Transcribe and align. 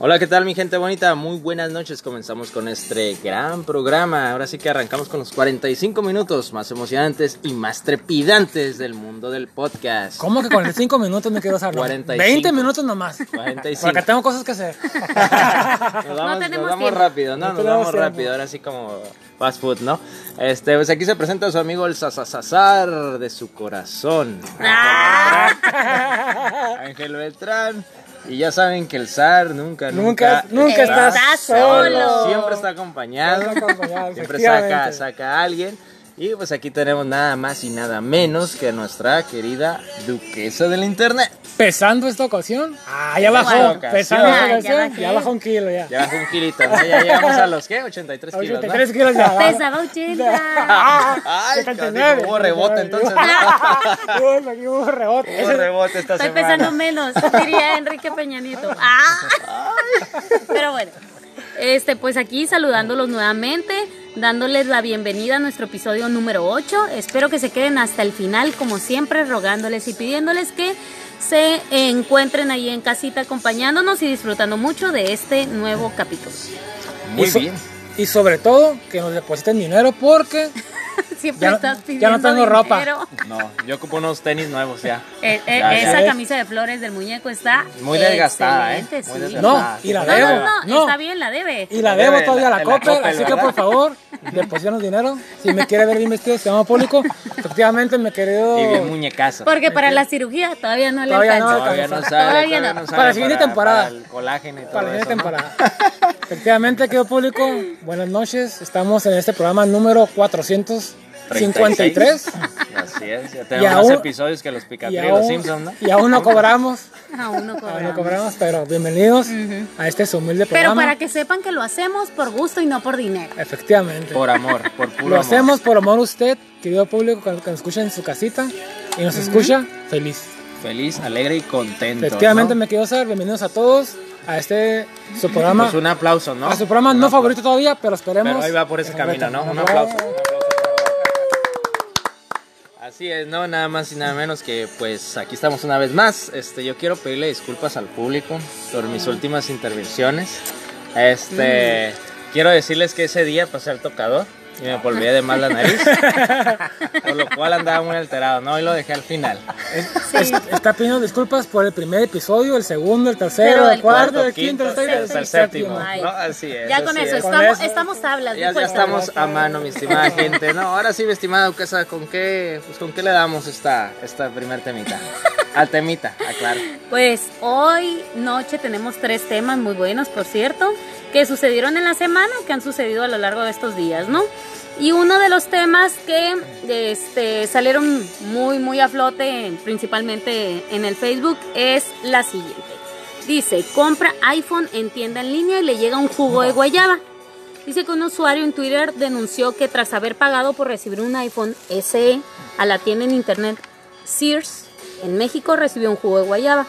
Hola, 0.00 0.20
¿qué 0.20 0.28
tal 0.28 0.44
mi 0.44 0.54
gente 0.54 0.76
bonita? 0.76 1.16
Muy 1.16 1.38
buenas 1.40 1.72
noches. 1.72 2.02
Comenzamos 2.02 2.52
con 2.52 2.68
este 2.68 3.16
gran 3.20 3.64
programa. 3.64 4.30
Ahora 4.30 4.46
sí 4.46 4.56
que 4.56 4.70
arrancamos 4.70 5.08
con 5.08 5.18
los 5.18 5.32
45 5.32 6.02
minutos 6.02 6.52
más 6.52 6.70
emocionantes 6.70 7.40
y 7.42 7.52
más 7.52 7.82
trepidantes 7.82 8.78
del 8.78 8.94
mundo 8.94 9.28
del 9.28 9.48
podcast. 9.48 10.16
¿Cómo 10.18 10.40
que 10.40 10.50
45 10.50 10.98
minutos 11.00 11.32
me 11.32 11.40
quiero? 11.40 11.58
45. 11.58 12.16
20 12.16 12.52
minutos 12.52 12.84
nomás. 12.84 13.18
45. 13.28 13.80
Porque 13.88 14.02
tengo 14.02 14.22
cosas 14.22 14.44
que 14.44 14.52
hacer. 14.52 14.76
Nos 16.06 16.16
vamos, 16.16 16.80
nos 16.80 16.94
rápido, 16.94 17.36
¿no? 17.36 17.48
No 17.48 17.54
Nos 17.54 17.64
vamos 17.64 17.90
tiempo. 17.90 18.00
rápido. 18.00 18.30
Ahora 18.30 18.46
sí 18.46 18.60
como 18.60 19.00
fast 19.36 19.60
food, 19.60 19.80
¿no? 19.80 19.98
Este, 20.38 20.76
pues 20.76 20.90
aquí 20.90 21.04
se 21.06 21.16
presenta 21.16 21.50
su 21.50 21.58
amigo 21.58 21.86
el 21.86 21.96
Sasasazar 21.96 23.18
de 23.18 23.30
su 23.30 23.52
corazón. 23.52 24.40
Ah. 24.60 25.50
Ángel 26.84 27.16
Beltrán. 27.16 27.84
Y 28.28 28.38
ya 28.38 28.52
saben 28.52 28.86
que 28.86 28.96
el 28.96 29.08
zar 29.08 29.50
nunca, 29.50 29.90
Nunca- 29.90 30.44
nunca 30.50 30.82
está 30.84 31.36
solo. 31.38 32.26
Siempre 32.28 32.54
está 32.54 32.68
acompañado. 32.70 33.42
Siempre 33.42 33.64
acompañado, 33.64 34.14
Siempre 34.14 34.38
saca, 34.40 34.92
saca 34.92 35.34
a 35.38 35.42
alguien. 35.42 35.78
Y 36.20 36.34
pues 36.34 36.50
aquí 36.50 36.70
tenemos 36.72 37.06
nada 37.06 37.36
más 37.36 37.62
y 37.62 37.70
nada 37.70 38.00
menos 38.00 38.56
que 38.56 38.72
nuestra 38.72 39.22
querida 39.22 39.80
duquesa 40.04 40.66
del 40.66 40.82
internet. 40.82 41.30
Pesando 41.56 42.08
esta 42.08 42.24
ocasión. 42.24 42.76
Ah, 42.88 43.20
ya 43.20 43.30
bajó. 43.30 43.78
Pesando 43.80 44.26
esta 44.26 44.46
Ya, 44.46 44.48
ya 44.48 44.54
ocasión. 44.58 44.76
bajé. 44.90 45.00
Ya 45.00 45.12
bajó 45.12 45.30
un 45.30 45.40
kilo 45.40 45.70
ya. 45.70 45.86
Ya 45.88 46.00
bajó 46.00 46.16
un 46.16 46.26
kilito, 46.26 46.66
¿no? 46.68 46.84
Ya 46.84 47.02
llegamos 47.02 47.30
a 47.32 47.46
los, 47.46 47.68
¿qué? 47.68 47.82
83 47.84 48.34
kilos, 48.34 48.50
¿no? 48.50 48.58
83 48.58 48.92
kilos 48.92 49.14
ya. 49.16 49.32
va. 49.32 49.38
Pesaba 49.50 49.78
80. 49.78 51.20
Ay, 51.24 51.58
79. 51.64 52.14
casi 52.16 52.26
hubo 52.28 52.38
rebote 52.38 52.80
entonces. 52.80 53.10
Aquí 53.18 54.66
hubo 54.66 54.90
rebote. 54.90 55.44
Hubo 55.44 55.52
rebote 55.52 55.98
esta 56.00 56.14
Estoy 56.14 56.28
semana. 56.28 56.48
pesando 56.56 56.72
menos, 56.76 57.14
diría 57.32 57.78
Enrique 57.78 58.10
Peña 58.10 58.40
Nieto. 58.40 58.70
Ah. 58.80 59.18
Pero 60.48 60.72
bueno, 60.72 60.90
este, 61.60 61.96
pues 61.96 62.16
aquí 62.16 62.46
saludándolos 62.46 63.08
nuevamente, 63.08 63.74
dándoles 64.16 64.66
la 64.66 64.80
bienvenida 64.80 65.36
a 65.36 65.38
nuestro 65.38 65.66
episodio 65.66 66.08
número 66.08 66.48
8. 66.48 66.86
Espero 66.94 67.28
que 67.28 67.38
se 67.38 67.50
queden 67.50 67.78
hasta 67.78 68.02
el 68.02 68.12
final, 68.12 68.52
como 68.54 68.78
siempre, 68.78 69.24
rogándoles 69.24 69.88
y 69.88 69.94
pidiéndoles 69.94 70.52
que 70.52 70.74
se 71.18 71.60
encuentren 71.70 72.50
ahí 72.50 72.68
en 72.68 72.80
casita 72.80 73.22
acompañándonos 73.22 74.02
y 74.02 74.08
disfrutando 74.08 74.56
mucho 74.56 74.92
de 74.92 75.12
este 75.12 75.46
nuevo 75.46 75.92
capítulo. 75.96 76.34
Muy 77.14 77.30
bien. 77.30 77.77
Y 77.98 78.06
sobre 78.06 78.38
todo, 78.38 78.76
que 78.90 79.00
nos 79.00 79.12
depositen 79.12 79.58
dinero 79.58 79.92
porque 79.92 80.48
Siempre 81.18 81.46
Ya 81.46 81.50
no- 81.50 81.56
estás 81.56 81.78
ya 81.78 81.84
pidiendo 81.84 82.18
no 82.18 82.20
tengo 82.30 82.46
ropa. 82.46 82.84
No, 83.26 83.38
yo 83.66 83.74
ocupo 83.74 83.96
unos 83.96 84.20
tenis 84.20 84.48
nuevos 84.48 84.82
ya. 84.82 85.00
Eh, 85.22 85.40
eh, 85.46 85.58
Ya, 85.58 85.72
ya 85.72 85.90
esa 86.00 86.04
camisa 86.06 86.36
de 86.36 86.44
flores 86.44 86.80
del 86.80 86.92
muñeco 86.92 87.28
está 87.28 87.64
Muy 87.82 87.98
desgastada, 87.98 88.76
¿eh? 88.76 88.82
Muy 88.82 89.02
sí. 89.02 89.18
desgastada. 89.18 89.42
No, 89.42 89.78
y 89.82 89.92
la 89.92 90.04
No, 90.04 90.12
debo. 90.14 90.28
no, 90.28 90.36
no, 90.44 90.64
No. 90.66 90.80
está 90.82 90.96
bien, 90.96 91.18
la 91.18 91.30
debe. 91.32 91.66
Y 91.70 91.82
la 91.82 91.96
debo 91.96 92.20
todavía 92.22 92.46
a 92.46 92.50
la- 92.50 92.58
la 92.58 92.64
Coppel, 92.64 93.04
así 93.04 93.24
que 93.24 93.36
por 93.36 93.52
favor, 93.52 93.96
deposítanos 94.32 94.80
dinero. 94.80 95.18
Si 95.42 95.52
me 95.52 95.66
quiere 95.66 95.86
ver 95.86 95.98
bien 95.98 96.10
vestido, 96.10 96.38
se 96.38 96.50
llama 96.50 96.62
público. 96.64 97.02
Efectivamente, 97.36 97.98
me 97.98 98.12
querido. 98.12 98.56
Y 98.60 98.66
bien 98.68 98.88
muñecazo. 98.88 99.44
Porque 99.44 99.72
para 99.72 99.90
la 99.90 100.04
cirugía 100.04 100.52
todavía 100.60 100.92
no 100.92 101.04
le 101.04 101.10
Todavía 101.10 101.38
no. 101.40 101.46
Todavía 101.58 101.88
no 101.88 101.96
sale. 102.02 102.08
Todavía 102.08 102.58
Todavía 102.60 102.74
no. 102.74 102.86
Para 102.86 103.04
la 103.06 103.12
siguiente 103.14 103.36
temporada. 103.38 103.82
Para 103.84 103.96
el 103.96 104.02
colágeno 104.04 104.60
y 104.60 104.62
todo 104.64 104.72
Para 104.72 104.86
la 104.86 105.00
siguiente 105.00 105.14
temporada. 105.14 105.56
Efectivamente, 106.30 106.84
querido 106.88 107.06
público, 107.06 107.42
buenas 107.82 108.08
noches. 108.08 108.60
Estamos 108.60 109.06
en 109.06 109.14
este 109.14 109.32
programa 109.32 109.64
número 109.64 110.06
453. 110.14 112.26
Así 112.76 113.10
es, 113.10 113.32
ya 113.32 113.42
Y 113.42 113.44
tenemos 113.46 113.72
aún- 113.72 113.88
más 113.88 113.98
episodios 114.00 114.42
que 114.42 114.52
los 114.52 114.64
Y 114.64 114.66
Picatri 114.66 114.98
y 114.98 115.02
los 115.02 115.10
aún, 115.20 115.26
Simpsons, 115.26 115.64
¿no? 115.64 115.72
y 115.80 115.90
aún 115.90 116.10
no 116.10 116.22
cobramos. 116.22 116.80
Aún 117.18 117.18
no 117.18 117.24
Aún 117.30 117.46
no 117.46 117.56
cobramos. 117.60 117.94
cobramos, 117.94 118.34
pero 118.38 118.66
bienvenidos 118.66 119.28
a 119.78 119.88
este 119.88 120.04
su 120.04 120.18
humilde 120.18 120.44
Pero 120.44 120.50
programa. 120.64 120.82
para 120.82 120.96
que 120.96 121.08
sepan 121.08 121.40
que 121.42 121.50
lo 121.50 121.62
hacemos 121.62 122.10
por 122.10 122.28
gusto 122.30 122.60
y 122.60 122.66
no 122.66 122.82
por 122.82 122.98
dinero. 122.98 123.32
Efectivamente. 123.38 124.12
Por 124.12 124.28
amor, 124.28 124.60
por 124.76 124.90
puro 124.90 125.08
Lo 125.08 125.14
amor. 125.16 125.26
hacemos 125.26 125.60
por 125.60 125.78
amor 125.78 125.98
a 125.98 126.02
usted, 126.02 126.36
querido 126.62 126.84
público, 126.84 127.22
que 127.22 127.30
nos 127.50 127.60
escucha 127.60 127.80
en 127.80 127.90
su 127.90 128.02
casita 128.02 128.46
y 128.98 129.02
nos 129.02 129.16
escucha 129.16 129.64
feliz. 129.88 130.24
Feliz, 130.62 131.00
alegre 131.00 131.36
y 131.36 131.40
contento. 131.40 132.04
Efectivamente, 132.04 132.54
¿no? 132.54 132.58
me 132.60 132.68
quiero 132.68 132.86
ser 132.86 133.06
bienvenidos 133.06 133.40
a 133.42 133.48
todos 133.48 133.94
a 134.28 134.36
este 134.36 134.86
su 135.18 135.30
programa. 135.30 135.64
Pues 135.64 135.74
un 135.74 135.86
aplauso, 135.86 136.34
¿no? 136.34 136.48
a 136.48 136.52
su 136.54 136.66
programa 136.66 136.90
Un 136.90 136.98
no 137.00 137.06
aplauso. 137.06 137.16
favorito 137.16 137.42
todavía, 137.42 137.74
pero 137.74 137.94
esperemos. 137.94 138.34
Pero 138.34 138.44
ahí 138.44 138.52
va 138.52 138.68
por 138.68 138.78
ese 138.78 138.92
camino. 138.92 139.30
¿no? 139.30 139.42
Un 139.42 139.58
aplauso. 139.58 139.94
un 139.94 140.00
aplauso. 140.00 140.38
Así 142.80 143.10
es, 143.10 143.26
no, 143.26 143.46
nada 143.46 143.68
más 143.68 143.92
y 143.92 143.96
nada 143.96 144.14
menos 144.14 144.42
que 144.42 144.68
pues 144.78 145.16
aquí 145.16 145.34
estamos 145.34 145.64
una 145.64 145.78
vez 145.78 145.92
más. 145.92 146.30
Este, 146.34 146.64
yo 146.64 146.76
quiero 146.76 146.96
pedirle 146.96 147.28
disculpas 147.28 147.76
al 147.76 147.86
público 147.86 148.38
por 148.72 148.84
mis 148.84 149.06
últimas 149.06 149.50
intervenciones. 149.50 150.40
Este, 150.94 151.92
quiero 152.32 152.50
decirles 152.50 152.94
que 152.94 153.04
ese 153.04 153.24
día 153.24 153.46
pasé 153.46 153.70
al 153.70 153.80
tocador 153.80 154.26
y 154.60 154.62
me 154.64 154.76
volví 154.76 155.04
de 155.04 155.22
mal 155.22 155.40
la 155.40 155.48
nariz. 155.48 155.80
por 157.02 157.16
lo 157.16 157.28
cual 157.34 157.52
andaba 157.52 157.82
muy 157.82 157.96
alterado, 157.96 158.40
¿no? 158.40 158.58
Y 158.58 158.62
lo 158.62 158.72
dejé 158.72 158.92
al 158.92 159.02
final. 159.02 159.38
Es- 160.14 160.32
está 160.50 160.72
pidiendo 160.72 161.00
disculpas 161.00 161.46
por 161.46 161.64
el 161.66 161.72
primer 161.72 162.02
episodio, 162.02 162.56
el 162.56 162.64
segundo, 162.64 163.10
el 163.10 163.16
tercero, 163.16 163.50
Pero 163.52 163.66
el 163.68 163.74
el 163.76 163.80
cuarto, 163.80 164.12
cuarto, 164.14 164.26
el 164.28 164.34
quinto, 164.34 164.64
el 164.68 164.74
sexto, 164.74 164.92
el 164.92 164.98
el 165.18 165.26
séptimo. 165.26 165.26
séptimo. 165.26 165.78
Ay. 165.78 166.02
¿no? 166.02 166.08
Así 166.08 166.50
es. 166.52 166.68
Ya 166.68 166.82
con 166.84 166.96
así 166.96 167.06
eso, 167.06 167.16
es. 167.16 167.22
Con 167.22 167.34
estamos, 167.34 167.58
eso. 167.58 167.66
estamos 167.68 168.00
tablas. 168.00 168.36
Ya, 168.36 168.50
estamos 168.50 169.12
a 169.14 169.26
mano, 169.26 169.60
mi 169.60 169.68
estimada 169.68 170.10
gente. 170.10 170.52
No, 170.54 170.62
ahora 170.76 170.92
sí, 170.92 171.04
mi 171.04 171.12
estimada 171.12 171.46
duquesa, 171.46 171.84
¿con 171.84 172.06
qué, 172.08 172.60
pues, 172.66 172.78
¿con 172.78 172.92
qué 172.92 173.02
le 173.02 173.10
damos 173.10 173.46
esta, 173.46 173.92
esta 174.02 174.28
primer 174.30 174.60
temita? 174.60 174.98
Al 175.54 175.68
temita, 175.70 176.14
aclaro. 176.28 176.60
Pues 176.90 177.22
hoy 177.40 178.02
noche 178.14 178.58
tenemos 178.58 178.96
tres 178.96 179.28
temas 179.28 179.58
muy 179.58 179.74
buenos, 179.74 180.08
por 180.08 180.24
cierto, 180.24 180.72
que 181.12 181.26
sucedieron 181.26 181.76
en 181.76 181.84
la 181.84 181.94
semana 181.94 182.28
o 182.40 182.46
que 182.46 182.52
han 182.52 182.60
sucedido 182.60 183.02
a 183.02 183.08
lo 183.08 183.18
largo 183.18 183.42
de 183.42 183.50
estos 183.50 183.74
días, 183.74 184.08
¿no? 184.08 184.22
Y 184.80 184.92
uno 184.92 185.18
de 185.18 185.28
los 185.28 185.46
temas 185.46 185.94
que 186.06 186.36
este, 186.68 187.46
salieron 187.46 188.06
muy, 188.32 188.58
muy 188.58 188.78
a 188.80 188.88
flote, 188.88 189.52
principalmente 189.64 190.64
en 190.70 190.84
el 190.84 190.94
Facebook, 190.94 191.36
es 191.54 191.84
la 192.04 192.22
siguiente. 192.22 192.54
Dice, 193.26 193.64
compra 193.74 194.14
iPhone 194.22 194.68
en 194.72 194.90
tienda 194.90 195.20
en 195.20 195.32
línea 195.32 195.60
y 195.60 195.64
le 195.64 195.78
llega 195.78 195.98
un 195.98 196.08
jugo 196.08 196.42
de 196.42 196.52
guayaba. 196.52 196.98
Dice 197.66 197.84
que 197.84 197.92
un 197.92 198.02
usuario 198.02 198.44
en 198.44 198.52
Twitter 198.52 198.94
denunció 198.94 199.54
que 199.54 199.68
tras 199.68 199.92
haber 199.92 200.14
pagado 200.14 200.52
por 200.52 200.68
recibir 200.68 201.00
un 201.00 201.16
iPhone 201.16 201.54
SE 201.68 202.20
a 202.56 202.64
la 202.64 202.78
tienda 202.78 203.04
en 203.04 203.10
internet 203.10 203.58
Sears 204.04 204.64
en 205.02 205.18
México 205.18 205.56
recibió 205.56 205.90
un 205.90 205.96
jugo 205.96 206.18
de 206.18 206.26
guayaba. 206.26 206.66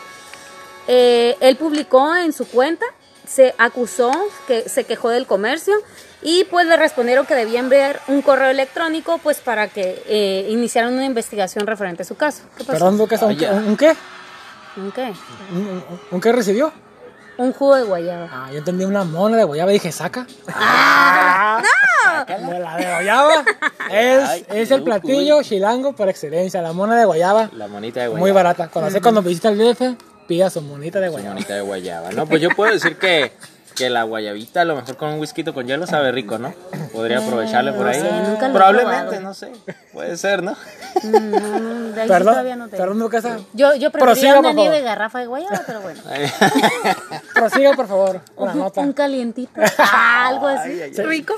Eh, 0.87 1.37
él 1.39 1.55
publicó 1.55 2.15
en 2.15 2.33
su 2.33 2.47
cuenta, 2.47 2.85
se 3.29 3.53
acusó, 3.59 4.11
que 4.47 4.67
se 4.67 4.85
quejó 4.85 5.09
del 5.09 5.27
comercio 5.27 5.75
y 6.21 6.45
pues 6.45 6.65
le 6.65 6.75
respondieron 6.77 7.25
que 7.25 7.35
debía 7.35 7.59
enviar 7.59 7.99
un 8.07 8.21
correo 8.23 8.49
electrónico 8.49 9.19
pues 9.19 9.37
para 9.39 9.67
que 9.67 10.01
eh, 10.07 10.47
iniciaran 10.49 10.93
una 10.93 11.05
investigación 11.05 11.67
referente 11.67 12.01
a 12.01 12.05
su 12.05 12.15
caso. 12.15 12.41
¿Qué 12.57 12.63
pasó? 12.63 12.71
Perdón, 12.73 12.97
Duque, 12.97 13.15
¿un, 13.21 13.37
qué? 13.37 13.49
¿Un 14.77 14.91
qué? 14.91 15.13
¿Un, 15.51 15.57
un- 15.59 15.83
un 16.11 16.21
qué 16.21 16.31
recibió? 16.31 16.73
Un 17.37 17.53
jugo 17.53 17.75
de 17.77 17.83
guayaba. 17.83 18.27
Ah, 18.31 18.49
yo 18.51 18.57
entendí 18.57 18.83
una 18.83 19.05
mona 19.05 19.37
de 19.37 19.43
guayaba 19.45 19.71
y 19.71 19.75
dije, 19.75 19.91
saca. 19.93 20.25
¡Ah! 20.47 21.61
De 22.27 22.59
la 22.59 22.75
de 22.75 22.83
guayaba 22.85 23.33
es, 23.91 24.23
Ay, 24.29 24.45
es 24.49 24.71
el 24.71 24.83
platillo 24.83 25.41
chilango 25.41 25.93
por 25.93 26.09
excelencia, 26.09 26.61
la 26.61 26.73
mona 26.73 26.97
de 26.97 27.05
guayaba. 27.05 27.49
La 27.53 27.67
monita 27.67 28.01
de 28.01 28.07
guayaba. 28.07 28.19
Muy 28.19 28.31
barata. 28.31 28.67
Cuando, 28.67 28.91
sé 28.91 28.99
cuando 29.01 29.21
visita 29.21 29.49
el 29.49 29.57
DF, 29.57 29.81
pida 30.29 30.49
su 30.49 30.61
monita 30.61 30.99
de 30.99 31.07
La 31.07 31.11
guayaba. 31.11 31.33
monita 31.33 31.55
de 31.55 31.61
guayaba. 31.61 32.11
No, 32.11 32.25
pues 32.25 32.41
yo 32.41 32.49
puedo 32.55 32.71
decir 32.71 32.95
que, 32.97 33.33
que 33.75 33.89
la 33.89 34.03
guayabita, 34.03 34.61
a 34.61 34.65
lo 34.65 34.75
mejor 34.77 34.95
con 34.95 35.09
un 35.09 35.19
whisky 35.19 35.43
con 35.43 35.65
hielo, 35.67 35.87
sabe 35.87 36.11
rico, 36.13 36.37
¿no? 36.37 36.53
Podría 36.93 37.17
aprovecharle 37.19 37.71
por 37.73 37.83
no 37.85 37.91
ahí. 37.91 37.99
sé, 37.99 38.11
nunca 38.11 38.47
lo 38.47 38.53
he 38.53 38.53
Probablemente, 38.57 38.97
probado. 39.05 39.21
no 39.21 39.33
sé. 39.33 39.51
Puede 39.91 40.15
ser, 40.17 40.43
¿no? 40.43 40.51
Mm, 41.03 41.11
No, 41.31 41.59
no, 41.59 41.91
de 41.91 42.01
ahí 42.01 42.07
sí 42.07 42.13
todavía 42.13 42.53
Perdón, 42.53 42.59
no 42.59 42.67
tengo. 42.69 42.77
perdón, 42.83 42.99
Duquesa. 42.99 43.37
Yo, 43.53 43.75
yo 43.75 43.91
Prosiga, 43.91 43.91
preferiría 43.91 44.33
por 44.35 44.39
una 44.39 44.49
favor. 44.49 44.61
nieve 44.71 44.81
garrafa 44.81 45.19
de 45.19 45.25
guayaba, 45.27 45.61
pero 45.65 45.81
bueno. 45.81 46.01
Prosiga, 47.33 47.73
por 47.73 47.87
favor, 47.87 48.21
una 48.35 48.51
Un, 48.53 48.59
nota. 48.59 48.81
un 48.81 48.93
calientito. 48.93 49.61
Algo 49.93 50.47
así. 50.47 50.81
Rico. 51.03 51.33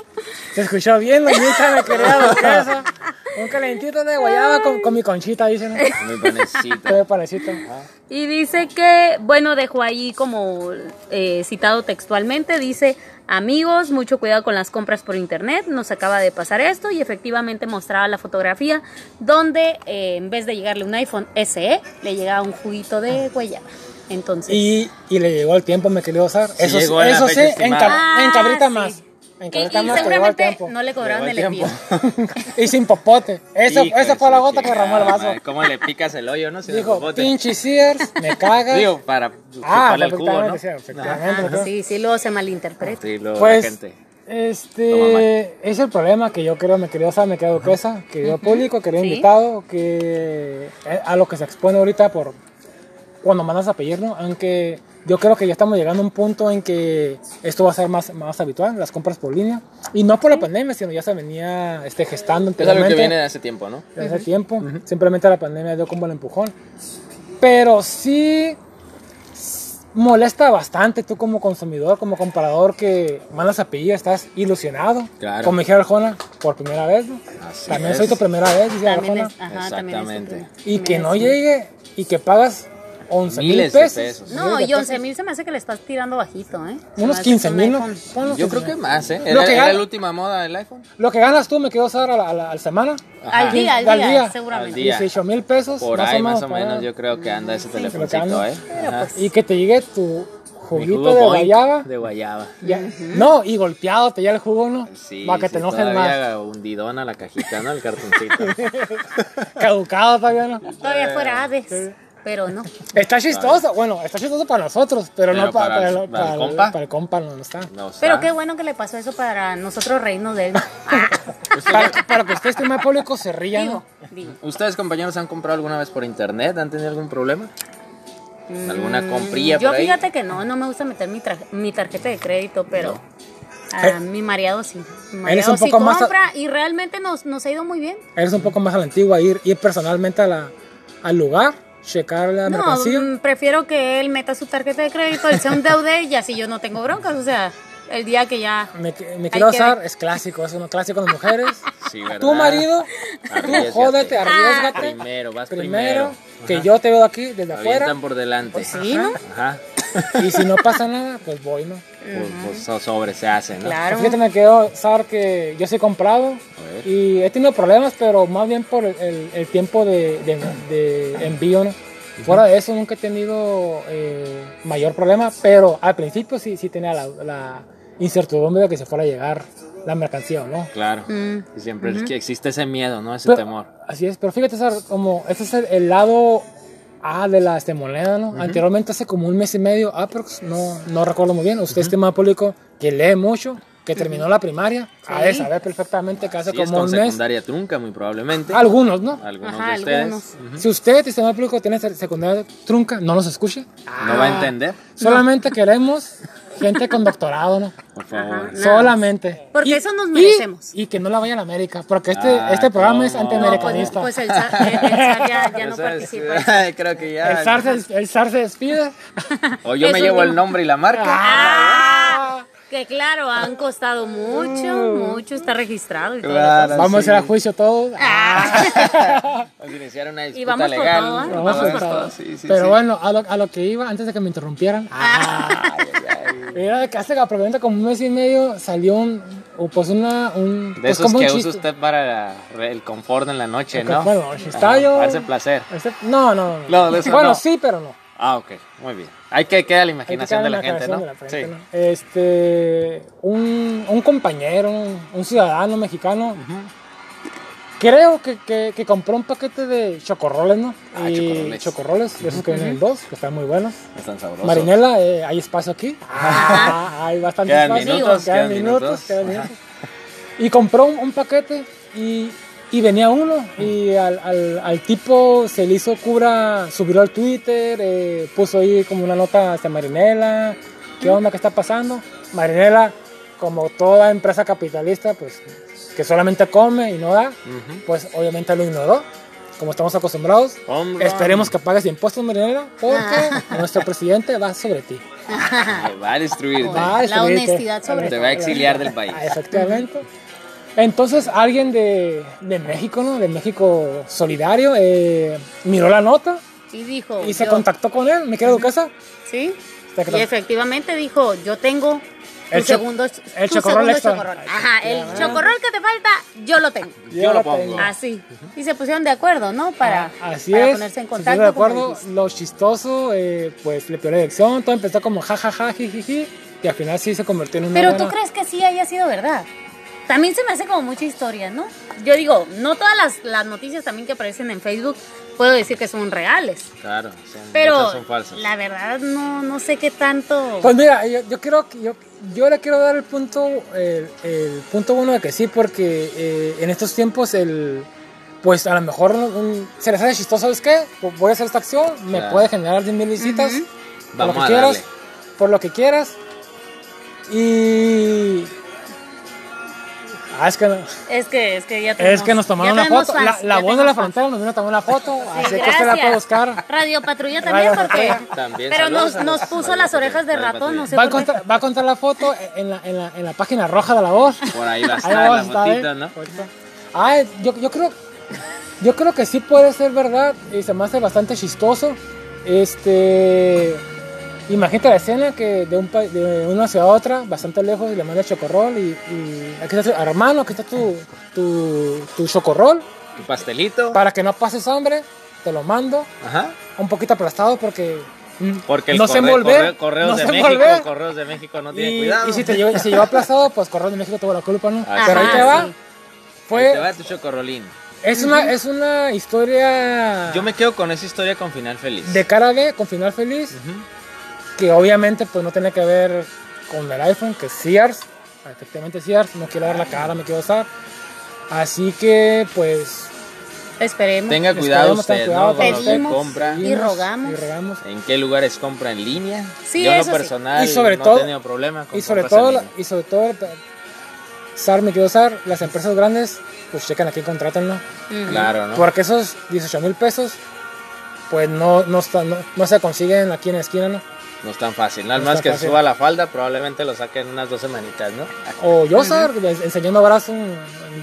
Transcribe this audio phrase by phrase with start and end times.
[0.54, 2.84] Se escuchó bien, Doñita, me quería Duquesa.
[3.38, 5.72] Un calentito de guayaba con, con mi conchita, dicen.
[6.06, 6.88] Muy panecito.
[6.88, 7.50] Qué parecito.
[8.10, 10.70] Y dice que, bueno, dejó ahí como
[11.10, 12.96] eh, citado textualmente, dice,
[13.26, 17.66] amigos, mucho cuidado con las compras por internet, nos acaba de pasar esto y efectivamente
[17.66, 18.82] mostraba la fotografía
[19.18, 23.64] donde eh, en vez de llegarle un iPhone SE, le llegaba un juguito de guayaba.
[24.10, 26.50] Entonces, Y, y le llegó el tiempo, me quería usar.
[26.50, 27.40] Sí eso sí,
[28.28, 28.72] Ah, cabrita sí.
[28.74, 29.02] más.
[29.42, 31.66] En Y, seguramente no le cobraron el envío.
[32.56, 33.40] Y sin popote.
[33.54, 35.24] Eso, Hijo esa fue la gota que derramó el vaso.
[35.24, 36.62] madre, ¿Cómo le picas el hoyo, no?
[36.62, 37.22] Sin Dijo, popote.
[37.22, 38.76] pinche Sears, me cagas.
[38.78, 39.32] Digo, para
[39.64, 40.56] ah, el jugo, ¿no?
[40.58, 41.46] sí, efectivamente.
[41.56, 43.02] Ajá, sí, sí, luego se malinterpreta.
[43.02, 43.94] Sí, luego Pues, la gente.
[44.28, 48.80] Este, es el problema que yo creo, mi querido Sam, mi querido Duquesa, querido público,
[48.80, 49.08] querido Sí.
[49.08, 52.32] invitado, que eh, a lo que se expone ahorita por
[53.22, 54.14] cuando mandas a pedir, ¿no?
[54.14, 57.74] Aunque yo creo que ya estamos llegando a un punto en que esto va a
[57.74, 59.60] ser más, más habitual, las compras por línea.
[59.92, 62.94] Y no por la pandemia, sino ya se venía este, gestando Es algo que anteriormente.
[62.94, 63.82] viene de hace tiempo, ¿no?
[63.96, 64.62] desde hace tiempo.
[64.84, 66.52] Simplemente la pandemia dio como el empujón.
[67.40, 68.56] Pero sí
[69.94, 75.06] molesta bastante tú como consumidor, como comprador que mandas a pedir, estás ilusionado.
[75.18, 75.44] Claro.
[75.44, 77.06] Como dijera Arjona, por primera vez.
[77.06, 77.20] ¿no?
[77.48, 77.98] Así También es.
[77.98, 79.26] soy tu primera vez, dice Arjona.
[79.26, 80.48] es, ajá, también es Exactamente.
[80.64, 82.68] Y que no llegue y que pagas
[83.12, 83.92] 11 mil pesos.
[83.94, 84.30] pesos.
[84.32, 84.80] No, y pesos.
[84.80, 86.76] 11 mil se me hace que le estás tirando bajito, ¿eh?
[86.96, 89.18] Se Unos hace 15 un mil, Yo 15 creo que más, ¿eh?
[89.20, 90.82] Lo Era, que era gana- la última moda del iPhone.
[90.98, 92.96] Lo que ganas tú me quedo usar a la, a la- a la semana.
[93.30, 94.70] Al día, al Al día, seguramente.
[94.70, 94.98] Al día.
[94.98, 95.80] 18 mil pesos.
[95.80, 98.44] Por ahí más o menos yo creo que anda ese lo que telefoncito.
[98.44, 98.54] ¿eh?
[98.86, 99.06] Ajá.
[99.16, 100.26] Y que te llegue tu
[100.68, 101.82] juguito de guayaba.
[101.82, 102.46] De guayaba.
[102.62, 102.80] Ya-
[103.16, 104.88] No, y golpeado te ya el jugo, ¿no?
[104.94, 105.92] Sí, Para que sí, te enojes más.
[105.94, 107.72] todavía hundidona la cajita, ¿no?
[107.72, 108.34] El cartoncito.
[109.60, 110.60] Caducado todavía, ¿no?
[110.60, 111.66] Todavía fuera Hades,
[112.24, 112.62] pero no.
[112.94, 116.08] Está chistoso, bueno, está chistoso para nosotros, pero, Pero no pa- para para, el- el-
[116.08, 116.72] para el para compa.
[116.72, 117.60] para el compa no, no está.
[117.74, 120.52] No, sea, Pero qué bueno que le pasó eso para nosotros reírnos de él.
[120.86, 121.08] Ah,
[121.70, 123.82] Para, para que usted, estimado público, se ría, ¿no?
[124.42, 126.56] ¿Ustedes, compañeros, han comprado alguna vez por internet?
[126.58, 127.46] ¿Han tenido algún problema?
[128.68, 129.82] ¿Alguna comprilla Mm, Yo por ahí?
[129.86, 132.98] fíjate que no, no me gusta meter mi, tra- mi tarjeta de crédito, pero
[133.82, 134.78] Eh, mi mareado sí.
[134.78, 134.84] Mi
[135.32, 137.80] eres mareado un sí poco más a- compra y realmente nos, nos ha ido muy
[137.80, 137.96] bien.
[138.16, 140.48] Eres un poco más a la antigua, ir, ir personalmente a la,
[141.02, 143.00] al lugar, checar la No, mercancía.
[143.20, 146.46] prefiero que él meta su tarjeta de crédito, él sea un deude y así yo
[146.48, 147.14] no tengo broncas.
[147.16, 147.52] O sea,
[147.92, 148.68] el día que ya.
[148.74, 149.86] Me, me quiero que usar, ver.
[149.86, 151.48] es clásico, es uno clásico de mujeres.
[151.92, 152.20] Sí, ¿verdad?
[152.20, 152.86] Tu marido,
[153.44, 154.80] tú jódete, arriesgate.
[154.94, 156.46] Primero, vas Primero, primero.
[156.46, 157.70] que yo te veo aquí desde afuera.
[157.84, 158.64] Avientan por delante.
[158.64, 159.12] Sí, ¿no?
[159.32, 159.58] Ajá.
[160.24, 161.74] Y si no pasa nada, pues voy, ¿no?
[162.02, 163.66] Pues, pues, so- sobre se hace, ¿no?
[163.66, 163.98] Claro.
[163.98, 166.32] Fíjate, me quedó usar que yo sí he comprado
[166.86, 170.38] y he tenido problemas, pero más bien por el, el- el tiempo de, de-
[170.70, 171.74] de envío, ¿no?
[172.24, 176.94] Fuera de eso nunca he tenido eh, mayor problema, pero al principio sí, sí tenía
[176.94, 177.62] la, la
[177.98, 179.42] incertidumbre de que se fuera a llegar
[179.86, 180.66] la mercancía no.
[180.72, 181.02] Claro.
[181.08, 181.38] Mm.
[181.56, 183.14] Y siempre es que existe ese miedo, ¿no?
[183.14, 183.66] Ese Pero- temor.
[183.88, 186.42] Así es, pero fíjate, César, como este es el, el lado
[187.02, 188.40] A de la este, moneda, ¿no?
[188.40, 192.14] Anteriormente, hace como un mes y medio, aprox, no, no recuerdo muy bien, usted, estimado
[192.14, 195.40] público, que lee mucho, que terminó la primaria, ha de Sí.
[195.40, 197.00] saber perfectamente que hace Sí, es como con un mes.
[197.06, 198.54] secundaria trunca, muy probablemente.
[198.54, 199.18] Algunos, ¿no?
[199.24, 200.04] Algunos Ajá, de ustedes.
[200.04, 200.62] algunos.
[200.62, 203.66] Si usted, estimado público, tiene sec- secundaria trunca, no nos escuche.
[204.06, 206.18] No va a entender, Solamente queremos
[206.60, 207.72] gente con doctorado, ¿no?
[207.94, 208.50] por favor.
[208.52, 208.56] Ajá.
[208.62, 209.48] Solamente.
[209.52, 210.70] Porque eso nos merecemos.
[210.72, 213.24] Y, que no la vayan a América, porque este, Ah, este programa es ¿cómo?
[213.24, 214.00] No, pues, antiamericanista.
[214.00, 216.34] pues el, Zar- el- el Zar ya, ya no es- participa.
[216.76, 217.30] Creo que ya.
[217.32, 218.92] el, zar se, el se despide.
[219.64, 221.02] O yo me llevo el nombre y la marca.
[221.06, 221.91] Ah,
[222.72, 226.32] que claro, han costado mucho, mucho, está registrado y todo.
[226.32, 226.76] Claro.
[226.78, 227.92] Vamos a hacer a juicio todos.
[228.00, 228.64] Ah.
[229.58, 231.00] Vamos a iniciar una disputa Y vamos por legal.
[231.04, 231.28] todo, ¿eh?
[231.28, 231.90] Vamos Vamos a por todo.
[232.00, 232.10] todo.
[232.10, 232.68] Sí, sí, Pero sí.
[232.70, 234.88] bueno, a lo, a lo que iba, antes de que me interrumpieran.
[235.54, 235.76] Ah.
[236.54, 239.22] Era que hace aproximadamente como un mes y medio salió un,
[239.56, 243.28] o pues una, un, De pues esos como un que usa usted para el confort
[243.28, 244.02] en la noche, El ¿no?
[244.04, 244.48] noche.
[244.50, 245.62] Está yo- Para ese placer.
[245.74, 246.68] Este- no, no, no.
[246.68, 247.34] No, de eso bueno, no.
[247.34, 247.94] sí, pero no.
[248.24, 249.08] Ah, ok, muy bien.
[249.30, 251.00] Hay que quedar la que imaginación de la en gente, ¿no?
[251.00, 251.50] de la frente, sí.
[251.50, 251.56] ¿no?
[251.72, 256.36] Este, un, un compañero, un, un ciudadano mexicano,
[257.80, 260.72] creo que, que, que compró un paquete de chocorroles, ¿no?
[260.94, 261.62] Ah, y chocorroles.
[261.64, 263.74] chocorroles, de esos que vienen en dos, que están muy buenos.
[263.98, 264.46] Están sabrosos.
[264.46, 265.96] Marinela, eh, hay espacio aquí.
[266.08, 267.94] Ah, hay bastante Quedan espacio.
[267.94, 269.04] minutos, quedan quedan minutos, minutos.
[269.08, 269.50] quedan minutos.
[270.38, 271.64] Y compró un, un paquete
[271.96, 272.30] y,
[272.72, 273.46] y venía uno.
[273.58, 278.82] Y al, al, al tipo se le hizo cura, subió al Twitter, eh, puso ahí
[278.84, 280.56] como una nota hacia Marinela.
[281.00, 281.30] ¿Qué onda?
[281.30, 282.00] ¿Qué está pasando?
[282.32, 282.90] Marinela,
[283.38, 285.40] como toda empresa capitalista, pues
[285.96, 287.30] que solamente come y no da,
[287.86, 289.02] pues obviamente lo ignoró.
[289.58, 291.06] Como estamos acostumbrados, Hombre.
[291.06, 294.98] Esperemos que pagues impuestos, Marinela, porque nuestro presidente va sobre ti.
[296.02, 296.18] Va a.
[296.72, 299.12] Va a La honestidad sobre Te va a exiliar del país.
[299.14, 300.00] Ah, Efectivamente.
[300.76, 303.18] Entonces alguien de, de México, ¿no?
[303.18, 306.38] De México Solidario, eh, miró la nota
[306.72, 307.22] Y dijo.
[307.26, 308.88] y se yo- contactó con él, mi querido Duquesa.
[309.30, 309.54] Sí.
[309.94, 312.00] Se Y efectivamente dijo, yo tengo
[312.50, 313.10] tu El cho- segundo, el
[313.50, 314.38] tu chocorrol segundo chocorrol.
[314.48, 316.08] Ajá, el chocorrol que te falta,
[316.46, 316.90] yo lo tengo.
[317.12, 317.58] Yo lo la pongo.
[317.58, 317.78] tengo.
[317.78, 318.22] Así.
[318.56, 319.72] Y se pusieron de acuerdo, ¿no?
[319.72, 320.72] Para, Ah, Así para es.
[320.72, 321.52] ponerse en se contacto.
[321.52, 325.72] pusieron de acuerdo, lo chistoso, eh, pues le pidió la dirección, todo empezó como jajaja,
[325.74, 326.26] jijiji.
[326.62, 328.86] y al final sí se convirtió en una Pero tú buena- crees que sí haya
[328.86, 329.44] sido verdad.
[330.08, 331.66] También se me hace como mucha historia, ¿no?
[332.04, 334.96] Yo digo, no todas las, las noticias también que aparecen en Facebook
[335.36, 336.64] puedo decir que son reales.
[336.80, 338.38] Claro, son, Pero muchas son falsas.
[338.38, 340.58] la verdad no, no sé qué tanto...
[340.60, 341.94] Pues mira, yo, yo quiero que- yo,
[342.34, 346.56] yo le quiero dar el punto el, el punto uno de que sí, porque eh,
[346.60, 347.82] en estos tiempos el
[348.42, 350.82] pues a lo mejor un- se les hace chistoso, ¿sabes qué?
[351.16, 352.32] Voy a hacer esta acción, me Claro.
[352.32, 354.88] puede generar 10 mil visitas, por Vamos lo que a quieras, darle.
[355.38, 356.10] por lo que quieras.
[357.30, 358.44] Y
[360.40, 360.76] ah, es que no-
[361.08, 363.58] Es que, es que ya es tenemos- que nos tomaron una foto, fans, la, la
[363.60, 365.92] voz de la frontera nos vino a tomar una foto, Sí, así que usted la
[365.92, 366.14] puede gracias.
[366.14, 366.64] buscar.
[366.68, 368.14] Radio Patrulla también, Radio porque...
[368.34, 371.08] También, Pero saludos nos, nos puso Radio las orejas de ratón, no sé Va a,
[371.08, 371.26] por qué.
[371.26, 374.02] contar, va a contar la foto en la, en la, en la página roja de
[374.02, 374.36] la voz.
[374.54, 375.94] Por ahí va a estar la a estar, ¿eh?
[375.94, 376.10] ¿no?
[376.94, 377.90] Ay, yo, yo creo
[378.82, 381.94] yo creo que sí puede ser verdad y se me hace bastante chistoso.
[382.44, 383.76] Este
[384.48, 388.04] imagínate la escena que de, un, de una ciudad a otra, bastante lejos, y le
[388.04, 390.96] manda chocorrol y, y aquí está tu hermano, aquí está tu,
[391.34, 392.80] tu, tu chocorrol,
[393.16, 393.92] Tu pastelito.
[393.92, 395.02] para que no pases hambre,
[395.44, 396.50] te lo mando, Ajá.
[396.78, 397.96] un poquito aplastado porque
[398.40, 401.62] mm, Porque el no corre- envolver, corre- correos no de sé México, correos de México
[401.62, 402.28] no tiene cuidado.
[402.28, 404.80] y si te lleva, y si aplastado, pues Correos de México tuvo la culpa, ¿no?
[404.80, 405.64] Ajá, Pero ahí te va.
[405.66, 405.72] sí.
[406.48, 407.64] Fue, Ahí te va tu chocorrolín.
[408.02, 412.12] es, una, es una historia Yo me quedo con esa historia con final feliz.
[412.12, 413.72] de cara B con final feliz, Ujú.
[414.62, 416.24] Que obviamente pues no tiene que ver
[416.70, 417.98] con el iPhone, que es Sears,
[418.48, 420.64] efectivamente Sears, no quiero ver la cara, me quiero usar.
[421.50, 423.06] Así que pues
[423.80, 424.30] Esperemos.
[424.30, 425.56] Tenga cuidado esperemos, usted, cuidado ¿no?
[425.56, 426.14] Con lo que Pedimos.
[426.14, 426.54] compra.
[426.54, 427.32] Y rogamos.
[427.32, 427.78] y rogamos.
[427.86, 429.44] ¿En qué lugares compra en línea?
[429.68, 430.22] Sí, Yo en eso lo sí.
[430.22, 433.02] personal Y sobre no todo- he tenido problema con Y sobre todo, la- y sobre
[433.02, 433.34] todo,
[434.54, 436.38] SAR, me quiero usar, las empresas grandes,
[436.70, 437.74] pues checan aquí, contrátenlo.
[437.74, 438.30] Ujú.
[438.30, 438.76] Claro, ¿no?
[438.76, 440.32] Porque esos 18 mil pesos,
[441.32, 444.11] pues no, no, está- no, no se consiguen aquí en la esquina, ¿no?
[444.44, 445.06] No es tan fácil.
[445.06, 445.68] Nada No más que fácil.
[445.68, 448.26] suba la falda, probablemente lo saquen unas dos semanitas, ¿no?
[448.62, 449.30] O yo, SAR,
[449.62, 450.56] enseñando brazo en,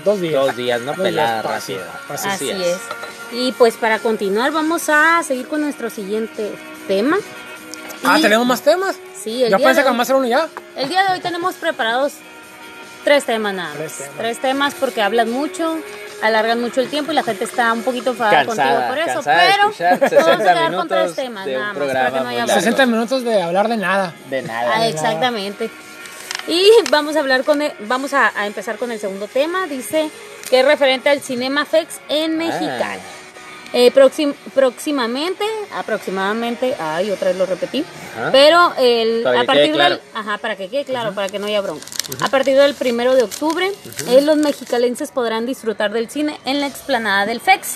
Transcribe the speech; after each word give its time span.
dos 0.03 0.19
días. 0.19 0.33
Dos 0.33 0.55
días, 0.57 0.81
¿no? 0.81 0.93
Dos 0.93 1.01
Pelada, 1.03 1.41
días, 1.41 1.45
fácil. 1.45 1.79
Así 2.09 2.49
es. 2.49 2.59
es. 2.59 2.77
Y 3.31 3.51
pues 3.53 3.75
para 3.77 3.99
continuar 3.99 4.51
vamos 4.51 4.89
a 4.89 5.21
seguir 5.23 5.47
con 5.47 5.61
nuestro 5.61 5.89
siguiente 5.89 6.51
tema. 6.87 7.17
Ah, 8.03 8.17
Y- 8.19 8.21
¿tenemos 8.21 8.45
más 8.45 8.61
temas? 8.61 8.97
Sí, 9.21 9.43
el 9.43 9.51
Yo 9.51 9.57
día, 9.57 9.67
pensé 9.67 9.81
de 9.81 9.83
que 9.85 9.91
hoy, 9.91 9.97
más 9.97 10.09
era 10.09 10.17
uno 10.17 10.27
ya. 10.27 10.47
el 10.75 10.89
día 10.89 11.03
de 11.05 11.13
hoy 11.13 11.19
tenemos 11.19 11.55
preparados 11.55 12.13
tres 13.03 13.25
temas 13.25 13.53
nada 13.53 13.69
más. 13.69 13.77
Tres 13.77 13.97
temas. 13.97 14.17
Tres 14.17 14.39
temas 14.41 14.73
porque 14.75 15.01
hablan 15.01 15.29
mucho, 15.31 15.77
alargan 16.21 16.59
mucho 16.61 16.81
el 16.81 16.89
tiempo 16.89 17.11
y 17.11 17.15
la 17.15 17.23
gente 17.23 17.43
está 17.43 17.71
un 17.73 17.83
poquito 17.83 18.11
enfadada 18.11 18.45
contigo 18.45 18.67
Cansada, 18.67 18.87
por 18.89 18.97
eso. 18.97 19.21
Pero 19.23 19.63
vamos 19.69 19.81
a 19.81 20.07
60 20.09 20.37
quedar 20.53 20.73
con 20.75 20.87
tres 20.87 21.15
temas 21.15 21.47
nada 21.47 21.73
más 21.73 21.77
para 21.77 22.11
que 22.11 22.19
no 22.19 22.27
haya 22.27 22.37
largo. 22.39 22.45
bronca. 22.45 22.53
60 22.61 22.85
minutos 22.85 23.23
de 23.23 23.41
hablar 23.41 23.67
de 23.67 23.77
nada. 23.77 24.13
De 24.29 24.41
nada. 24.41 24.71
Ah, 24.75 24.87
exactamente. 24.87 25.69
Y 26.47 26.67
vamos 26.89 27.15
a 27.15 27.19
hablar 27.19 27.43
con 27.43 27.61
el- 27.61 27.73
vamos 27.81 28.13
a, 28.13 28.31
a 28.35 28.47
empezar 28.47 28.77
con 28.77 28.91
el 28.91 28.99
segundo 28.99 29.27
tema. 29.27 29.67
Dice 29.67 30.09
que 30.49 30.61
es 30.61 30.65
referente 30.65 31.09
al 31.09 31.21
Cinema 31.21 31.65
Fex 31.65 31.99
en 32.09 32.37
Mexicali. 32.37 32.99
Eh, 33.71 33.91
próxim- 33.93 34.33
próximamente, 34.55 35.43
aproximadamente, 35.75 36.75
ay, 36.79 37.11
otra 37.11 37.29
vez 37.29 37.37
lo 37.37 37.45
repetí, 37.45 37.85
Ajá. 38.17 38.29
pero 38.31 38.73
el, 38.79 39.25
a 39.27 39.43
partir 39.43 39.73
claro. 39.73 39.95
del, 39.95 40.03
ajá, 40.15 40.37
para 40.39 40.55
que 40.55 40.69
quede 40.69 40.85
claro, 40.85 41.13
para 41.13 41.29
que 41.29 41.37
no 41.39 41.45
haya 41.47 41.61
bronca. 41.61 41.85
A 42.21 42.29
partir 42.29 42.57
del 42.57 42.73
primero 42.73 43.13
de 43.15 43.23
octubre, 43.23 43.71
eh, 44.07 44.21
los 44.21 44.37
mexicalenses 44.37 45.11
podrán 45.11 45.45
disfrutar 45.45 45.91
del 45.91 46.09
cine 46.09 46.39
en 46.45 46.59
la 46.61 46.67
explanada 46.67 47.25
del 47.25 47.39
FEX. 47.41 47.75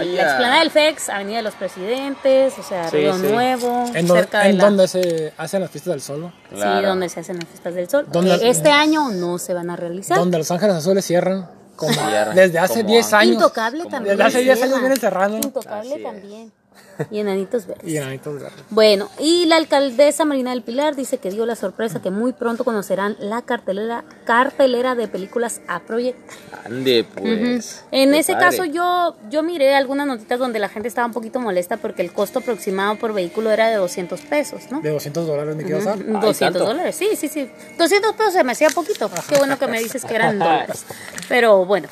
En 0.00 0.14
la 0.16 0.22
explanada 0.24 0.58
del 0.60 0.70
FEX, 0.70 1.08
Avenida 1.08 1.36
de 1.38 1.42
los 1.42 1.54
Presidentes, 1.54 2.52
o 2.58 2.62
sea, 2.62 2.90
Sí, 2.90 2.96
Río 2.98 3.14
sí. 3.16 3.22
Nuevo, 3.22 3.86
En, 3.94 4.06
cerca 4.06 4.40
de 4.40 4.50
en 4.50 4.58
la- 4.58 4.64
donde 4.64 4.88
se 4.88 5.32
hacen 5.38 5.60
las 5.62 5.70
fiestas 5.70 5.92
del 5.92 6.02
sol. 6.02 6.32
Sí, 6.50 6.56
Claro. 6.56 6.88
donde 6.88 7.08
se 7.08 7.20
hacen 7.20 7.36
las 7.38 7.46
fiestas 7.48 7.74
del 7.74 7.88
sol. 7.88 8.06
¿Dónde- 8.10 8.34
Eh, 8.34 8.48
este 8.50 8.70
año 8.70 9.08
no 9.10 9.38
se 9.38 9.54
van 9.54 9.70
a 9.70 9.76
realizar. 9.76 10.18
Donde 10.18 10.36
los 10.38 10.50
ángeles 10.50 10.76
azules 10.76 11.04
cierran. 11.04 11.48
Como 11.76 11.92
desde 12.34 12.58
hace 12.58 12.80
como 12.80 12.88
10 12.88 13.12
años. 13.12 13.34
Intocable 13.34 13.84
también. 13.86 14.16
Desde 14.16 14.28
hace 14.28 14.40
10 14.42 14.62
años 14.62 14.80
vienen 14.80 14.98
cerrando. 14.98 15.36
Intocable 15.36 15.98
también. 15.98 16.52
Y 17.10 17.18
enanitos 17.18 17.66
verdes. 17.66 17.88
Y 17.88 17.96
enanitos 17.96 18.34
verdes. 18.34 18.64
Bueno, 18.70 19.10
y 19.18 19.46
la 19.46 19.56
alcaldesa 19.56 20.24
Marina 20.24 20.50
del 20.50 20.62
Pilar 20.62 20.96
dice 20.96 21.18
que 21.18 21.30
dio 21.30 21.46
la 21.46 21.56
sorpresa 21.56 22.00
que 22.00 22.10
muy 22.10 22.32
pronto 22.32 22.64
conocerán 22.64 23.16
la 23.20 23.42
cartelera, 23.42 24.04
cartelera 24.24 24.94
de 24.94 25.08
películas 25.08 25.60
a 25.68 25.80
proyectar. 25.80 26.36
Ande, 26.64 27.04
pues. 27.04 27.84
En 27.90 28.14
ese 28.14 28.32
padre. 28.32 28.46
caso 28.46 28.64
yo, 28.64 29.16
yo 29.30 29.42
miré 29.42 29.74
algunas 29.74 30.06
notitas 30.06 30.38
donde 30.38 30.58
la 30.58 30.68
gente 30.68 30.88
estaba 30.88 31.06
un 31.06 31.12
poquito 31.12 31.38
molesta 31.38 31.76
porque 31.76 32.02
el 32.02 32.12
costo 32.12 32.40
aproximado 32.40 32.96
por 32.98 33.12
vehículo 33.12 33.50
era 33.50 33.68
de 33.68 33.76
200 33.76 34.20
pesos, 34.22 34.62
¿no? 34.70 34.80
De 34.80 34.90
200 34.90 35.26
dólares 35.26 35.56
me 35.56 35.64
quiero 35.64 35.78
usar. 35.78 35.98
200 35.98 36.38
tanto. 36.38 36.64
dólares, 36.64 36.96
sí, 36.96 37.10
sí, 37.16 37.28
sí. 37.28 37.50
200 37.78 38.14
pesos 38.14 38.32
se 38.32 38.44
me 38.44 38.52
hacía 38.52 38.70
poquito. 38.70 39.10
Qué 39.28 39.36
bueno 39.38 39.58
que 39.58 39.66
me 39.66 39.78
dices 39.78 40.04
que 40.04 40.14
eran 40.14 40.38
dólares. 40.38 40.84
Pero 41.28 41.64
bueno. 41.64 41.88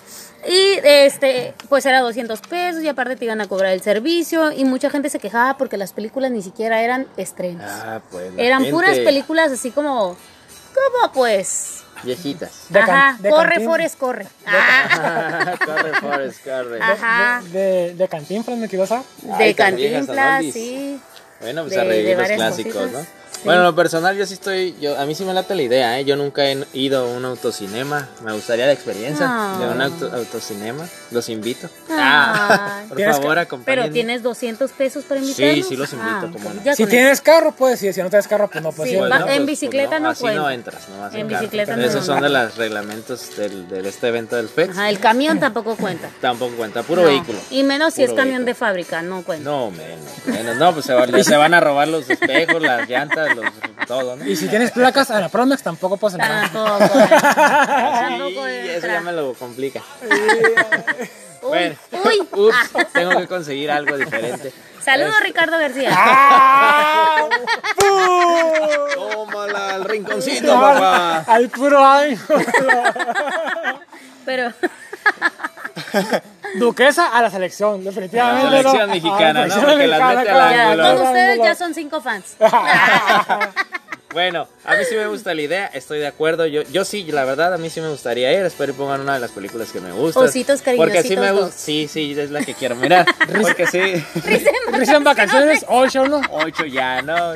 Y 0.46 0.78
este, 0.84 1.54
pues 1.68 1.86
era 1.86 2.00
200 2.00 2.40
pesos 2.42 2.82
y 2.82 2.88
aparte 2.88 3.16
te 3.16 3.24
iban 3.24 3.40
a 3.40 3.46
cobrar 3.48 3.72
el 3.72 3.80
servicio 3.82 4.52
y 4.52 4.64
mucha 4.64 4.90
gente 4.90 5.08
se 5.10 5.18
quejaba 5.18 5.56
porque 5.56 5.76
las 5.76 5.92
películas 5.92 6.30
ni 6.30 6.42
siquiera 6.42 6.82
eran 6.82 7.06
estrenos. 7.16 7.64
Ah, 7.66 8.00
pues. 8.10 8.30
eran 8.36 8.62
gente 8.62 8.70
puras 8.70 8.98
películas 8.98 9.52
así 9.52 9.70
como, 9.70 10.16
como 10.74 11.12
pues, 11.12 11.82
Viejitas. 12.02 12.66
De 12.68 12.78
ajá, 12.80 13.16
de 13.20 13.30
corre 13.30 13.48
cantina. 13.50 13.70
Forrest, 13.70 13.98
corre. 13.98 14.26
Ah, 14.46 15.54
corre, 15.64 15.94
Forrest, 16.00 16.44
corre. 16.44 16.82
Ajá, 16.82 17.42
De, 17.50 17.94
de 17.94 18.08
Cantinflas 18.08 18.58
me. 18.58 19.04
Ay, 19.32 19.48
de 19.48 19.54
Cantinflas, 19.54 20.44
sí. 20.52 21.00
Bueno, 21.40 21.62
pues 21.62 21.74
de- 21.74 21.80
a 21.80 21.84
revivir 21.84 22.18
los 22.18 22.28
clásicos, 22.28 22.74
cositas. 22.74 22.92
¿no? 23.02 23.23
Bueno, 23.44 23.60
en 23.60 23.66
lo 23.66 23.74
personal 23.74 24.16
yo 24.16 24.24
sí 24.26 24.34
estoy, 24.34 24.74
yo 24.80 24.98
a 24.98 25.04
mí 25.06 25.14
sí 25.14 25.24
me 25.24 25.34
late 25.34 25.54
la 25.54 25.62
idea, 25.62 25.98
¿eh? 25.98 26.04
Yo 26.04 26.16
nunca 26.16 26.44
he 26.50 26.66
ido 26.72 27.00
a 27.00 27.08
un 27.16 27.24
autocinema, 27.24 28.08
me 28.24 28.32
gustaría 28.32 28.66
la 28.66 28.72
experiencia 28.72 29.26
Ah. 29.28 29.58
de 29.60 29.66
un 29.68 29.82
auto- 29.82 30.10
autocinema, 30.14 30.86
los 31.10 31.28
invito. 31.28 31.68
Ay. 31.90 31.96
Ah, 31.98 32.82
por 32.88 33.00
favor, 33.00 33.38
acompáñenme. 33.38 33.82
Pero 33.82 33.92
tienes 33.92 34.22
200 34.22 34.70
pesos 34.72 35.04
para 35.04 35.20
invitarnos. 35.20 35.54
Sí, 35.56 35.62
sí 35.62 35.76
los 35.76 35.92
invito, 35.92 36.10
Ah, 36.10 36.28
cómo 36.32 36.50
no. 36.54 36.74
Si 36.74 36.86
tienes 36.86 37.20
carro, 37.20 37.52
puedes 37.52 37.82
ir. 37.82 37.92
Si 37.92 38.02
no 38.02 38.08
tienes 38.10 38.26
carro, 38.28 38.48
pues 38.48 38.62
no 38.64 38.72
puedes 38.72 38.90
Sí, 38.92 38.96
ir. 38.98 39.06
Pues 39.06 39.10
no, 39.20 39.26
en 39.28 39.34
pues- 39.36 39.46
bicicleta 39.46 39.90
pues 39.90 40.00
no 40.02 40.08
así 40.10 40.20
cuenta. 40.22 40.40
no 40.42 40.50
entras, 40.50 40.88
no 40.88 41.00
vas 41.00 41.14
En 41.14 41.28
carro. 41.28 41.40
bicicleta 41.40 41.76
no 41.76 41.84
Esos 41.84 42.06
son 42.06 42.20
de 42.22 42.28
los 42.30 42.56
reglamentos 42.56 43.36
del, 43.36 43.68
de 43.68 43.88
este 43.88 44.08
evento 44.08 44.36
del 44.36 44.48
FEX. 44.48 44.70
Ajá, 44.70 44.88
el 44.88 44.98
camión 44.98 45.38
tampoco 45.38 45.76
cuenta. 45.76 46.08
Tampoco 46.20 46.56
cuenta, 46.56 46.82
puro 46.82 47.02
No. 47.02 47.08
vehículo. 47.08 47.38
Y 47.50 47.62
menos 47.62 47.94
si 47.94 48.02
es 48.04 48.08
camión 48.10 48.44
vehículo. 48.44 48.44
de 48.46 48.54
fábrica, 48.54 49.02
no 49.02 49.22
cuenta. 49.22 49.50
No, 49.50 49.70
menos, 49.70 49.98
menos. 50.26 50.56
No, 50.56 50.72
pues 50.72 50.86
se, 50.86 50.94
va- 50.94 51.06
se 51.22 51.36
van 51.36 51.52
a 51.54 51.60
robar 51.60 51.88
los 51.88 52.08
espejos, 52.08 52.60
las 52.62 52.88
llantas, 52.88 53.33
los, 53.34 53.44
todo, 53.86 54.16
¿no? 54.16 54.24
Y 54.26 54.36
si 54.36 54.48
tienes 54.48 54.70
placas 54.70 55.10
a 55.10 55.20
la 55.20 55.28
Promex, 55.28 55.62
tampoco 55.62 55.96
puedes 55.96 56.14
entrar. 56.14 56.50
Tampoco. 56.50 56.98
Ah, 57.10 58.06
Sí, 58.08 58.18
Tampoco 58.18 58.46
eso 58.46 58.74
entra. 58.74 58.92
ya 58.94 59.00
me 59.00 59.12
lo 59.12 59.34
complica. 59.34 59.82
Uy, 61.42 61.48
Bueno. 61.50 61.76
uy. 62.04 62.28
Ups, 62.32 62.56
tengo 62.94 63.18
que 63.18 63.26
conseguir 63.26 63.70
algo 63.70 63.96
diferente. 63.98 64.52
Saludos, 64.82 65.20
Ricardo 65.22 65.58
García. 65.58 65.90
¡Ah! 65.92 67.18
Tómala 68.94 69.74
al 69.74 69.84
rinconcito, 69.84 70.52
papá. 70.54 71.18
Al 71.26 71.48
puro 71.50 71.84
año. 71.84 72.18
Pero 74.24 74.52
Duquesa 76.58 77.16
a 77.16 77.22
la 77.22 77.30
selección, 77.30 77.84
definitivamente. 77.84 78.46
A 78.46 78.50
la 78.50 78.56
selección 78.58 78.88
¿no? 78.88 78.94
mexicana, 78.94 79.42
A 79.42 79.46
¿no? 79.46 79.54
Porque 79.54 79.86
las 79.86 80.00
mexicana, 80.00 80.14
mete 80.20 80.30
claro. 80.30 80.44
al 80.44 80.80
ángulo. 80.80 80.96
con 80.98 81.06
ustedes 81.06 81.38
ya 81.38 81.54
son 81.54 81.74
cinco 81.74 82.00
fans. 82.00 82.36
Bueno, 84.14 84.46
a 84.64 84.76
mí 84.76 84.84
sí 84.88 84.94
me 84.94 85.08
gusta 85.08 85.34
la 85.34 85.42
idea, 85.42 85.66
estoy 85.74 85.98
de 85.98 86.06
acuerdo. 86.06 86.46
Yo, 86.46 86.62
yo 86.62 86.84
sí, 86.84 87.02
la 87.10 87.24
verdad, 87.24 87.52
a 87.52 87.58
mí 87.58 87.68
sí 87.68 87.80
me 87.80 87.88
gustaría 87.88 88.32
ir. 88.32 88.46
Espero 88.46 88.70
y 88.70 88.76
pongan 88.76 89.00
una 89.00 89.14
de 89.14 89.18
las 89.20 89.32
películas 89.32 89.72
que 89.72 89.80
me 89.80 89.90
gustan. 89.90 90.22
Ositos 90.22 90.62
Porque 90.76 91.02
sí 91.02 91.16
me 91.16 91.32
gusta. 91.32 91.50
Sí, 91.50 91.88
sí, 91.88 92.14
es 92.16 92.30
la 92.30 92.44
que 92.44 92.54
quiero 92.54 92.76
mirar. 92.76 93.06
Porque 93.42 93.66
sí. 93.66 93.80
Risa 94.70 94.96
en 94.96 95.02
vacaciones, 95.02 95.66
ocho, 95.68 96.06
¿no? 96.06 96.20
Ocho 96.30 96.64
ya, 96.64 97.02
¿no? 97.02 97.34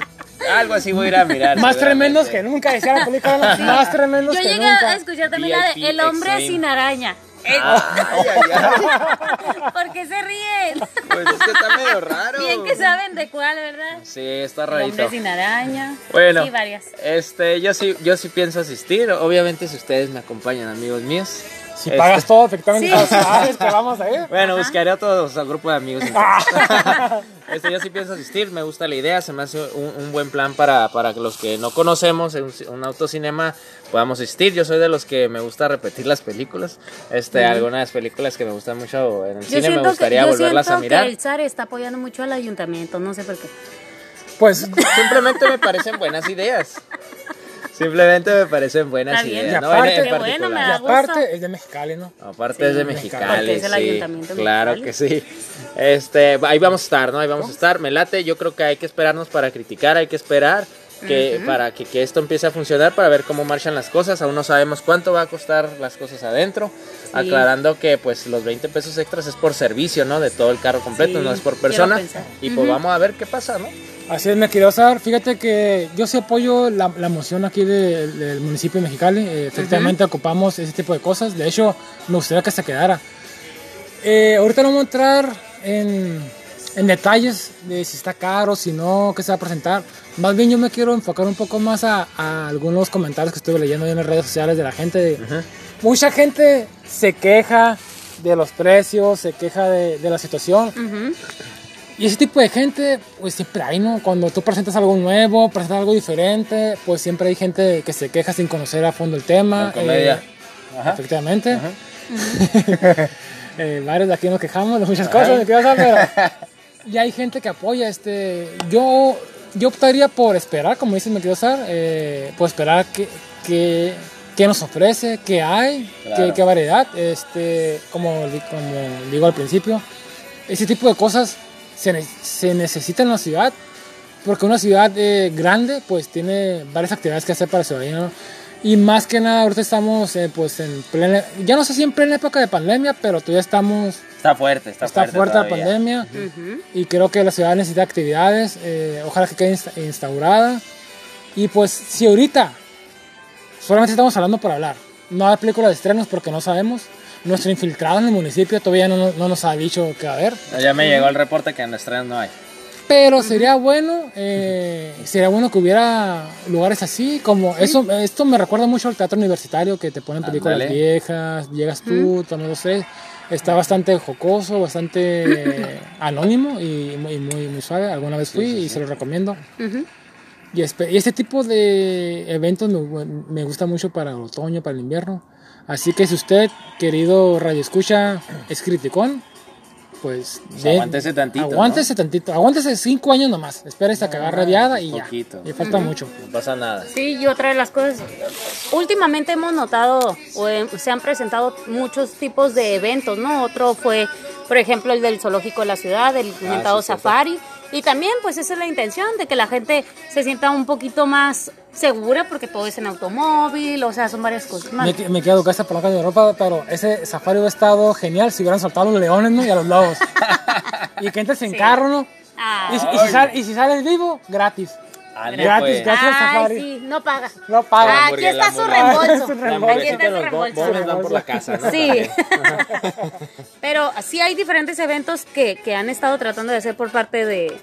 Algo 0.56 0.74
así 0.74 0.92
voy 0.92 1.06
a 1.06 1.08
ir 1.08 1.16
a 1.16 1.24
mirar. 1.24 1.58
Más 1.58 1.76
tremendos 1.76 2.28
que 2.28 2.44
nunca, 2.44 2.72
decía 2.72 2.96
la 2.96 3.04
película. 3.06 3.56
Más 3.58 3.90
tremendos 3.90 4.36
Yo 4.36 4.40
que 4.40 4.48
llegué 4.48 4.64
a 4.64 4.72
nunca. 4.74 4.94
escuchar 4.94 5.30
también 5.30 5.58
la 5.58 5.74
de 5.74 5.90
El 5.90 5.98
hombre 5.98 6.30
Extreme. 6.30 6.46
sin 6.46 6.64
araña. 6.64 7.16
Ay, 7.48 8.22
ay, 8.26 8.50
ay. 8.52 9.72
¿Por 9.72 9.92
qué 9.92 10.06
se 10.06 10.22
ríen? 10.22 10.78
Pues 11.08 11.26
es 11.26 11.38
que 11.44 11.50
está 11.50 11.76
medio 11.76 12.00
raro. 12.00 12.38
Bien 12.40 12.64
que 12.64 12.76
saben 12.76 13.14
de 13.14 13.28
cuál, 13.28 13.56
¿verdad? 13.56 13.98
Sí, 14.02 14.20
está 14.24 14.64
El 14.64 14.70
hombre 14.70 14.88
rarito. 14.88 15.10
sin 15.10 15.26
araña. 15.26 15.94
Bueno, 16.12 16.44
Sí, 16.44 16.50
varias. 16.50 16.84
este, 17.02 17.60
yo 17.60 17.74
sí, 17.74 17.96
yo 18.02 18.16
sí 18.16 18.28
pienso 18.28 18.60
asistir. 18.60 19.10
Obviamente, 19.12 19.68
si 19.68 19.76
ustedes 19.76 20.10
me 20.10 20.18
acompañan, 20.20 20.68
amigos 20.68 21.02
míos. 21.02 21.42
Si 21.78 21.90
Este, 21.90 21.96
pagas 21.98 22.24
todo, 22.24 22.46
efectivamente, 22.46 22.88
Sí. 22.88 23.06
sabes 23.08 23.56
que 23.56 23.64
vamos 23.64 24.00
a 24.00 24.10
ir. 24.10 24.26
Bueno, 24.28 24.56
buscaré 24.56 24.90
a 24.90 24.96
todos, 24.96 25.36
al 25.36 25.46
grupo 25.46 25.70
de 25.70 25.76
amigos. 25.76 26.02
este, 27.52 27.70
yo 27.70 27.78
sí 27.80 27.90
pienso 27.90 28.14
asistir, 28.14 28.50
me 28.50 28.62
gusta 28.62 28.88
la 28.88 28.96
idea, 28.96 29.22
se 29.22 29.32
me 29.32 29.44
hace 29.44 29.60
un, 29.74 29.92
un 29.96 30.10
buen 30.12 30.30
plan 30.30 30.54
para, 30.54 30.88
para 30.88 31.14
que 31.14 31.20
los 31.20 31.36
que 31.38 31.56
no 31.58 31.70
conocemos 31.70 32.34
un, 32.34 32.52
un 32.68 32.84
autocinema 32.84 33.54
podamos 33.92 34.18
asistir. 34.18 34.54
Yo 34.54 34.64
soy 34.64 34.78
de 34.78 34.88
los 34.88 35.04
que 35.04 35.28
me 35.28 35.38
gusta 35.40 35.68
repetir 35.68 36.06
las 36.06 36.20
películas. 36.20 36.78
Este, 37.10 37.44
algunas 37.44 37.90
películas 37.92 38.36
que 38.36 38.44
me 38.44 38.50
gustan 38.50 38.76
mucho 38.78 39.24
en 39.26 39.36
el 39.38 39.42
Yo 39.44 39.48
cine 39.48 39.60
me 39.60 39.66
siento, 39.68 39.82
que, 39.82 39.88
gustaría 39.90 40.22
yo 40.22 40.28
volverlas 40.28 40.66
siento 40.66 40.78
a 40.78 40.80
mirar. 40.82 41.04
que 41.04 41.10
el 41.12 41.20
SAR 41.20 41.40
está 41.40 41.62
apoyando 41.64 41.98
mucho 41.98 42.22
al 42.24 42.32
ayuntamiento, 42.32 42.98
no 42.98 43.14
sé 43.14 43.22
por 43.24 43.36
qué. 43.36 43.48
Pues, 44.38 44.68
Simplemente 44.94 45.48
me 45.48 45.58
parecen 45.58 45.98
buenas 45.98 46.28
ideas. 46.28 46.80
Simplemente 47.72 48.34
me 48.34 48.46
parecen 48.46 48.90
buenas 48.90 49.22
bien. 49.24 49.46
ideas. 49.46 49.58
Y 49.62 49.64
¿no? 49.64 49.70
En- 49.72 49.78
aparte- 49.78 49.96
en 49.96 50.02
Qué 50.04 50.08
bueno, 50.10 50.18
particular. 50.24 50.50
me 50.50 50.60
y 50.60 50.68
da 50.68 50.78
gusto. 50.78 50.92
aparte, 50.96 51.34
es 51.34 51.40
de 51.40 51.48
Mexicali, 51.48 51.96
¿no? 51.96 52.12
Aparte 52.20 52.68
es 52.70 52.74
de 52.76 52.84
Mexicali, 52.84 53.50
es 53.52 53.64
el 53.64 53.70
sí, 53.70 53.76
ayuntamiento 53.76 54.34
de 54.34 54.42
claro 54.42 54.70
Mexicali. 54.76 55.20
que 55.20 55.22
sí. 55.22 55.24
Este, 55.76 56.38
ahí 56.42 56.58
vamos 56.58 56.80
a 56.82 56.84
estar, 56.84 57.12
¿no? 57.12 57.18
Ahí 57.20 57.28
vamos 57.28 57.48
a 57.48 57.52
estar. 57.52 57.78
Me 57.78 57.90
late, 57.90 58.24
yo 58.24 58.36
creo 58.36 58.54
que 58.54 58.64
hay 58.64 58.76
que 58.76 58.86
esperarnos 58.86 59.28
para 59.28 59.50
criticar, 59.50 59.96
hay 59.96 60.06
que 60.08 60.16
esperar 60.16 60.66
que 61.06 61.40
para 61.46 61.70
que, 61.72 61.84
que 61.84 62.02
esto 62.02 62.18
empiece 62.18 62.48
a 62.48 62.50
funcionar 62.50 62.92
para 62.92 63.08
ver 63.08 63.22
cómo 63.22 63.44
marchan 63.44 63.72
las 63.76 63.88
cosas. 63.88 64.20
Aún 64.20 64.34
no 64.34 64.42
sabemos 64.42 64.82
cuánto 64.82 65.12
va 65.12 65.20
a 65.22 65.26
costar 65.26 65.68
las 65.80 65.96
cosas 65.96 66.24
adentro. 66.24 66.72
Aclarando 67.12 67.78
que 67.78 67.98
pues 67.98 68.26
los 68.26 68.42
20 68.42 68.68
pesos 68.68 68.98
extras 68.98 69.28
es 69.28 69.36
por 69.36 69.54
servicio, 69.54 70.04
¿no? 70.04 70.18
De 70.18 70.30
todo 70.30 70.50
el 70.50 70.58
carro 70.58 70.80
completo, 70.80 71.18
Sí, 71.20 71.24
no 71.24 71.32
es 71.32 71.40
por 71.40 71.56
persona. 71.56 72.00
Y 72.42 72.50
pues 72.50 72.68
vamos 72.68 72.90
a 72.92 72.98
ver 72.98 73.12
qué 73.12 73.26
pasa, 73.26 73.58
¿no? 73.60 73.68
Así 74.08 74.30
es, 74.30 74.36
me 74.36 74.48
quiero 74.48 74.68
usar. 74.68 75.00
Fíjate 75.00 75.36
que 75.36 75.88
yo 75.96 76.06
sí 76.06 76.16
apoyo 76.16 76.70
la, 76.70 76.90
la 76.96 77.08
moción 77.10 77.44
aquí 77.44 77.64
de- 77.64 78.06
del 78.06 78.40
municipio 78.40 78.80
de 78.80 78.86
Mexicali. 78.86 79.20
Eh, 79.20 79.46
efectivamente, 79.48 80.02
ocupamos 80.04 80.58
ese 80.58 80.72
tipo 80.72 80.94
de 80.94 81.00
cosas. 81.00 81.36
De 81.36 81.46
hecho, 81.46 81.74
me 82.08 82.14
gustaría 82.16 82.42
que 82.42 82.50
se 82.50 82.62
quedara. 82.62 82.98
Eh, 84.02 84.36
ahorita 84.38 84.62
no 84.62 84.68
vamos 84.68 84.80
a 84.80 84.84
entrar 84.84 85.32
en, 85.62 86.20
en 86.76 86.86
detalles 86.86 87.50
de 87.68 87.84
si 87.84 87.96
está 87.98 88.14
caro, 88.14 88.56
si 88.56 88.72
no, 88.72 89.12
qué 89.14 89.22
se 89.22 89.30
va 89.32 89.36
a 89.36 89.38
presentar. 89.38 89.82
Más 90.16 90.34
bien, 90.34 90.48
yo 90.50 90.56
me 90.56 90.70
quiero 90.70 90.94
enfocar 90.94 91.26
un 91.26 91.34
poco 91.34 91.58
más 91.58 91.84
a, 91.84 92.08
a 92.16 92.48
algunos 92.48 92.88
comentarios 92.88 93.32
que 93.34 93.38
estuve 93.38 93.58
leyendo 93.58 93.86
en 93.86 93.96
las 93.96 94.06
redes 94.06 94.24
sociales 94.24 94.56
de 94.56 94.62
la 94.64 94.72
gente. 94.72 94.98
de- 94.98 95.18
Mucha 95.82 96.10
gente 96.10 96.66
se 96.88 97.12
queja 97.12 97.76
de 98.22 98.34
los 98.34 98.50
precios, 98.52 99.20
se 99.20 99.32
queja 99.34 99.68
de, 99.68 99.98
de 99.98 100.10
la 100.10 100.18
situación. 100.18 100.68
Ujú. 100.68 101.14
Y 101.98 102.06
ese 102.06 102.16
tipo 102.16 102.38
de 102.40 102.48
gente, 102.48 103.00
pues 103.20 103.34
siempre 103.34 103.60
hay, 103.62 103.80
¿no? 103.80 104.00
Cuando 104.02 104.30
tú 104.30 104.40
presentas 104.40 104.76
algo 104.76 104.96
nuevo, 104.96 105.48
presentas 105.48 105.78
algo 105.78 105.92
diferente, 105.94 106.78
pues 106.86 107.02
siempre 107.02 107.28
hay 107.28 107.34
gente 107.34 107.82
que 107.84 107.92
se 107.92 108.08
queja 108.08 108.32
sin 108.32 108.46
conocer 108.46 108.84
a 108.84 108.92
fondo 108.92 109.16
el 109.16 109.24
tema. 109.24 109.72
Eh, 109.76 110.16
Ajá. 110.78 110.92
efectivamente. 110.92 111.58
Eh, 113.60 113.82
varios 113.84 114.06
de 114.06 114.14
aquí 114.14 114.28
nos 114.28 114.38
quejamos 114.38 114.78
de 114.78 114.86
muchas 114.86 115.08
cosas, 115.08 115.44
¿qué 115.44 115.52
pasa? 115.52 115.74
pero 115.74 116.30
y 116.86 116.96
hay 116.96 117.10
gente 117.10 117.40
que 117.40 117.48
apoya. 117.48 117.88
este 117.88 118.46
Yo 118.70 119.18
yo 119.54 119.66
optaría 119.66 120.06
por 120.06 120.36
esperar, 120.36 120.76
como 120.76 120.94
dices, 120.94 121.12
me 121.12 121.18
quiero 121.18 121.32
usar, 121.32 121.64
eh, 121.66 122.32
por 122.38 122.46
esperar 122.46 122.86
que, 122.86 123.08
que, 123.44 123.94
qué 124.36 124.46
nos 124.46 124.62
ofrece, 124.62 125.18
qué 125.24 125.42
hay, 125.42 125.90
Claro. 126.04 126.26
qué, 126.26 126.32
qué 126.34 126.42
variedad. 126.44 126.86
Este, 126.96 127.80
como, 127.90 128.10
como 128.48 129.10
digo 129.10 129.26
al 129.26 129.34
principio, 129.34 129.82
ese 130.48 130.64
tipo 130.64 130.88
de 130.88 130.94
cosas 130.94 131.36
se, 131.78 131.92
ne- 131.92 132.06
se 132.22 132.54
necesita 132.54 133.02
en 133.02 133.10
la 133.10 133.18
ciudad 133.18 133.52
porque 134.24 134.46
una 134.46 134.58
ciudad 134.58 134.90
eh, 134.96 135.32
grande 135.34 135.80
pues 135.86 136.08
tiene 136.08 136.64
varias 136.72 136.92
actividades 136.92 137.24
que 137.24 137.32
hacer 137.32 137.48
para 137.48 137.60
el 137.60 137.66
ciudadano 137.66 138.06
¿no? 138.06 138.10
y 138.62 138.76
más 138.76 139.06
que 139.06 139.20
nada 139.20 139.42
ahorita 139.42 139.60
estamos 139.60 140.16
eh, 140.16 140.28
pues 140.34 140.58
en 140.60 140.82
plena 140.90 141.24
ya 141.44 141.54
no 141.54 141.64
sé 141.64 141.72
si 141.74 141.82
en 141.84 141.92
plena 141.92 142.16
época 142.16 142.40
de 142.40 142.48
pandemia 142.48 142.92
pero 142.94 143.20
todavía 143.20 143.40
estamos 143.40 143.96
Está 144.16 144.34
fuerte, 144.34 144.70
está, 144.70 144.86
está 144.86 145.06
fuerte 145.06 145.36
la 145.36 145.44
todavía. 145.46 145.64
pandemia 145.64 146.06
Ujú. 146.12 146.60
y 146.74 146.84
creo 146.86 147.08
que 147.08 147.22
la 147.22 147.30
ciudad 147.30 147.54
necesita 147.54 147.82
actividades 147.82 148.58
eh, 148.64 149.00
ojalá 149.06 149.28
que 149.28 149.36
quede 149.36 149.52
insta- 149.54 149.72
instaurada 149.76 150.60
y 151.36 151.46
pues 151.46 151.70
si 151.70 152.06
ahorita 152.06 152.50
solamente 153.64 153.92
estamos 153.92 154.16
hablando 154.16 154.38
por 154.38 154.50
hablar 154.50 154.74
no 155.10 155.28
hay 155.28 155.36
películas 155.36 155.70
de 155.70 155.74
estrenos 155.74 156.06
porque 156.08 156.30
no 156.32 156.40
sabemos 156.40 156.82
nuestro 157.24 157.50
infiltrado 157.50 157.98
en 157.98 158.06
el 158.06 158.12
municipio 158.12 158.60
todavía 158.60 158.88
no, 158.88 159.12
no 159.12 159.28
nos 159.28 159.44
ha 159.44 159.52
dicho 159.56 159.94
que 159.98 160.06
va 160.06 160.14
a 160.14 160.16
haber 160.16 160.34
Ya 160.60 160.72
me 160.74 160.88
llegó 160.88 161.08
el 161.08 161.14
reporte 161.14 161.52
que 161.54 161.62
en 161.62 161.70
las 161.70 161.80
estrenos 161.82 162.06
no 162.06 162.18
hay. 162.18 162.28
pero 162.86 163.22
sería 163.22 163.54
bueno, 163.56 164.10
eh, 164.16 164.94
sería 165.04 165.28
bueno 165.28 165.50
que 165.50 165.58
hubiera 165.58 166.26
lugares 166.48 166.82
así, 166.82 167.20
como 167.22 167.54
eso, 167.58 167.84
esto 167.92 168.24
me 168.24 168.38
recuerda 168.38 168.66
mucho 168.66 168.88
al 168.88 168.96
teatro 168.96 169.18
universitario 169.18 169.76
que 169.78 169.90
te 169.90 170.00
ponen 170.00 170.22
películas 170.22 170.54
Ándale. 170.54 170.72
viejas, 170.74 171.50
llegas 171.50 171.82
tú, 171.82 172.24
también 172.26 172.48
lo 172.50 172.56
sé, 172.56 172.86
está 173.30 173.52
bastante 173.54 173.98
jocoso, 173.98 174.60
bastante 174.60 175.78
anónimo 176.00 176.58
y 176.60 176.96
muy, 176.96 177.18
muy, 177.18 177.48
muy 177.48 177.60
suave, 177.60 177.92
alguna 177.92 178.16
vez 178.16 178.30
fui 178.30 178.46
y 178.46 178.68
se 178.70 178.80
lo 178.80 178.86
recomiendo. 178.86 179.36
Y, 180.54 180.62
espe- 180.62 180.90
y 180.90 180.96
este 180.96 181.12
tipo 181.12 181.44
de 181.44 182.32
eventos 182.32 182.70
me, 182.70 183.04
me 183.04 183.44
gusta 183.44 183.66
mucho 183.66 183.90
para 183.90 184.12
el 184.12 184.16
otoño, 184.16 184.62
para 184.62 184.74
el 184.74 184.80
invierno. 184.80 185.22
Así 185.68 185.92
que 185.92 186.06
si 186.06 186.14
usted, 186.16 186.50
querido 186.80 187.38
Radio 187.38 187.60
Escucha, 187.60 188.20
es 188.48 188.62
criticón, 188.62 189.22
pues... 190.02 190.40
de- 190.62 190.70
aguántese 190.72 191.12
tantito, 191.12 191.44
Aguántese 191.44 191.94
tantito. 191.94 192.32
Aguántese 192.32 192.74
cinco 192.76 193.12
años 193.12 193.28
nomás. 193.28 193.64
Espera 193.66 193.92
hasta 193.92 194.08
que 194.08 194.16
haga 194.16 194.30
radiada 194.30 194.80
y 194.80 194.90
ya. 194.92 195.04
poquito. 195.04 195.42
Y 195.44 195.52
falta 195.52 195.78
mucho. 195.78 196.08
No 196.24 196.32
pasa 196.32 196.56
nada. 196.56 196.84
Sí, 196.86 197.18
y 197.20 197.26
otra 197.26 197.50
de 197.50 197.54
las 197.56 197.70
cosas, 197.70 197.98
últimamente 198.72 199.32
hemos 199.32 199.52
notado, 199.52 200.16
o 200.36 200.48
eh, 200.48 200.66
se 200.78 200.90
han 200.90 201.00
presentado 201.00 201.54
muchos 201.66 202.12
tipos 202.12 202.54
de 202.54 202.76
eventos, 202.76 203.18
¿no? 203.18 203.42
Otro 203.42 203.74
fue, 203.74 204.06
por 204.46 204.56
ejemplo, 204.56 204.92
el 204.92 205.02
del 205.02 205.20
zoológico 205.20 205.60
de 205.60 205.66
la 205.66 205.76
ciudad, 205.76 206.16
el 206.16 206.32
comentado 206.32 206.80
sí, 206.80 206.86
cierto. 206.86 207.02
safari, 207.02 207.38
y 207.72 207.82
también, 207.82 208.12
pues 208.22 208.38
esa 208.38 208.52
es 208.54 208.58
la 208.58 208.66
intención, 208.66 209.06
de 209.18 209.26
que 209.26 209.36
la 209.36 209.46
gente 209.46 209.84
se 210.10 210.22
sienta 210.22 210.50
un 210.50 210.66
poquito 210.66 211.06
más 211.06 211.50
segura, 211.72 212.26
porque 212.28 212.46
todo 212.48 212.66
es 212.66 212.76
en 212.78 212.86
automóvil, 212.86 213.82
o 213.84 213.92
sea, 213.92 214.08
son 214.08 214.22
varias 214.22 214.46
cosas 214.46 214.72
más. 214.72 214.86
Me, 214.98 215.08
me 215.08 215.22
quedo 215.22 215.44
casi 215.44 215.62
por 215.64 215.76
la 215.76 215.82
calle 215.82 215.94
de 215.94 216.00
Europa, 216.00 216.34
pero 216.36 216.64
ese 216.68 217.06
safari 217.06 217.38
hubiera 217.38 217.48
estado 217.48 217.92
genial 217.94 218.32
si 218.32 218.42
hubieran 218.42 218.58
soltado 218.60 218.88
a 218.88 218.92
los 218.92 219.00
leones 219.00 219.30
¿no? 219.32 219.44
y 219.44 219.50
a 219.50 219.54
los 219.54 219.66
lobos. 219.66 219.98
y 221.00 221.10
que 221.10 221.20
entres 221.20 221.40
en 221.42 221.50
Sí. 221.52 221.56
carro, 221.56 221.88
¿no? 221.88 222.06
Ah, 222.36 222.70
Y, 222.72 222.78
si- 222.78 222.86
y 222.86 222.98
si 222.98 223.08
sal- 223.12 223.30
y 223.34 223.44
si 223.44 223.54
sales 223.54 223.84
vivo, 223.84 224.20
gratis. 224.28 224.70
Ande, 225.20 225.42
Gratis, 225.44 225.80
pues. 225.82 225.98
Ay, 226.00 226.12
safari. 226.12 226.60
sí, 226.60 226.80
no 226.84 227.02
paga. 227.02 227.30
No 227.48 227.62
paga. 227.64 227.92
Ah, 227.92 228.06
aquí 228.12 228.24
está 228.26 228.52
su 228.52 228.64
reembolso. 228.64 229.26
Su 229.26 229.34
La 229.34 229.40
reembolso. 229.48 229.78
Aquí 229.78 229.88
está 229.88 230.06
su 230.06 230.12
reembolso. 230.14 230.54
bonos 230.60 230.86
van 230.86 231.00
por 231.02 231.12
la 231.12 231.22
casa, 231.22 231.56
¿no? 231.56 231.70
Sí. 231.70 231.90
Pero 233.60 233.92
sí 234.02 234.20
hay 234.20 234.34
diferentes 234.34 234.78
eventos 234.78 235.24
que, 235.24 235.56
que 235.56 235.74
han 235.74 235.90
estado 235.90 236.16
tratando 236.18 236.52
de 236.52 236.58
hacer 236.58 236.76
por 236.76 236.90
parte 236.90 237.24
de, 237.24 237.56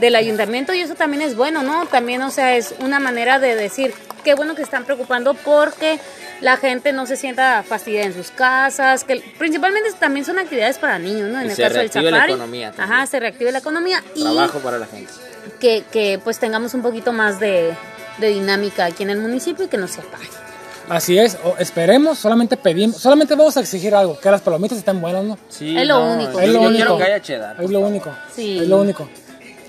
del 0.00 0.16
ayuntamiento 0.16 0.74
y 0.74 0.80
eso 0.80 0.94
también 0.94 1.22
es 1.22 1.36
bueno, 1.36 1.62
¿no? 1.62 1.86
También, 1.86 2.22
o 2.22 2.30
sea, 2.30 2.56
es 2.56 2.74
una 2.80 3.00
manera 3.00 3.38
de 3.38 3.54
decir, 3.56 3.94
qué 4.24 4.34
bueno 4.34 4.54
que 4.54 4.62
están 4.62 4.84
preocupando 4.84 5.34
porque 5.34 5.98
la 6.40 6.56
gente 6.56 6.92
no 6.92 7.06
se 7.06 7.16
sienta 7.16 7.62
fastidiada 7.62 8.06
en 8.06 8.14
sus 8.14 8.30
casas, 8.30 9.04
que 9.04 9.16
principalmente 9.38 9.90
también 9.98 10.24
son 10.24 10.38
actividades 10.38 10.78
para 10.78 10.98
niños, 10.98 11.30
¿no? 11.30 11.40
En 11.40 11.46
Y 11.46 11.50
el 11.50 11.56
se 11.56 11.62
caso 11.62 11.74
del 11.74 11.80
reactive 11.82 12.10
la 12.10 12.16
safari. 12.18 12.32
economía 12.34 12.72
también. 12.72 12.92
Ajá, 12.92 13.06
se 13.06 13.20
reactive 13.20 13.52
la 13.52 13.58
economía 13.58 14.04
y 14.14 14.22
Trabajo 14.22 14.58
para 14.60 14.78
la 14.78 14.86
gente. 14.86 15.10
Que, 15.60 15.84
que 15.90 16.20
pues 16.22 16.38
tengamos 16.38 16.74
un 16.74 16.82
poquito 16.82 17.12
más 17.12 17.38
de, 17.40 17.74
de 18.18 18.28
dinámica 18.28 18.84
aquí 18.86 19.02
en 19.02 19.10
el 19.10 19.18
municipio 19.18 19.64
y 19.64 19.68
que 19.68 19.76
no 19.76 19.88
se 19.88 20.00
apague. 20.00 20.28
Así 20.88 21.18
es. 21.18 21.36
o 21.44 21.54
esperemos, 21.58 22.18
solamente 22.18 22.56
pedimos, 22.56 22.96
solamente 22.96 23.34
vamos 23.34 23.56
a 23.58 23.60
exigir 23.60 23.94
algo, 23.94 24.18
que 24.18 24.30
las 24.30 24.40
palomitas 24.40 24.78
estén 24.78 25.00
buenas, 25.00 25.22
¿no? 25.24 25.38
Sí, 25.50 25.76
Es 25.76 25.86
lo 25.86 26.02
único. 26.04 26.32
Yo, 26.32 26.40
Es 26.40 26.46
lo 26.48 26.52
yo 26.54 26.60
único. 26.68 26.76
quiero 26.76 26.96
que 26.98 27.04
haya 27.04 27.20
cheddar. 27.20 27.62
Es 27.62 27.70
lo 27.70 27.80
único. 27.80 28.10
Sí. 28.34 28.58
Es 28.60 28.68
lo 28.68 28.78
único. 28.80 29.08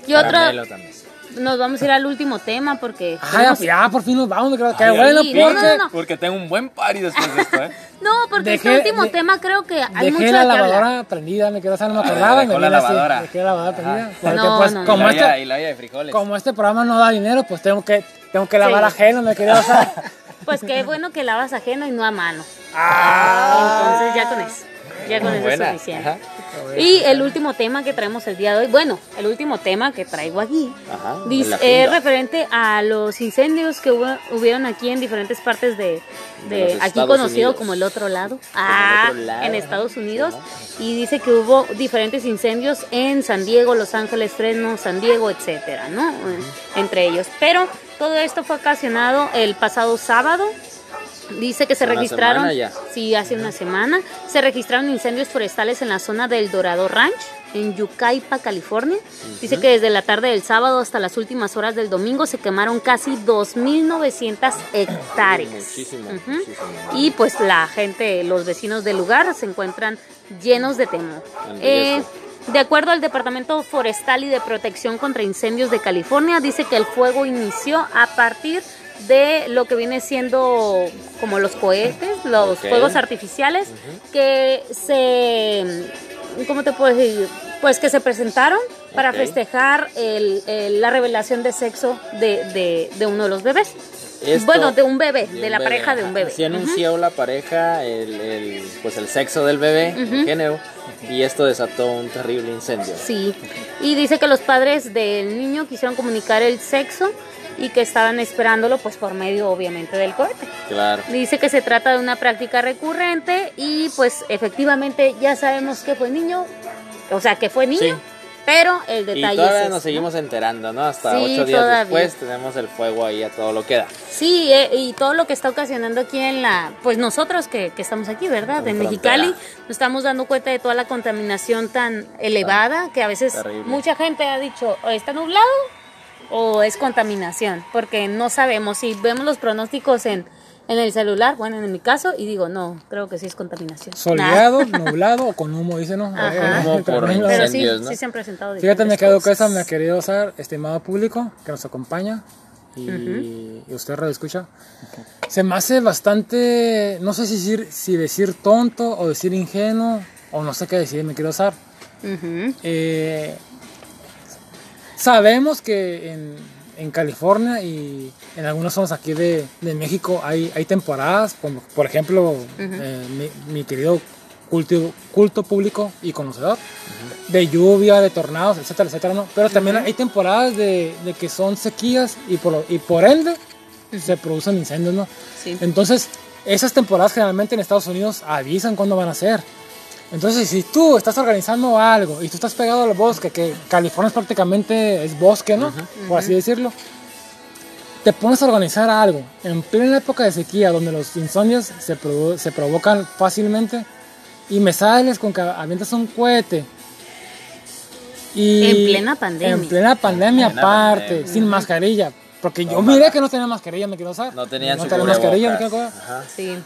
Y 0.06 0.14
otra, 0.14 0.52
también. 0.66 0.89
Nos 1.38 1.58
vamos 1.58 1.80
a 1.80 1.84
ir 1.84 1.90
al 1.90 2.06
último 2.06 2.38
tema 2.38 2.76
porque... 2.76 3.18
Ah, 3.20 3.26
ya, 3.32 3.38
tenemos- 3.38 3.58
ya, 3.60 3.88
por 3.90 4.02
fin 4.02 4.16
nos 4.16 4.28
vamos, 4.28 4.54
creo 4.56 4.76
que 4.76 4.84
Ay, 4.84 4.96
bueno, 4.96 5.22
sí, 5.22 5.32
porque 5.40 5.54
no, 5.54 5.76
no. 5.84 5.90
Porque 5.90 6.16
tengo 6.16 6.36
un 6.36 6.48
buen 6.48 6.68
party 6.68 7.00
después 7.00 7.34
de 7.34 7.42
esto, 7.42 7.62
¿eh? 7.62 7.70
No, 8.00 8.10
porque 8.30 8.52
Dejé- 8.52 8.54
este 8.54 8.76
último 8.78 9.02
de- 9.02 9.10
tema 9.10 9.38
creo 9.40 9.62
que 9.64 9.82
hay 9.82 10.10
mucho 10.10 10.24
dejé 10.24 10.24
de 10.26 10.32
la 10.32 10.44
lavadora 10.44 11.02
prendida, 11.04 11.50
me 11.50 11.60
quedó, 11.60 11.74
o 11.74 11.76
sea, 11.76 11.88
no 11.88 11.94
me 11.94 12.00
acordaba. 12.00 12.40
dejó 12.40 12.58
me 12.58 12.70
la 12.70 12.78
así, 12.78 12.86
lavadora. 12.86 13.20
Dejé 13.22 13.38
la 13.38 13.44
lavadora 13.44 13.76
prendida. 13.76 14.10
Porque 14.22 14.36
No, 14.36 14.58
pues, 14.58 14.72
no, 14.72 14.80
no. 14.80 14.86
como 14.86 15.06
y, 15.06 15.10
este, 15.10 15.24
olla, 15.24 15.38
y 15.38 15.44
la 15.44 15.54
olla 15.56 15.66
de 15.66 15.74
frijoles. 15.74 16.12
como 16.14 16.34
este 16.36 16.52
programa 16.54 16.84
no 16.86 16.98
da 16.98 17.10
dinero, 17.10 17.42
pues 17.44 17.60
tengo 17.60 17.84
que, 17.84 18.02
tengo 18.32 18.46
que 18.48 18.58
lavar 18.58 18.80
Sí. 18.90 18.94
ajeno, 19.02 19.22
me 19.22 19.34
quería 19.36 19.60
usar. 19.60 19.92
Pues 20.46 20.62
qué 20.62 20.82
bueno 20.84 21.10
que 21.10 21.22
lavas 21.22 21.52
ajeno 21.52 21.86
y 21.86 21.90
no 21.90 22.02
a 22.02 22.10
mano. 22.10 22.42
Ah. 22.74 23.92
Entonces 23.92 24.14
ya 24.22 24.28
con 24.30 24.40
eso. 24.40 24.64
Ya 25.08 25.20
con 25.20 25.28
Muy 25.28 25.36
eso 25.38 25.46
buena. 25.46 25.64
es 25.66 25.72
suficiente. 25.72 26.08
Ajá. 26.08 26.18
Y 26.78 27.02
el 27.04 27.22
último 27.22 27.54
tema 27.54 27.82
que 27.84 27.92
traemos 27.92 28.26
el 28.26 28.36
día 28.36 28.52
de 28.58 28.66
hoy, 28.66 28.70
bueno, 28.70 28.98
el 29.18 29.26
último 29.26 29.58
tema 29.58 29.92
que 29.92 30.04
traigo 30.04 30.40
aquí, 30.40 30.72
Ajá, 30.92 31.16
dice- 31.28 31.58
es 31.62 31.90
referente 31.90 32.46
a 32.50 32.82
los 32.82 33.20
incendios 33.20 33.80
que 33.80 33.90
hubo- 33.92 34.18
hubieron 34.30 34.66
aquí 34.66 34.88
en 34.90 35.00
diferentes 35.00 35.40
partes 35.40 35.76
de, 35.78 36.00
de 36.48 36.56
De 36.66 36.74
los 36.74 36.82
aquí 36.82 37.00
conocido 37.00 37.50
Unidos. 37.50 37.56
como 37.56 37.74
el 37.74 37.82
otro 37.82 38.08
lado, 38.08 38.34
el 38.36 38.40
ah, 38.54 39.06
otro 39.10 39.22
lado. 39.22 39.42
en 39.44 39.54
Estados 39.54 39.96
Unidos, 39.96 40.34
Sí, 40.76 40.84
y 40.84 40.96
dice 40.96 41.18
que 41.20 41.30
hubo 41.32 41.66
diferentes 41.76 42.24
incendios 42.24 42.86
en 42.90 43.22
San 43.22 43.44
Diego, 43.44 43.74
Los 43.74 43.94
Ángeles, 43.94 44.32
Fresno, 44.32 44.76
San 44.78 45.00
Diego, 45.00 45.30
etcétera, 45.30 45.88
¿no? 45.88 46.12
Entre 46.76 47.06
ellos. 47.06 47.26
Pero 47.38 47.66
todo 47.98 48.14
esto 48.14 48.44
fue 48.44 48.56
ocasionado 48.56 49.28
el 49.34 49.54
pasado 49.54 49.98
sábado. 49.98 50.44
Dice 51.38 51.66
que 51.66 51.74
se 51.74 51.84
una 51.84 51.94
registraron, 51.94 52.48
sí, 52.92 53.14
hace 53.14 53.34
una 53.34 53.52
semana, 53.52 54.00
se 54.28 54.40
registraron 54.40 54.88
incendios 54.88 55.28
forestales 55.28 55.82
en 55.82 55.88
la 55.88 55.98
zona 55.98 56.28
del 56.28 56.50
Dorado 56.50 56.88
Ranch, 56.88 57.14
en 57.54 57.76
Yucaipa, 57.76 58.38
California. 58.38 58.98
Dice 59.40 59.60
que 59.60 59.68
desde 59.68 59.90
la 59.90 60.02
tarde 60.02 60.30
del 60.30 60.42
sábado 60.42 60.78
hasta 60.78 60.98
las 60.98 61.16
últimas 61.16 61.56
horas 61.56 61.74
del 61.74 61.90
domingo 61.90 62.26
se 62.26 62.38
quemaron 62.38 62.80
casi 62.80 63.12
2.900 63.12 64.54
hectáreas. 64.72 65.52
Muchísimo, 65.52 66.10
muchísimo. 66.10 66.56
Y 66.94 67.10
pues 67.12 67.40
la 67.40 67.66
gente, 67.66 68.24
los 68.24 68.44
vecinos 68.44 68.84
del 68.84 68.96
lugar 68.96 69.34
se 69.34 69.46
encuentran 69.46 69.98
llenos 70.42 70.76
de 70.76 70.86
temor. 70.86 71.22
Eh, 71.60 72.02
de 72.46 72.58
acuerdo 72.58 72.90
al 72.90 73.00
Departamento 73.00 73.62
Forestal 73.62 74.24
y 74.24 74.28
de 74.28 74.40
Protección 74.40 74.98
contra 74.98 75.22
Incendios 75.22 75.70
de 75.70 75.78
California, 75.78 76.40
dice 76.40 76.64
que 76.64 76.76
el 76.76 76.84
fuego 76.84 77.26
inició 77.26 77.78
a 77.94 78.06
partir 78.16 78.62
de 78.62 78.79
lo 79.48 79.64
que 79.64 79.74
viene 79.74 80.00
siendo 80.00 80.86
como 81.20 81.38
los 81.38 81.52
cohetes, 81.52 82.24
los 82.24 82.58
Ok. 82.58 82.68
fuegos 82.68 82.96
artificiales 82.96 83.68
que 84.12 84.62
se, 84.70 86.44
¿cómo 86.46 86.62
te 86.62 86.72
puedo 86.72 86.94
decir? 86.94 87.28
Pues 87.60 87.78
que 87.78 87.90
se 87.90 88.00
presentaron 88.00 88.58
para 88.94 89.12
festejar 89.12 89.88
el- 89.96 90.42
el- 90.46 90.80
la 90.80 90.90
revelación 90.90 91.42
de 91.42 91.52
sexo 91.52 91.98
de, 92.20 92.44
de- 92.52 92.90
de 92.96 93.06
uno 93.06 93.24
de 93.24 93.30
los 93.30 93.42
bebés. 93.42 93.68
Esto- 94.24 94.44
bueno, 94.46 94.72
de 94.72 94.82
un 94.82 94.98
bebé, 94.98 95.26
de, 95.26 95.48
la 95.48 95.58
bebé, 95.58 95.70
pareja 95.70 95.96
de 95.96 96.04
un 96.04 96.12
bebé. 96.12 96.30
Ujú. 96.32 96.44
anunció 96.44 96.98
la 96.98 97.08
pareja 97.10 97.84
el, 97.84 98.20
el, 98.20 98.62
pues 98.82 98.98
el 98.98 99.08
sexo 99.08 99.46
del 99.46 99.56
bebé, 99.56 99.94
el 99.96 100.24
género, 100.26 100.58
y 101.08 101.22
esto 101.22 101.46
desató 101.46 101.90
un 101.90 102.08
terrible 102.10 102.50
incendio. 102.52 102.94
Sí, 103.02 103.34
y 103.80 103.94
dice 103.94 104.18
que 104.18 104.26
los 104.26 104.40
padres 104.40 104.92
del 104.92 105.38
niño 105.38 105.66
quisieron 105.66 105.94
comunicar 105.96 106.42
el 106.42 106.58
sexo 106.60 107.10
y 107.60 107.68
que 107.68 107.82
estaban 107.82 108.18
esperándolo 108.18 108.78
pues 108.78 108.96
por 108.96 109.14
medio 109.14 109.48
obviamente 109.50 109.96
del 109.96 110.14
cohete. 110.14 110.48
Claro. 110.68 111.02
Dice 111.08 111.38
que 111.38 111.48
se 111.48 111.62
trata 111.62 111.92
de 111.92 111.98
una 111.98 112.16
práctica 112.16 112.62
recurrente 112.62 113.52
y 113.56 113.88
pues 113.90 114.24
efectivamente 114.28 115.14
ya 115.20 115.36
sabemos 115.36 115.80
que 115.80 115.94
fue 115.94 116.10
niño, 116.10 116.46
o 117.12 117.20
sea 117.20 117.36
que 117.36 117.50
fue 117.50 117.66
niño, 117.66 117.96
Sí. 117.96 118.02
pero 118.46 118.80
el 118.88 119.02
Y 119.02 119.14
detalle 119.14 119.36
todavía 119.36 119.62
es 119.64 119.68
nos 119.68 119.78
ese, 119.78 119.88
seguimos 119.90 120.14
enterando, 120.14 120.72
¿no? 120.72 120.82
Hasta 120.84 121.12
Sí, 121.18 121.34
ocho 121.34 121.44
días 121.44 121.60
todavía. 121.60 121.98
después 122.00 122.14
tenemos 122.14 122.56
el 122.56 122.66
fuego 122.68 123.04
ahí 123.04 123.22
a 123.22 123.28
todo 123.28 123.52
lo 123.52 123.64
que 123.66 123.76
da. 123.76 123.86
Sí, 124.10 124.50
eh, 124.52 124.70
y 124.72 124.92
todo 124.94 125.12
lo 125.14 125.26
que 125.26 125.34
está 125.34 125.50
ocasionando 125.50 126.00
aquí 126.00 126.18
en 126.18 126.40
la, 126.42 126.72
pues 126.82 126.96
nosotros 126.98 127.46
que, 127.46 127.70
que 127.76 127.82
estamos 127.82 128.08
aquí, 128.08 128.26
¿verdad? 128.28 128.66
En 128.66 128.76
En 128.76 128.78
Mexicali, 128.78 129.26
nos 129.26 129.70
estamos 129.70 130.02
dando 130.04 130.24
cuenta 130.24 130.50
de 130.50 130.58
toda 130.58 130.74
la 130.74 130.86
contaminación 130.86 131.68
tan 131.68 132.06
elevada 132.18 132.90
que 132.94 133.02
a 133.02 133.06
veces 133.08 133.34
terrible. 133.34 133.64
mucha 133.64 133.94
gente 133.94 134.24
ha 134.24 134.38
dicho, 134.38 134.78
está 134.90 135.12
nublado 135.12 135.44
o 136.30 136.62
es 136.62 136.76
contaminación, 136.76 137.64
porque 137.72 138.08
no 138.08 138.30
sabemos 138.30 138.78
si 138.78 138.94
vemos 138.94 139.24
los 139.24 139.38
pronósticos 139.38 140.06
en, 140.06 140.24
en 140.68 140.78
el 140.78 140.92
celular, 140.92 141.36
bueno, 141.36 141.58
en 141.58 141.72
mi 141.72 141.80
caso, 141.80 142.12
y 142.16 142.26
digo, 142.26 142.48
no, 142.48 142.80
creo 142.88 143.08
que 143.08 143.18
sí 143.18 143.26
es 143.26 143.34
contaminación. 143.34 143.96
Soleado, 143.96 144.64
nublado 144.64 145.26
o 145.28 145.32
con 145.32 145.54
humo, 145.54 145.78
dice, 145.78 145.96
¿no? 145.96 146.06
Ajá. 146.06 146.62
Humo 146.64 146.82
por 146.84 147.06
Pero 147.06 147.48
sí, 147.48 147.58
incendios, 147.58 147.80
¿no? 147.82 147.88
sí 147.90 147.96
se 147.96 148.04
han 148.04 148.12
presentado 148.12 148.54
Fíjate, 148.56 148.84
me 148.84 148.96
quedo 148.96 149.18
esa 149.18 149.48
me 149.48 149.60
ha 149.60 149.64
querido 149.64 149.98
usar, 149.98 150.32
estimado 150.38 150.80
público, 150.80 151.32
que 151.44 151.52
nos 151.52 151.64
acompaña. 151.64 152.22
Y, 152.76 152.88
y 153.68 153.74
usted 153.74 153.96
radio 153.96 154.12
escucha. 154.12 154.46
Se 155.28 155.42
me 155.42 155.56
hace 155.56 155.80
bastante, 155.80 156.98
no 157.00 157.12
sé 157.12 157.26
si 157.26 157.34
decir, 157.34 157.68
si 157.70 157.96
decir 157.96 158.34
tonto 158.34 158.96
o 158.96 159.08
decir 159.08 159.34
ingenuo, 159.34 160.00
o 160.30 160.42
no 160.44 160.54
sé 160.54 160.68
qué 160.68 160.78
decir, 160.78 161.02
me 161.02 161.14
quiero 161.14 161.30
usar. 161.30 161.52
Ujú. 162.04 162.54
Eh, 162.62 163.36
sabemos 165.00 165.62
que 165.62 166.12
en, 166.12 166.36
en 166.76 166.90
California 166.90 167.62
y 167.62 168.12
en 168.36 168.44
algunas 168.44 168.74
zonas 168.74 168.92
aquí 168.92 169.14
de, 169.14 169.46
de 169.60 169.74
México 169.74 170.20
hay, 170.22 170.52
hay 170.54 170.64
temporadas, 170.66 171.34
como 171.40 171.60
por 171.74 171.86
ejemplo 171.86 172.34
eh, 172.58 173.06
mi, 173.16 173.52
mi 173.52 173.64
querido 173.64 174.00
culto, 174.50 174.92
culto 175.12 175.42
público 175.42 175.90
y 176.02 176.12
conocedor, 176.12 176.58
de 177.28 177.48
lluvia, 177.48 178.00
de 178.00 178.10
tornados, 178.10 178.58
etcétera, 178.58 178.88
etcétera, 178.88 179.14
¿no? 179.14 179.26
Pero 179.34 179.48
también 179.48 179.76
hay 179.76 179.94
temporadas 179.94 180.56
de, 180.56 180.94
de 181.04 181.14
que 181.14 181.28
son 181.28 181.56
sequías 181.56 182.16
y 182.28 182.36
por, 182.36 182.66
y 182.68 182.78
por 182.78 183.04
ende 183.04 183.34
se 183.98 184.16
producen 184.16 184.58
incendios, 184.58 184.94
¿no? 184.94 185.08
Sí. 185.42 185.56
Entonces, 185.60 186.08
esas 186.44 186.72
temporadas 186.72 187.12
generalmente 187.12 187.54
en 187.54 187.60
Estados 187.60 187.86
Unidos 187.86 188.22
avisan 188.26 188.76
cuándo 188.76 188.96
van 188.96 189.08
a 189.08 189.14
ser. 189.14 189.40
Entonces, 190.12 190.48
si 190.48 190.62
tú 190.64 190.96
estás 190.96 191.16
organizando 191.18 191.78
algo 191.78 192.20
y 192.22 192.28
tú 192.28 192.36
estás 192.36 192.54
pegado 192.54 192.82
al 192.82 192.94
bosque, 192.94 193.30
que 193.30 193.54
California 193.68 194.08
es 194.08 194.12
prácticamente 194.14 195.04
es 195.04 195.18
bosque, 195.18 195.56
¿no? 195.56 195.72
Por 196.08 196.18
así 196.18 196.34
decirlo. 196.34 196.72
Te 198.02 198.12
pones 198.14 198.42
a 198.42 198.46
organizar 198.46 198.88
algo 198.88 199.22
en 199.44 199.62
plena 199.62 199.98
época 199.98 200.24
de 200.24 200.32
sequía, 200.32 200.72
donde 200.72 200.90
los 200.90 201.14
incendios 201.16 201.66
se, 201.78 201.96
provo- 201.98 202.36
se 202.38 202.50
provocan 202.50 203.06
fácilmente, 203.06 203.84
y 204.48 204.58
me 204.58 204.72
sales 204.72 205.18
con 205.18 205.32
que 205.32 205.42
avientas 205.42 205.92
un 205.92 206.06
cohete. 206.06 206.64
Y 208.34 208.64
En 208.64 208.76
plena 208.86 209.16
pandemia. 209.16 209.54
En 209.54 209.68
plena 209.68 209.94
pandemia, 209.96 210.46
En 210.46 210.52
plena 210.52 210.68
aparte, 210.68 211.06
pandemia. 211.08 211.32
sin 211.32 211.46
mascarilla. 211.46 212.12
Porque 212.40 212.64
yo 212.64 212.80
miré 212.80 213.10
que 213.10 213.20
no 213.20 213.28
tenía 213.28 213.46
mascarilla, 213.46 213.86
me 213.86 213.96
quiero 213.96 214.12
usar. 214.12 214.34
No 214.34 214.46
tenían 214.46 214.78
no 214.78 214.84
tenía 214.86 215.04
mascarilla, 215.04 215.58
me. 215.58 215.66
Ajá. 215.66 216.24
Sí. 216.34 216.56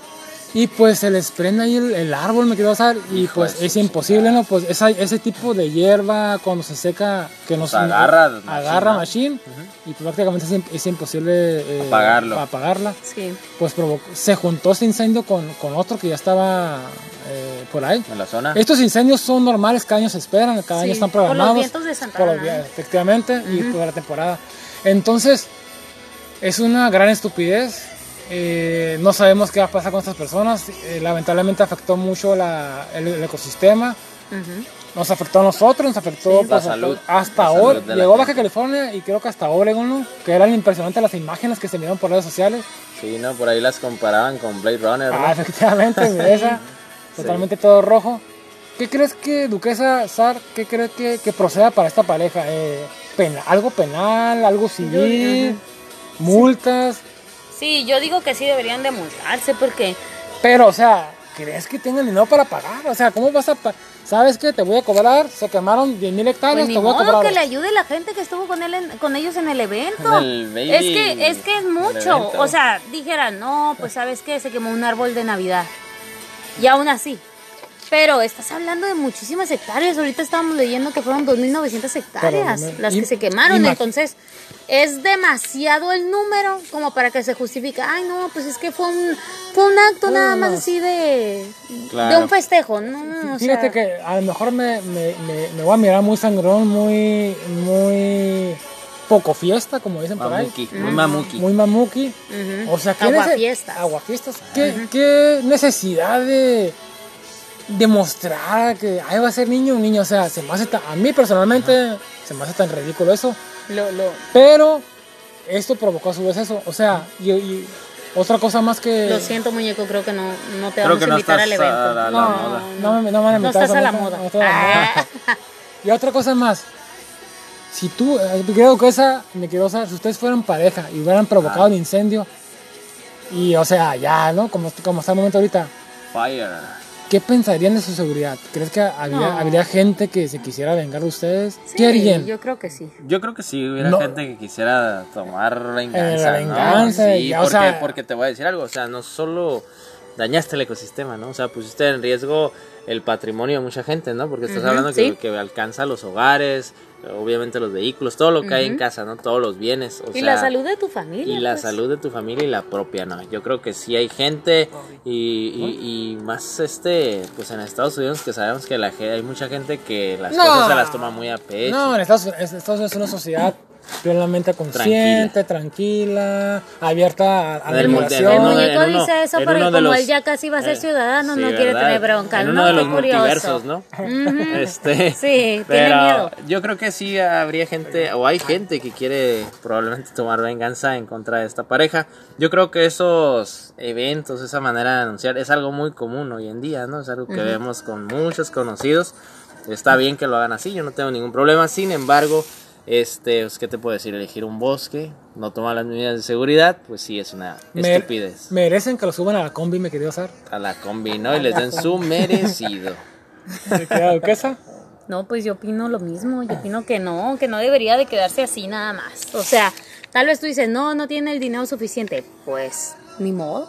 Y 0.57 0.69
pues 0.69 1.01
se 1.01 1.11
les 1.11 1.33
prende 1.33 1.64
ahí 1.64 1.75
el, 1.77 1.93
el 1.93 2.14
árbol, 2.14 2.47
me 2.47 2.55
quiero 2.55 2.71
usar. 2.71 2.97
Y 3.12 3.23
Hijo 3.23 3.35
pues 3.40 3.59
de 3.59 3.67
es 3.67 3.77
imposible, 3.77 4.31
¿no? 4.31 4.45
Pues 4.45 4.64
esa- 4.71 4.88
ese 4.90 5.19
tipo 5.19 5.53
de 5.53 5.69
hierba 5.71 6.38
cuando 6.38 6.62
se 6.62 6.77
seca, 6.77 7.29
que 7.49 7.57
nos 7.57 7.73
Pues 7.73 7.83
agarra 7.83 8.29
machine, 8.29 8.53
agarra 8.53 8.93
¿no? 8.93 8.99
machine, 8.99 9.38
y 9.85 9.90
pues 9.93 9.97
prácticamente 10.14 10.47
es, 10.47 10.53
im- 10.53 10.64
es 10.73 10.87
imposible 10.87 11.33
eh, 11.61 11.85
Apagarlo. 11.88 12.38
apagarla. 12.38 12.95
Sí. 13.03 13.35
Pues 13.59 13.73
provocó- 13.75 14.14
se 14.14 14.37
juntó 14.37 14.71
ese 14.73 14.85
incendio 14.85 15.25
con, 15.25 15.45
con 15.61 15.75
otro 15.75 15.99
que 15.99 16.09
ya 16.11 16.14
estaba 16.14 16.79
eh, 17.31 17.64
por 17.73 17.85
ahí. 17.85 18.05
En 18.12 18.19
la 18.19 18.27
zona. 18.27 18.53
Estos 18.55 18.79
incendios 18.79 19.21
son 19.21 19.45
normales, 19.45 19.85
cada 19.85 20.01
año 20.03 20.09
se 20.09 20.19
esperan, 20.19 20.62
cada 20.62 20.81
Sí, 20.83 20.85
año 20.85 20.93
están 20.93 21.11
por 21.11 21.23
los 21.23 21.31
programados. 21.31 21.59
vientos 21.59 21.85
de 21.85 21.95
Santa 21.97 22.17
por 22.19 22.27
los 22.29 22.35
Ana. 22.37 22.43
vientos, 22.45 22.67
efectivamente, 22.71 23.43
y 23.51 23.62
por 23.73 23.85
la 23.87 23.93
temporada. 23.93 24.38
Entonces, 24.85 25.49
es 26.40 26.61
una 26.61 26.90
gran 26.90 27.09
estupidez. 27.09 27.87
Eh, 28.31 28.99
no 29.01 29.13
sabemos 29.13 29.51
qué 29.51 29.61
va 29.61 29.67
a 29.67 29.71
pasar 29.71 29.91
con 29.93 30.01
estas 30.01 30.17
personas. 30.17 30.69
eh, 30.69 31.01
lamentablemente 31.03 31.63
afectó 31.63 31.97
mucho 31.97 32.35
la- 32.35 32.87
el, 32.95 33.09
el 33.09 33.25
ecosistema. 33.25 33.95
Nos 34.97 35.11
afectó 35.11 35.41
a 35.41 35.43
nosotros, 35.43 35.89
nos 35.89 35.97
afectó 35.97 36.43
La 36.43 36.49
pues, 36.49 36.65
salud, 36.65 36.97
hasta 37.07 37.47
ahora. 37.47 37.81
Llegó 37.95 38.17
Baja. 38.17 38.35
California 38.35 38.95
y 38.95 39.01
creo 39.01 39.21
que 39.21 39.29
hasta 39.29 39.49
Oregon, 39.49 39.89
¿no? 39.89 40.07
que 40.25 40.33
eran 40.33 40.53
impresionantes 40.55 41.03
las 41.03 41.15
imágenes 41.15 41.59
que 41.59 41.69
se 41.69 41.79
miraron 41.79 41.99
por 41.99 42.11
redes 42.11 42.25
sociales. 42.25 42.65
Sí, 43.01 43.19
no, 43.21 43.33
por 43.35 43.49
ahí 43.49 43.61
las 43.61 43.77
comparaban 43.79 44.39
con 44.39 44.61
Blade 44.63 44.79
Runner, 44.79 45.13
¿no? 45.13 45.27
Ah, 45.27 45.33
efectivamente, 45.33 46.03
esa. 46.35 46.61
Totalmente 47.17 47.57
todo 47.57 47.83
rojo. 47.83 48.21
¿Qué 48.79 48.89
crees 48.89 49.15
que, 49.15 49.47
Duquesa 49.47 50.09
Sar, 50.09 50.37
qué 50.57 50.65
crees 50.67 50.91
que, 50.93 51.19
que 51.23 51.33
proceda 51.33 51.71
para 51.71 51.87
esta 51.89 52.03
pareja? 52.03 52.43
Eh, 52.47 52.85
pena- 53.17 53.43
¿Algo 53.47 53.71
penal, 53.71 54.45
algo 54.45 54.69
civil, 54.69 55.57
multas? 56.19 56.99
Sí, 57.64 57.87
yo 57.87 57.98
digo 57.98 58.20
que 58.20 58.35
sí 58.35 58.44
deberían 58.44 58.83
de 58.83 58.90
multarse 58.90 59.55
porque 59.55 59.96
Pero, 60.42 60.66
o 60.66 60.72
sea, 60.74 61.11
¿crees 61.35 61.66
que 61.66 61.79
tengan 61.79 62.05
dinero 62.05 62.27
para 62.27 62.44
pagar? 62.44 62.87
O 62.87 62.94
sea, 62.94 63.11
¿cómo 63.11 63.33
vas 63.33 63.48
a? 63.48 63.57
¿Sabes 64.05 64.37
qué? 64.37 64.53
Te 64.53 64.61
voy 64.61 64.77
a 64.77 64.83
cobrar, 64.83 65.31
se 65.31 65.48
quemaron 65.48 65.98
10 65.98 66.12
mil 66.12 66.29
hectáreas, 66.29 66.59
pues 66.59 66.68
ni 66.68 66.74
te 66.74 66.81
voy 66.81 66.90
a 66.90 66.92
modo 66.92 67.05
cobrar. 67.07 67.22
que 67.27 67.33
le 67.33 67.40
ayude 67.40 67.72
la 67.72 67.85
gente 67.85 68.12
que 68.12 68.20
estuvo 68.20 68.46
con 68.46 68.62
él 68.62 68.74
en- 68.74 68.90
con 68.98 69.16
ellos 69.16 69.35
en 69.37 69.48
el 69.48 69.59
evento. 69.62 70.18
En 70.18 70.24
el 70.24 70.48
baby- 70.53 70.72
es 70.74 70.83
que 70.83 71.27
es 71.31 71.38
que 71.38 71.57
es 71.57 71.64
mucho, 71.64 72.33
o 72.38 72.46
sea, 72.48 72.83
dijeran, 72.92 73.40
"No, 73.40 73.74
pues 73.81 73.94
sabes 73.94 74.20
qué, 74.20 74.40
se 74.40 74.50
quemó 74.50 74.68
un 74.68 74.85
árbol 74.85 75.14
de 75.14 75.24
Navidad." 75.24 75.64
Y 76.61 76.66
aún 76.66 76.87
así. 76.88 77.18
Pero 77.88 78.20
estás 78.20 78.50
hablando 78.53 78.87
de 78.87 78.94
muchísimas 78.94 79.50
hectáreas. 79.50 79.96
Ahorita 79.96 80.20
estábamos 80.20 80.57
leyendo 80.57 80.90
que 80.90 81.00
fueron 81.00 81.24
2.900 81.24 81.94
hectáreas 81.96 82.61
Pero, 82.61 82.79
las 82.81 82.92
que 82.94 83.07
se 83.07 83.18
quemaron. 83.18 83.64
Entonces, 83.64 84.16
es 84.68 85.03
demasiado 85.03 85.92
el 85.92 86.11
número 86.11 86.61
como 86.70 86.92
para 86.92 87.11
que 87.11 87.22
se 87.22 87.35
justifique. 87.35 87.83
Ay, 87.83 88.05
no, 88.05 88.31
pues 88.33 88.46
es 88.46 88.59
que 88.59 88.72
fue 88.72 88.88
un, 88.88 89.16
fue 89.55 89.66
un 89.66 89.79
acto 89.79 90.07
No, 90.09 90.14
nada 90.14 90.31
no, 90.35 90.40
más 90.40 90.50
no. 90.53 90.57
así 90.59 90.81
de, 90.81 91.44
Claro. 91.90 92.16
de 92.16 92.22
un 92.22 92.29
festejo. 92.29 92.81
No, 92.81 93.35
o 93.35 93.38
Fíjate 93.38 93.61
sea, 93.61 93.70
que 93.72 93.94
a 94.03 94.16
lo 94.16 94.22
mejor 94.22 94.53
me, 94.53 94.81
me, 94.83 95.14
me, 95.27 95.48
me 95.57 95.62
voy 95.62 95.74
a 95.74 95.77
mirar 95.77 96.03
muy 96.03 96.16
sangrón, 96.16 96.66
muy, 96.68 97.37
muy 97.64 98.57
poco 99.09 99.35
fiesta, 99.35 99.81
como 99.81 100.00
dicen 100.00 100.16
por 100.18 100.33
ahí. 100.33 100.44
Mamuki, 100.46 100.68
muy 100.72 100.92
mamuki. 100.92 101.37
Muy 101.38 101.53
mamuki. 101.53 102.07
Ujú. 102.31 102.72
O 102.72 102.79
sea, 102.79 102.94
¿qué 102.94 103.05
Aguafiestas. 103.05 103.77
nece- 103.77 103.81
Aguafiestas. 103.81 104.37
¿Qué, 104.55 104.88
qué 104.90 105.40
necesidad 105.44 106.20
de 106.20 106.72
demostrar 107.68 108.77
que 108.77 109.00
ay, 109.09 109.18
va 109.18 109.29
a 109.29 109.33
ser 109.33 109.48
niño 109.48 109.74
o 109.74 109.79
niño? 109.79 110.03
O 110.03 110.05
sea, 110.05 110.29
se 110.29 110.42
me 110.42 110.53
hace 110.53 110.66
tan- 110.66 110.83
a 110.90 110.96
mí 110.96 111.12
personalmente 111.12 111.96
se 112.27 112.35
me 112.35 112.44
hace 112.44 112.53
tan 112.55 112.70
ridículo 112.70 113.12
eso. 113.12 113.35
lo, 113.68 113.90
lo, 113.92 114.05
Pero 114.33 114.81
esto 115.48 115.74
provocó 115.77 116.11
a 116.11 116.14
su 116.14 116.24
vez 116.27 116.37
eso. 116.37 116.62
O 116.66 116.72
sea, 116.72 117.03
y, 117.20 117.31
y 117.33 117.68
otra 118.16 118.38
cosa 118.38 118.61
más 118.61 118.81
que... 118.81 119.09
lo 119.11 119.18
siento, 119.20 119.50
muñeco, 119.53 119.85
creo 119.87 120.05
que 120.05 120.12
no, 120.12 120.22
no 120.61 120.68
te 120.68 120.83
Creo 120.83 120.96
vamos 120.96 120.98
que 120.98 121.05
a 121.05 121.09
no 121.09 121.14
invitar 121.14 121.40
al 121.40 121.53
evento. 121.53 121.74
a 121.77 121.94
la- 121.94 122.07
a 122.09 122.11
la 122.11 122.11
no, 122.11 122.29
moda. 122.31 122.62
no, 122.81 123.03
me- 123.03 123.11
no 123.11 123.18
me 123.20 123.24
van 123.24 123.35
a 123.35 123.38
No 123.38 123.46
invitar 123.46 123.62
estás 123.64 123.77
a 123.77 123.81
la 123.81 123.92
moda. 123.92 124.16
no 124.18 124.24
estoy 124.27 124.40
a 124.40 124.44
la 124.44 124.53
moda. 124.53 124.94
Ah. 124.96 125.37
Y 125.85 125.90
otra 125.90 126.12
cosa 126.12 126.35
más. 126.35 126.62
Si 127.70 127.88
tú, 127.88 128.18
eh, 128.18 128.42
creo 128.55 128.79
que 128.79 128.88
esa, 128.88 129.22
me 129.35 129.48
quiero 129.48 129.68
si 129.68 129.77
ustedes 129.94 130.16
fueran 130.16 130.42
pareja 130.44 130.87
y 130.94 131.00
hubieran 131.00 131.27
provocado 131.27 131.64
Ah. 131.64 131.66
un 131.66 131.74
incendio, 131.74 132.27
y 133.33 133.55
o 133.57 133.64
sea, 133.64 133.94
ya, 133.96 134.33
¿no? 134.33 134.48
Como, 134.48 134.72
como 134.83 135.00
está 135.00 135.12
el 135.12 135.16
momento 135.16 135.38
ahorita, 135.38 135.66
Fire. 136.12 136.48
¿Qué 137.11 137.21
pensarían 137.21 137.75
de 137.75 137.81
su 137.81 137.93
seguridad? 137.93 138.37
¿Crees 138.53 138.71
que 138.71 138.81
habría, 138.81 139.17
No. 139.19 139.25
habría 139.38 139.64
gente 139.64 140.09
que 140.09 140.29
se 140.29 140.38
quisiera 140.40 140.75
vengar 140.75 141.03
de 141.03 141.09
ustedes? 141.09 141.59
Sí, 141.67 141.77
¿Qué 141.77 141.87
harían? 141.87 142.27
Yo 142.27 142.40
creo 142.40 142.59
que 142.59 142.71
sí. 142.71 142.90
Yo 143.07 143.21
creo 143.21 143.35
que 143.35 143.43
sí 143.43 143.69
hubiera 143.69 143.90
No. 143.90 143.99
gente 144.01 144.27
que 144.27 144.37
quisiera 144.37 145.05
tomar 145.14 145.75
venganza. 145.75 146.14
Eh, 146.14 146.19
la 146.19 146.33
venganza, 146.33 147.07
¿no? 147.09 147.14
Sí, 147.14 147.29
ya, 147.29 147.38
o 147.40 147.43
porque, 147.45 147.59
sea- 147.59 147.81
porque 147.81 148.03
te 148.03 148.14
voy 148.14 148.25
a 148.27 148.29
decir 148.29 148.47
algo, 148.47 148.62
o 148.62 148.69
sea, 148.69 148.87
no 148.87 149.03
solo 149.03 149.62
dañaste 150.16 150.57
el 150.57 150.62
ecosistema, 150.62 151.16
¿no? 151.16 151.29
O 151.29 151.35
sea, 151.35 151.48
pusiste 151.48 151.88
en 151.88 152.03
riesgo 152.03 152.53
el 152.87 153.03
patrimonio 153.03 153.59
de 153.59 153.64
mucha 153.64 153.83
gente, 153.83 154.12
¿no? 154.14 154.29
Porque 154.29 154.46
estás 154.46 154.64
hablando 154.64 154.90
que, 154.92 155.11
sí. 155.11 155.16
que 155.20 155.29
alcanza 155.37 155.87
los 155.87 156.05
hogares, 156.05 156.74
obviamente 157.18 157.59
los 157.59 157.72
vehículos, 157.72 158.16
todo 158.16 158.31
lo 158.31 158.42
que 158.42 158.53
hay 158.55 158.66
en 158.66 158.77
casa, 158.77 159.05
¿no? 159.05 159.16
Todos 159.16 159.40
los 159.40 159.59
bienes. 159.59 160.03
O 160.07 160.11
y 160.11 160.20
sea, 160.20 160.35
la 160.35 160.38
salud 160.40 160.64
de 160.64 160.77
tu 160.77 160.88
familia. 160.88 161.35
y 161.37 161.40
la 161.40 161.53
pues. 161.53 161.62
salud 161.62 161.88
de 161.88 161.96
tu 161.96 162.11
familia 162.11 162.44
y 162.44 162.48
la 162.50 162.62
propia, 162.62 163.07
¿no? 163.07 163.22
Yo 163.31 163.42
creo 163.42 163.62
que 163.62 163.72
sí 163.72 163.96
hay 163.96 164.09
gente 164.11 164.68
y, 165.05 165.11
y- 165.57 166.12
y 166.12 166.16
más 166.22 166.61
este, 166.61 167.22
pues 167.37 167.50
en 167.50 167.61
Estados 167.61 167.96
Unidos 167.96 168.22
que 168.22 168.33
sabemos 168.35 168.66
que 168.66 168.77
la, 168.79 168.92
hay 168.98 169.22
mucha 169.22 169.48
gente 169.48 169.79
que 169.79 170.18
las 170.20 170.33
No. 170.37 170.44
cosas 170.44 170.68
se 170.68 170.74
las 170.74 170.92
toma 170.92 171.11
muy 171.11 171.29
a 171.31 171.38
pecho. 171.38 171.74
No, 171.74 171.94
en 171.94 172.03
Estados, 172.03 172.27
en 172.27 172.35
Estados 172.42 172.68
Unidos 172.81 172.92
es 172.92 172.96
una 172.96 173.07
sociedad 173.07 173.55
plenamente 174.03 174.55
consciente, 174.55 175.44
tranquila, 175.44 176.62
abierta 176.81 177.55
a, 177.55 177.57
a 177.57 177.70
la 177.73 177.81
el 177.81 177.87
El 177.87 177.92
de- 177.92 178.01
muñeco 178.38 178.81
uno- 178.81 179.01
dice 179.01 179.23
eso 179.23 179.38
de 179.38 179.44
como 179.44 179.81
los- 179.81 179.99
él 179.99 180.07
ya 180.07 180.23
casi 180.23 180.51
va 180.51 180.59
a 180.59 180.62
ser 180.62 180.73
eh, 180.73 180.77
ciudadano, 180.81 181.35
sí, 181.35 181.40
no 181.40 181.49
quiere 181.49 181.66
¿verdad? 181.66 181.81
tener 181.83 182.01
bronca. 182.01 182.40
En 182.40 182.47
¿no? 182.47 182.53
uno 182.53 182.66
de 182.66 182.73
Qué 182.73 182.77
los 182.79 182.88
curioso. 182.88 183.18
multiversos, 183.18 183.64
¿no? 183.64 183.83
Este, 184.55 185.11
Sí, 185.12 185.18
tiene 185.27 185.64
pero 185.66 185.97
miedo. 186.03 186.31
yo 186.47 186.62
creo 186.62 186.77
que 186.77 186.90
sí 186.92 187.18
habría 187.18 187.66
gente, 187.66 188.12
o 188.12 188.27
hay 188.27 188.38
gente 188.38 188.81
que 188.81 188.90
quiere 188.90 189.44
probablemente 189.62 190.11
tomar 190.14 190.40
venganza 190.40 190.97
en 190.97 191.07
contra 191.07 191.38
de 191.38 191.47
esta 191.47 191.64
pareja. 191.64 192.07
Yo 192.38 192.51
creo 192.51 192.70
que 192.70 192.85
esos 192.87 193.73
eventos, 193.77 194.40
esa 194.42 194.61
manera 194.61 194.97
de 194.97 195.03
anunciar, 195.03 195.38
es 195.38 195.51
algo 195.51 195.73
muy 195.73 195.92
común 195.92 196.31
hoy 196.33 196.49
en 196.49 196.61
día, 196.61 196.87
¿no? 196.87 197.01
Es 197.01 197.09
algo 197.09 197.27
que 197.27 197.42
vemos 197.42 197.83
con 197.83 198.07
muchos 198.07 198.51
conocidos. 198.51 199.14
Está 199.68 199.97
bien 199.97 200.16
que 200.16 200.27
lo 200.27 200.37
hagan 200.37 200.53
así, 200.53 200.75
yo 200.75 200.83
no 200.85 200.90
tengo 200.90 201.11
ningún 201.11 201.33
problema. 201.33 201.68
Sin 201.68 201.90
embargo, 201.90 202.44
este, 202.87 203.42
pues, 203.42 203.59
¿qué 203.59 203.68
te 203.68 203.79
puedo 203.79 203.94
decir? 203.94 204.14
Elegir 204.14 204.44
un 204.44 204.59
bosque, 204.59 205.11
no 205.35 205.51
tomar 205.53 205.75
las 205.77 205.87
medidas 205.87 206.16
de 206.16 206.23
seguridad, 206.23 206.77
pues 206.87 207.01
sí 207.01 207.18
es 207.18 207.33
una 207.33 207.57
Me- 207.73 207.94
estupidez. 207.97 208.51
Merecen 208.53 208.99
que 208.99 209.07
lo 209.07 209.12
suban 209.12 209.37
a 209.37 209.42
la 209.42 209.53
combi, 209.53 209.79
me 209.79 209.90
quería 209.90 210.09
usar. 210.09 210.31
A 210.51 210.59
la 210.59 210.75
combi, 210.75 211.18
¿no? 211.18 211.35
Y 211.37 211.40
les 211.40 211.55
den 211.57 211.73
su 211.73 211.99
merecido. 211.99 212.94
Me 213.70 213.87
queda 213.87 214.14
duquesa. 214.14 214.57
No, 215.09 215.25
pues 215.25 215.44
yo 215.44 215.53
opino 215.55 215.88
lo 215.88 215.99
mismo. 216.01 216.42
Yo 216.44 216.55
opino 216.55 216.87
que 216.87 216.99
no, 216.99 217.37
que 217.38 217.47
no 217.49 217.59
debería 217.59 217.97
de 217.97 218.07
quedarse 218.07 218.42
así 218.42 218.66
nada 218.66 218.92
más. 218.94 219.35
O 219.35 219.42
sea, 219.42 219.70
tal 220.12 220.27
vez 220.27 220.40
tú 220.40 220.47
dices, 220.47 220.68
no, 220.68 220.94
no 220.94 221.07
tiene 221.09 221.33
el 221.33 221.40
dinero 221.40 221.66
suficiente. 221.66 222.25
Pues, 222.47 222.97
ni 223.18 223.31
modo. 223.33 223.68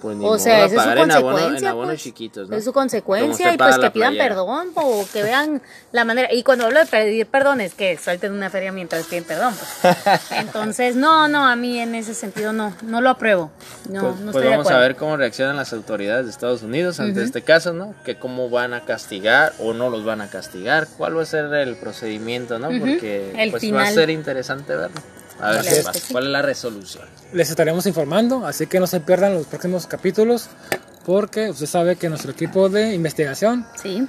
Pues 0.00 0.16
ni 0.16 0.24
O 0.26 0.38
sea, 0.38 0.64
esa 0.64 0.76
es 0.76 0.82
su 0.82 0.88
en 0.90 1.10
abono- 1.10 1.32
consecuencia. 1.32 1.58
en 1.58 1.66
abonos 1.66 1.90
pues. 1.94 2.02
chiquitos, 2.02 2.48
¿no? 2.48 2.56
Es 2.56 2.64
su 2.64 2.72
consecuencia 2.72 3.48
se 3.48 3.54
y 3.54 3.58
pues 3.58 3.78
que 3.78 3.90
pidan 3.90 4.16
perdón 4.16 4.68
o 4.74 5.04
que 5.12 5.22
vean 5.22 5.60
la 5.92 6.04
manera. 6.04 6.32
Y 6.32 6.42
cuando 6.42 6.66
hablo 6.66 6.78
de 6.78 6.86
pedir 6.86 7.26
perdón 7.26 7.60
es 7.60 7.74
que 7.74 7.96
suelten 7.98 8.32
una 8.32 8.50
feria 8.50 8.72
mientras 8.72 9.06
piden 9.06 9.24
perdón. 9.24 9.54
Pues. 9.82 9.94
Entonces, 10.30 10.96
no, 10.96 11.28
no, 11.28 11.46
a 11.46 11.56
mí 11.56 11.78
en 11.80 11.94
ese 11.94 12.14
sentido 12.14 12.52
no, 12.52 12.74
no 12.82 13.00
lo 13.00 13.10
apruebo. 13.10 13.50
No, 13.88 14.00
Pues, 14.00 14.14
no 14.16 14.32
pues 14.32 14.36
estoy 14.36 14.42
de 14.42 14.48
vamos 14.50 14.70
a 14.70 14.78
ver 14.78 14.96
cómo 14.96 15.16
reaccionan 15.16 15.56
las 15.56 15.72
autoridades 15.72 16.26
de 16.26 16.30
Estados 16.30 16.62
Unidos 16.62 17.00
ante 17.00 17.22
este 17.22 17.42
caso, 17.42 17.72
¿no? 17.72 17.94
Que 18.04 18.16
cómo 18.18 18.50
van 18.50 18.74
a 18.74 18.84
castigar 18.84 19.52
o 19.58 19.72
no 19.72 19.90
los 19.90 20.04
van 20.04 20.20
a 20.20 20.28
castigar, 20.28 20.86
cuál 20.96 21.16
va 21.16 21.22
a 21.22 21.26
ser 21.26 21.52
el 21.54 21.76
procedimiento, 21.76 22.58
¿no? 22.58 22.68
Porque 22.78 23.32
El 23.36 23.50
pues 23.50 23.62
va 23.74 23.82
a 23.82 23.90
ser 23.90 24.10
interesante 24.10 24.74
verlo. 24.76 25.00
A 25.40 25.50
ver 25.52 25.62
qué 25.62 25.82
pasa, 25.84 26.00
cuál 26.10 26.24
es 26.26 26.30
la 26.30 26.42
resolución. 26.42 27.04
Les 27.32 27.50
estaremos 27.50 27.86
informando, 27.86 28.46
así 28.46 28.66
que 28.66 28.80
no 28.80 28.86
se 28.86 29.00
pierdan 29.00 29.34
los 29.34 29.46
próximos 29.46 29.86
capítulos, 29.86 30.48
porque 31.06 31.50
usted 31.50 31.66
sabe 31.66 31.96
que 31.96 32.08
nuestro 32.08 32.32
equipo 32.32 32.68
de 32.68 32.94
investigación 32.94 33.66
Sí. 33.80 34.06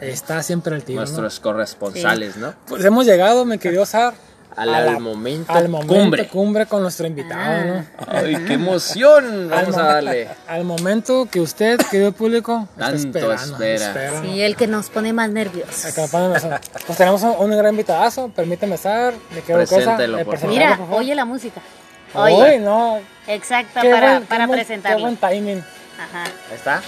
está 0.00 0.42
siempre 0.42 0.74
al 0.74 0.82
tiro. 0.82 1.00
¿no? 1.00 1.06
Nuestros 1.06 1.40
corresponsales, 1.40 2.36
¿no? 2.36 2.54
Pues 2.66 2.84
hemos 2.84 3.06
llegado, 3.06 3.44
me 3.44 3.58
querido 3.58 3.86
Sar, 3.86 4.14
Al, 4.56 4.72
a 4.74 4.78
al 4.78 5.00
momento, 5.00 5.52
al 5.52 5.68
momento 5.68 5.94
cumbre. 5.94 6.28
cumbre 6.28 6.66
con 6.66 6.82
nuestro 6.82 7.06
invitado, 7.06 7.64
¿no? 7.64 7.84
Ay, 8.06 8.36
qué 8.46 8.54
emoción. 8.54 9.48
Vamos 9.50 9.76
Al 9.76 9.84
a 9.84 9.92
darle. 9.94 10.28
Al 10.46 10.64
momento 10.64 11.26
que 11.30 11.40
usted, 11.40 11.78
querido 11.90 12.12
público, 12.12 12.68
está 12.72 12.86
Tanto 12.92 12.96
esperando, 13.18 13.64
espera. 13.64 14.22
Sí, 14.22 14.42
el 14.42 14.54
que 14.56 14.66
nos 14.66 14.90
pone 14.90 15.12
más 15.12 15.30
nerviosos. 15.30 15.84
Acá, 15.86 16.06
págame 16.10 16.36
eso. 16.36 16.50
Pues 16.86 16.98
tenemos 16.98 17.22
un, 17.22 17.34
un 17.38 17.50
gran 17.56 17.70
invitadazo, 17.72 18.28
permíteme 18.28 18.76
estar, 18.76 19.12
me 19.34 19.40
quedo 19.42 19.56
Preséntelo, 19.58 20.24
por 20.24 20.38
favor. 20.38 20.54
Mira, 20.54 20.68
por 20.76 20.86
favor. 20.86 21.00
oye 21.00 21.14
la 21.14 21.24
música. 21.24 21.60
Uy, 22.14 22.20
Oye, 22.32 22.58
no, 22.60 23.00
exacta 23.26 23.80
qué 23.80 23.90
para, 23.90 24.18
buen- 24.18 24.26
para 24.28 24.44
qué 24.44 24.46
buen- 24.48 24.58
presentarlo. 24.60 24.96
Qué 24.98 25.02
buen 25.02 25.16
timing. 25.16 25.64
Ajá. 25.98 26.24
Ahí 26.24 26.56
está. 26.56 26.82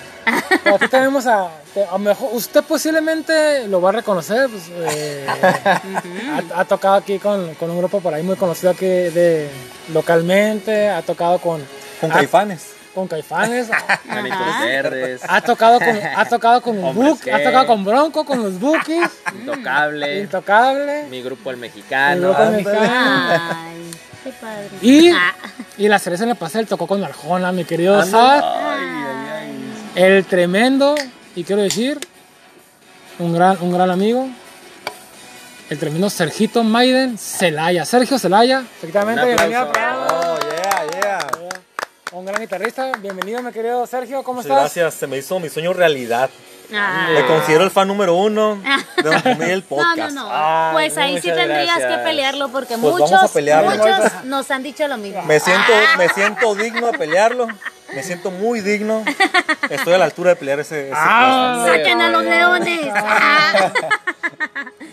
Aquí 0.74 0.88
tenemos 0.88 1.26
a, 1.26 1.48
a 1.90 1.98
mejor 1.98 2.30
usted 2.32 2.62
posiblemente 2.64 3.66
lo 3.68 3.80
va 3.80 3.90
a 3.90 3.92
reconocer, 3.92 4.48
pues, 4.50 4.64
eh, 4.70 5.26
ha, 5.28 6.60
ha 6.60 6.64
tocado 6.64 6.94
aquí 6.96 7.18
con, 7.18 7.54
con 7.54 7.70
un 7.70 7.78
grupo 7.78 8.00
por 8.00 8.12
ahí 8.14 8.22
muy 8.22 8.36
conocido 8.36 8.70
aquí 8.72 8.86
de 8.86 9.48
localmente, 9.92 10.88
ha 10.88 11.02
tocado 11.02 11.38
con 11.38 11.62
Con 12.00 12.10
ha- 12.10 12.14
caifanes. 12.14 12.72
con 12.94 13.06
Caifanes, 13.08 13.68
verdes, 14.64 15.20
ha 15.28 15.40
tocado 15.42 15.78
con 15.78 15.88
ha 16.16 16.24
tocado 16.24 16.62
con 16.62 16.82
un 16.82 16.94
Buc- 16.96 17.30
ha 17.32 17.42
tocado 17.42 17.66
con 17.66 17.84
Bronco, 17.84 18.24
con 18.24 18.42
los 18.42 18.58
Bookies, 18.58 19.10
intocable, 19.34 20.20
Intocable, 20.20 21.04
mi 21.10 21.20
grupo 21.22 21.50
el 21.50 21.56
el 21.56 21.60
mexicano. 21.60 22.28
grupo 22.32 22.50
mexicano. 22.50 23.42
Ay, 23.54 23.85
qué 24.26 24.32
padre. 24.40 24.68
Y, 24.82 25.08
Ah. 25.10 25.34
y 25.78 25.88
la 25.88 25.98
cereza 25.98 26.24
en 26.24 26.30
el 26.30 26.36
pastel 26.36 26.66
tocó 26.66 26.86
con 26.86 27.02
Arjona, 27.04 27.52
mi 27.52 27.64
querido 27.64 28.02
Zar. 28.04 28.44
El 29.94 30.24
tremendo, 30.26 30.94
y 31.34 31.44
quiero 31.44 31.62
decir, 31.62 31.98
un 33.18 33.32
gran, 33.32 33.56
un 33.60 33.72
gran 33.72 33.90
amigo. 33.90 34.28
El 35.70 35.78
tremendo 35.78 36.08
Sergito 36.10 36.62
Maiden 36.62 37.18
Celaya. 37.18 37.84
Sergio 37.84 38.18
Celaya, 38.18 38.60
efectivamente, 38.60 39.24
bienvenido. 39.24 39.62
Oh, 39.72 40.38
yeah, 40.38 41.00
yeah. 41.00 41.26
Un 42.12 42.24
gran 42.24 42.40
guitarrista. 42.40 42.92
Bienvenido, 43.00 43.42
mi 43.42 43.50
querido 43.52 43.84
Sergio. 43.86 44.22
¿Cómo 44.22 44.36
Muchas 44.42 44.50
estás? 44.50 44.60
gracias, 44.74 44.94
se 44.94 45.06
me 45.08 45.16
hizo 45.18 45.40
mi 45.40 45.48
sueño 45.48 45.72
realidad. 45.72 46.30
Ah. 46.74 47.08
Me 47.12 47.24
considero 47.26 47.64
el 47.64 47.70
fan 47.70 47.86
número 47.88 48.14
uno 48.14 48.60
de 48.96 49.02
Don 49.02 49.42
el 49.42 49.60
No, 49.62 49.66
podcast. 49.68 50.12
no, 50.14 50.24
no. 50.24 50.28
Ay, 50.32 50.72
pues 50.72 50.98
ahí 50.98 51.14
sí 51.20 51.28
tendrías 51.32 51.66
gracias. 51.78 51.98
que 51.98 52.04
pelearlo 52.04 52.48
porque 52.48 52.76
Pues 52.76 52.92
muchos, 52.92 53.10
muchos 53.10 54.24
nos 54.24 54.50
han 54.50 54.62
dicho 54.62 54.86
lo 54.88 54.96
mismo. 54.96 55.22
Me 55.22 55.38
siento, 55.40 55.72
me 55.98 56.08
siento 56.08 56.54
digno 56.54 56.90
de 56.90 56.98
pelearlo. 56.98 57.46
Me 57.94 58.02
siento 58.02 58.30
muy 58.32 58.60
digno. 58.60 59.04
Estoy 59.70 59.94
a 59.94 59.98
la 59.98 60.06
altura 60.06 60.30
de 60.30 60.36
pelear 60.36 60.58
ese. 60.58 60.88
ese 60.88 60.92
Ah. 60.96 61.64
Saquen 61.66 62.00
a 62.00 62.08
los 62.08 62.24
leones. 62.24 62.80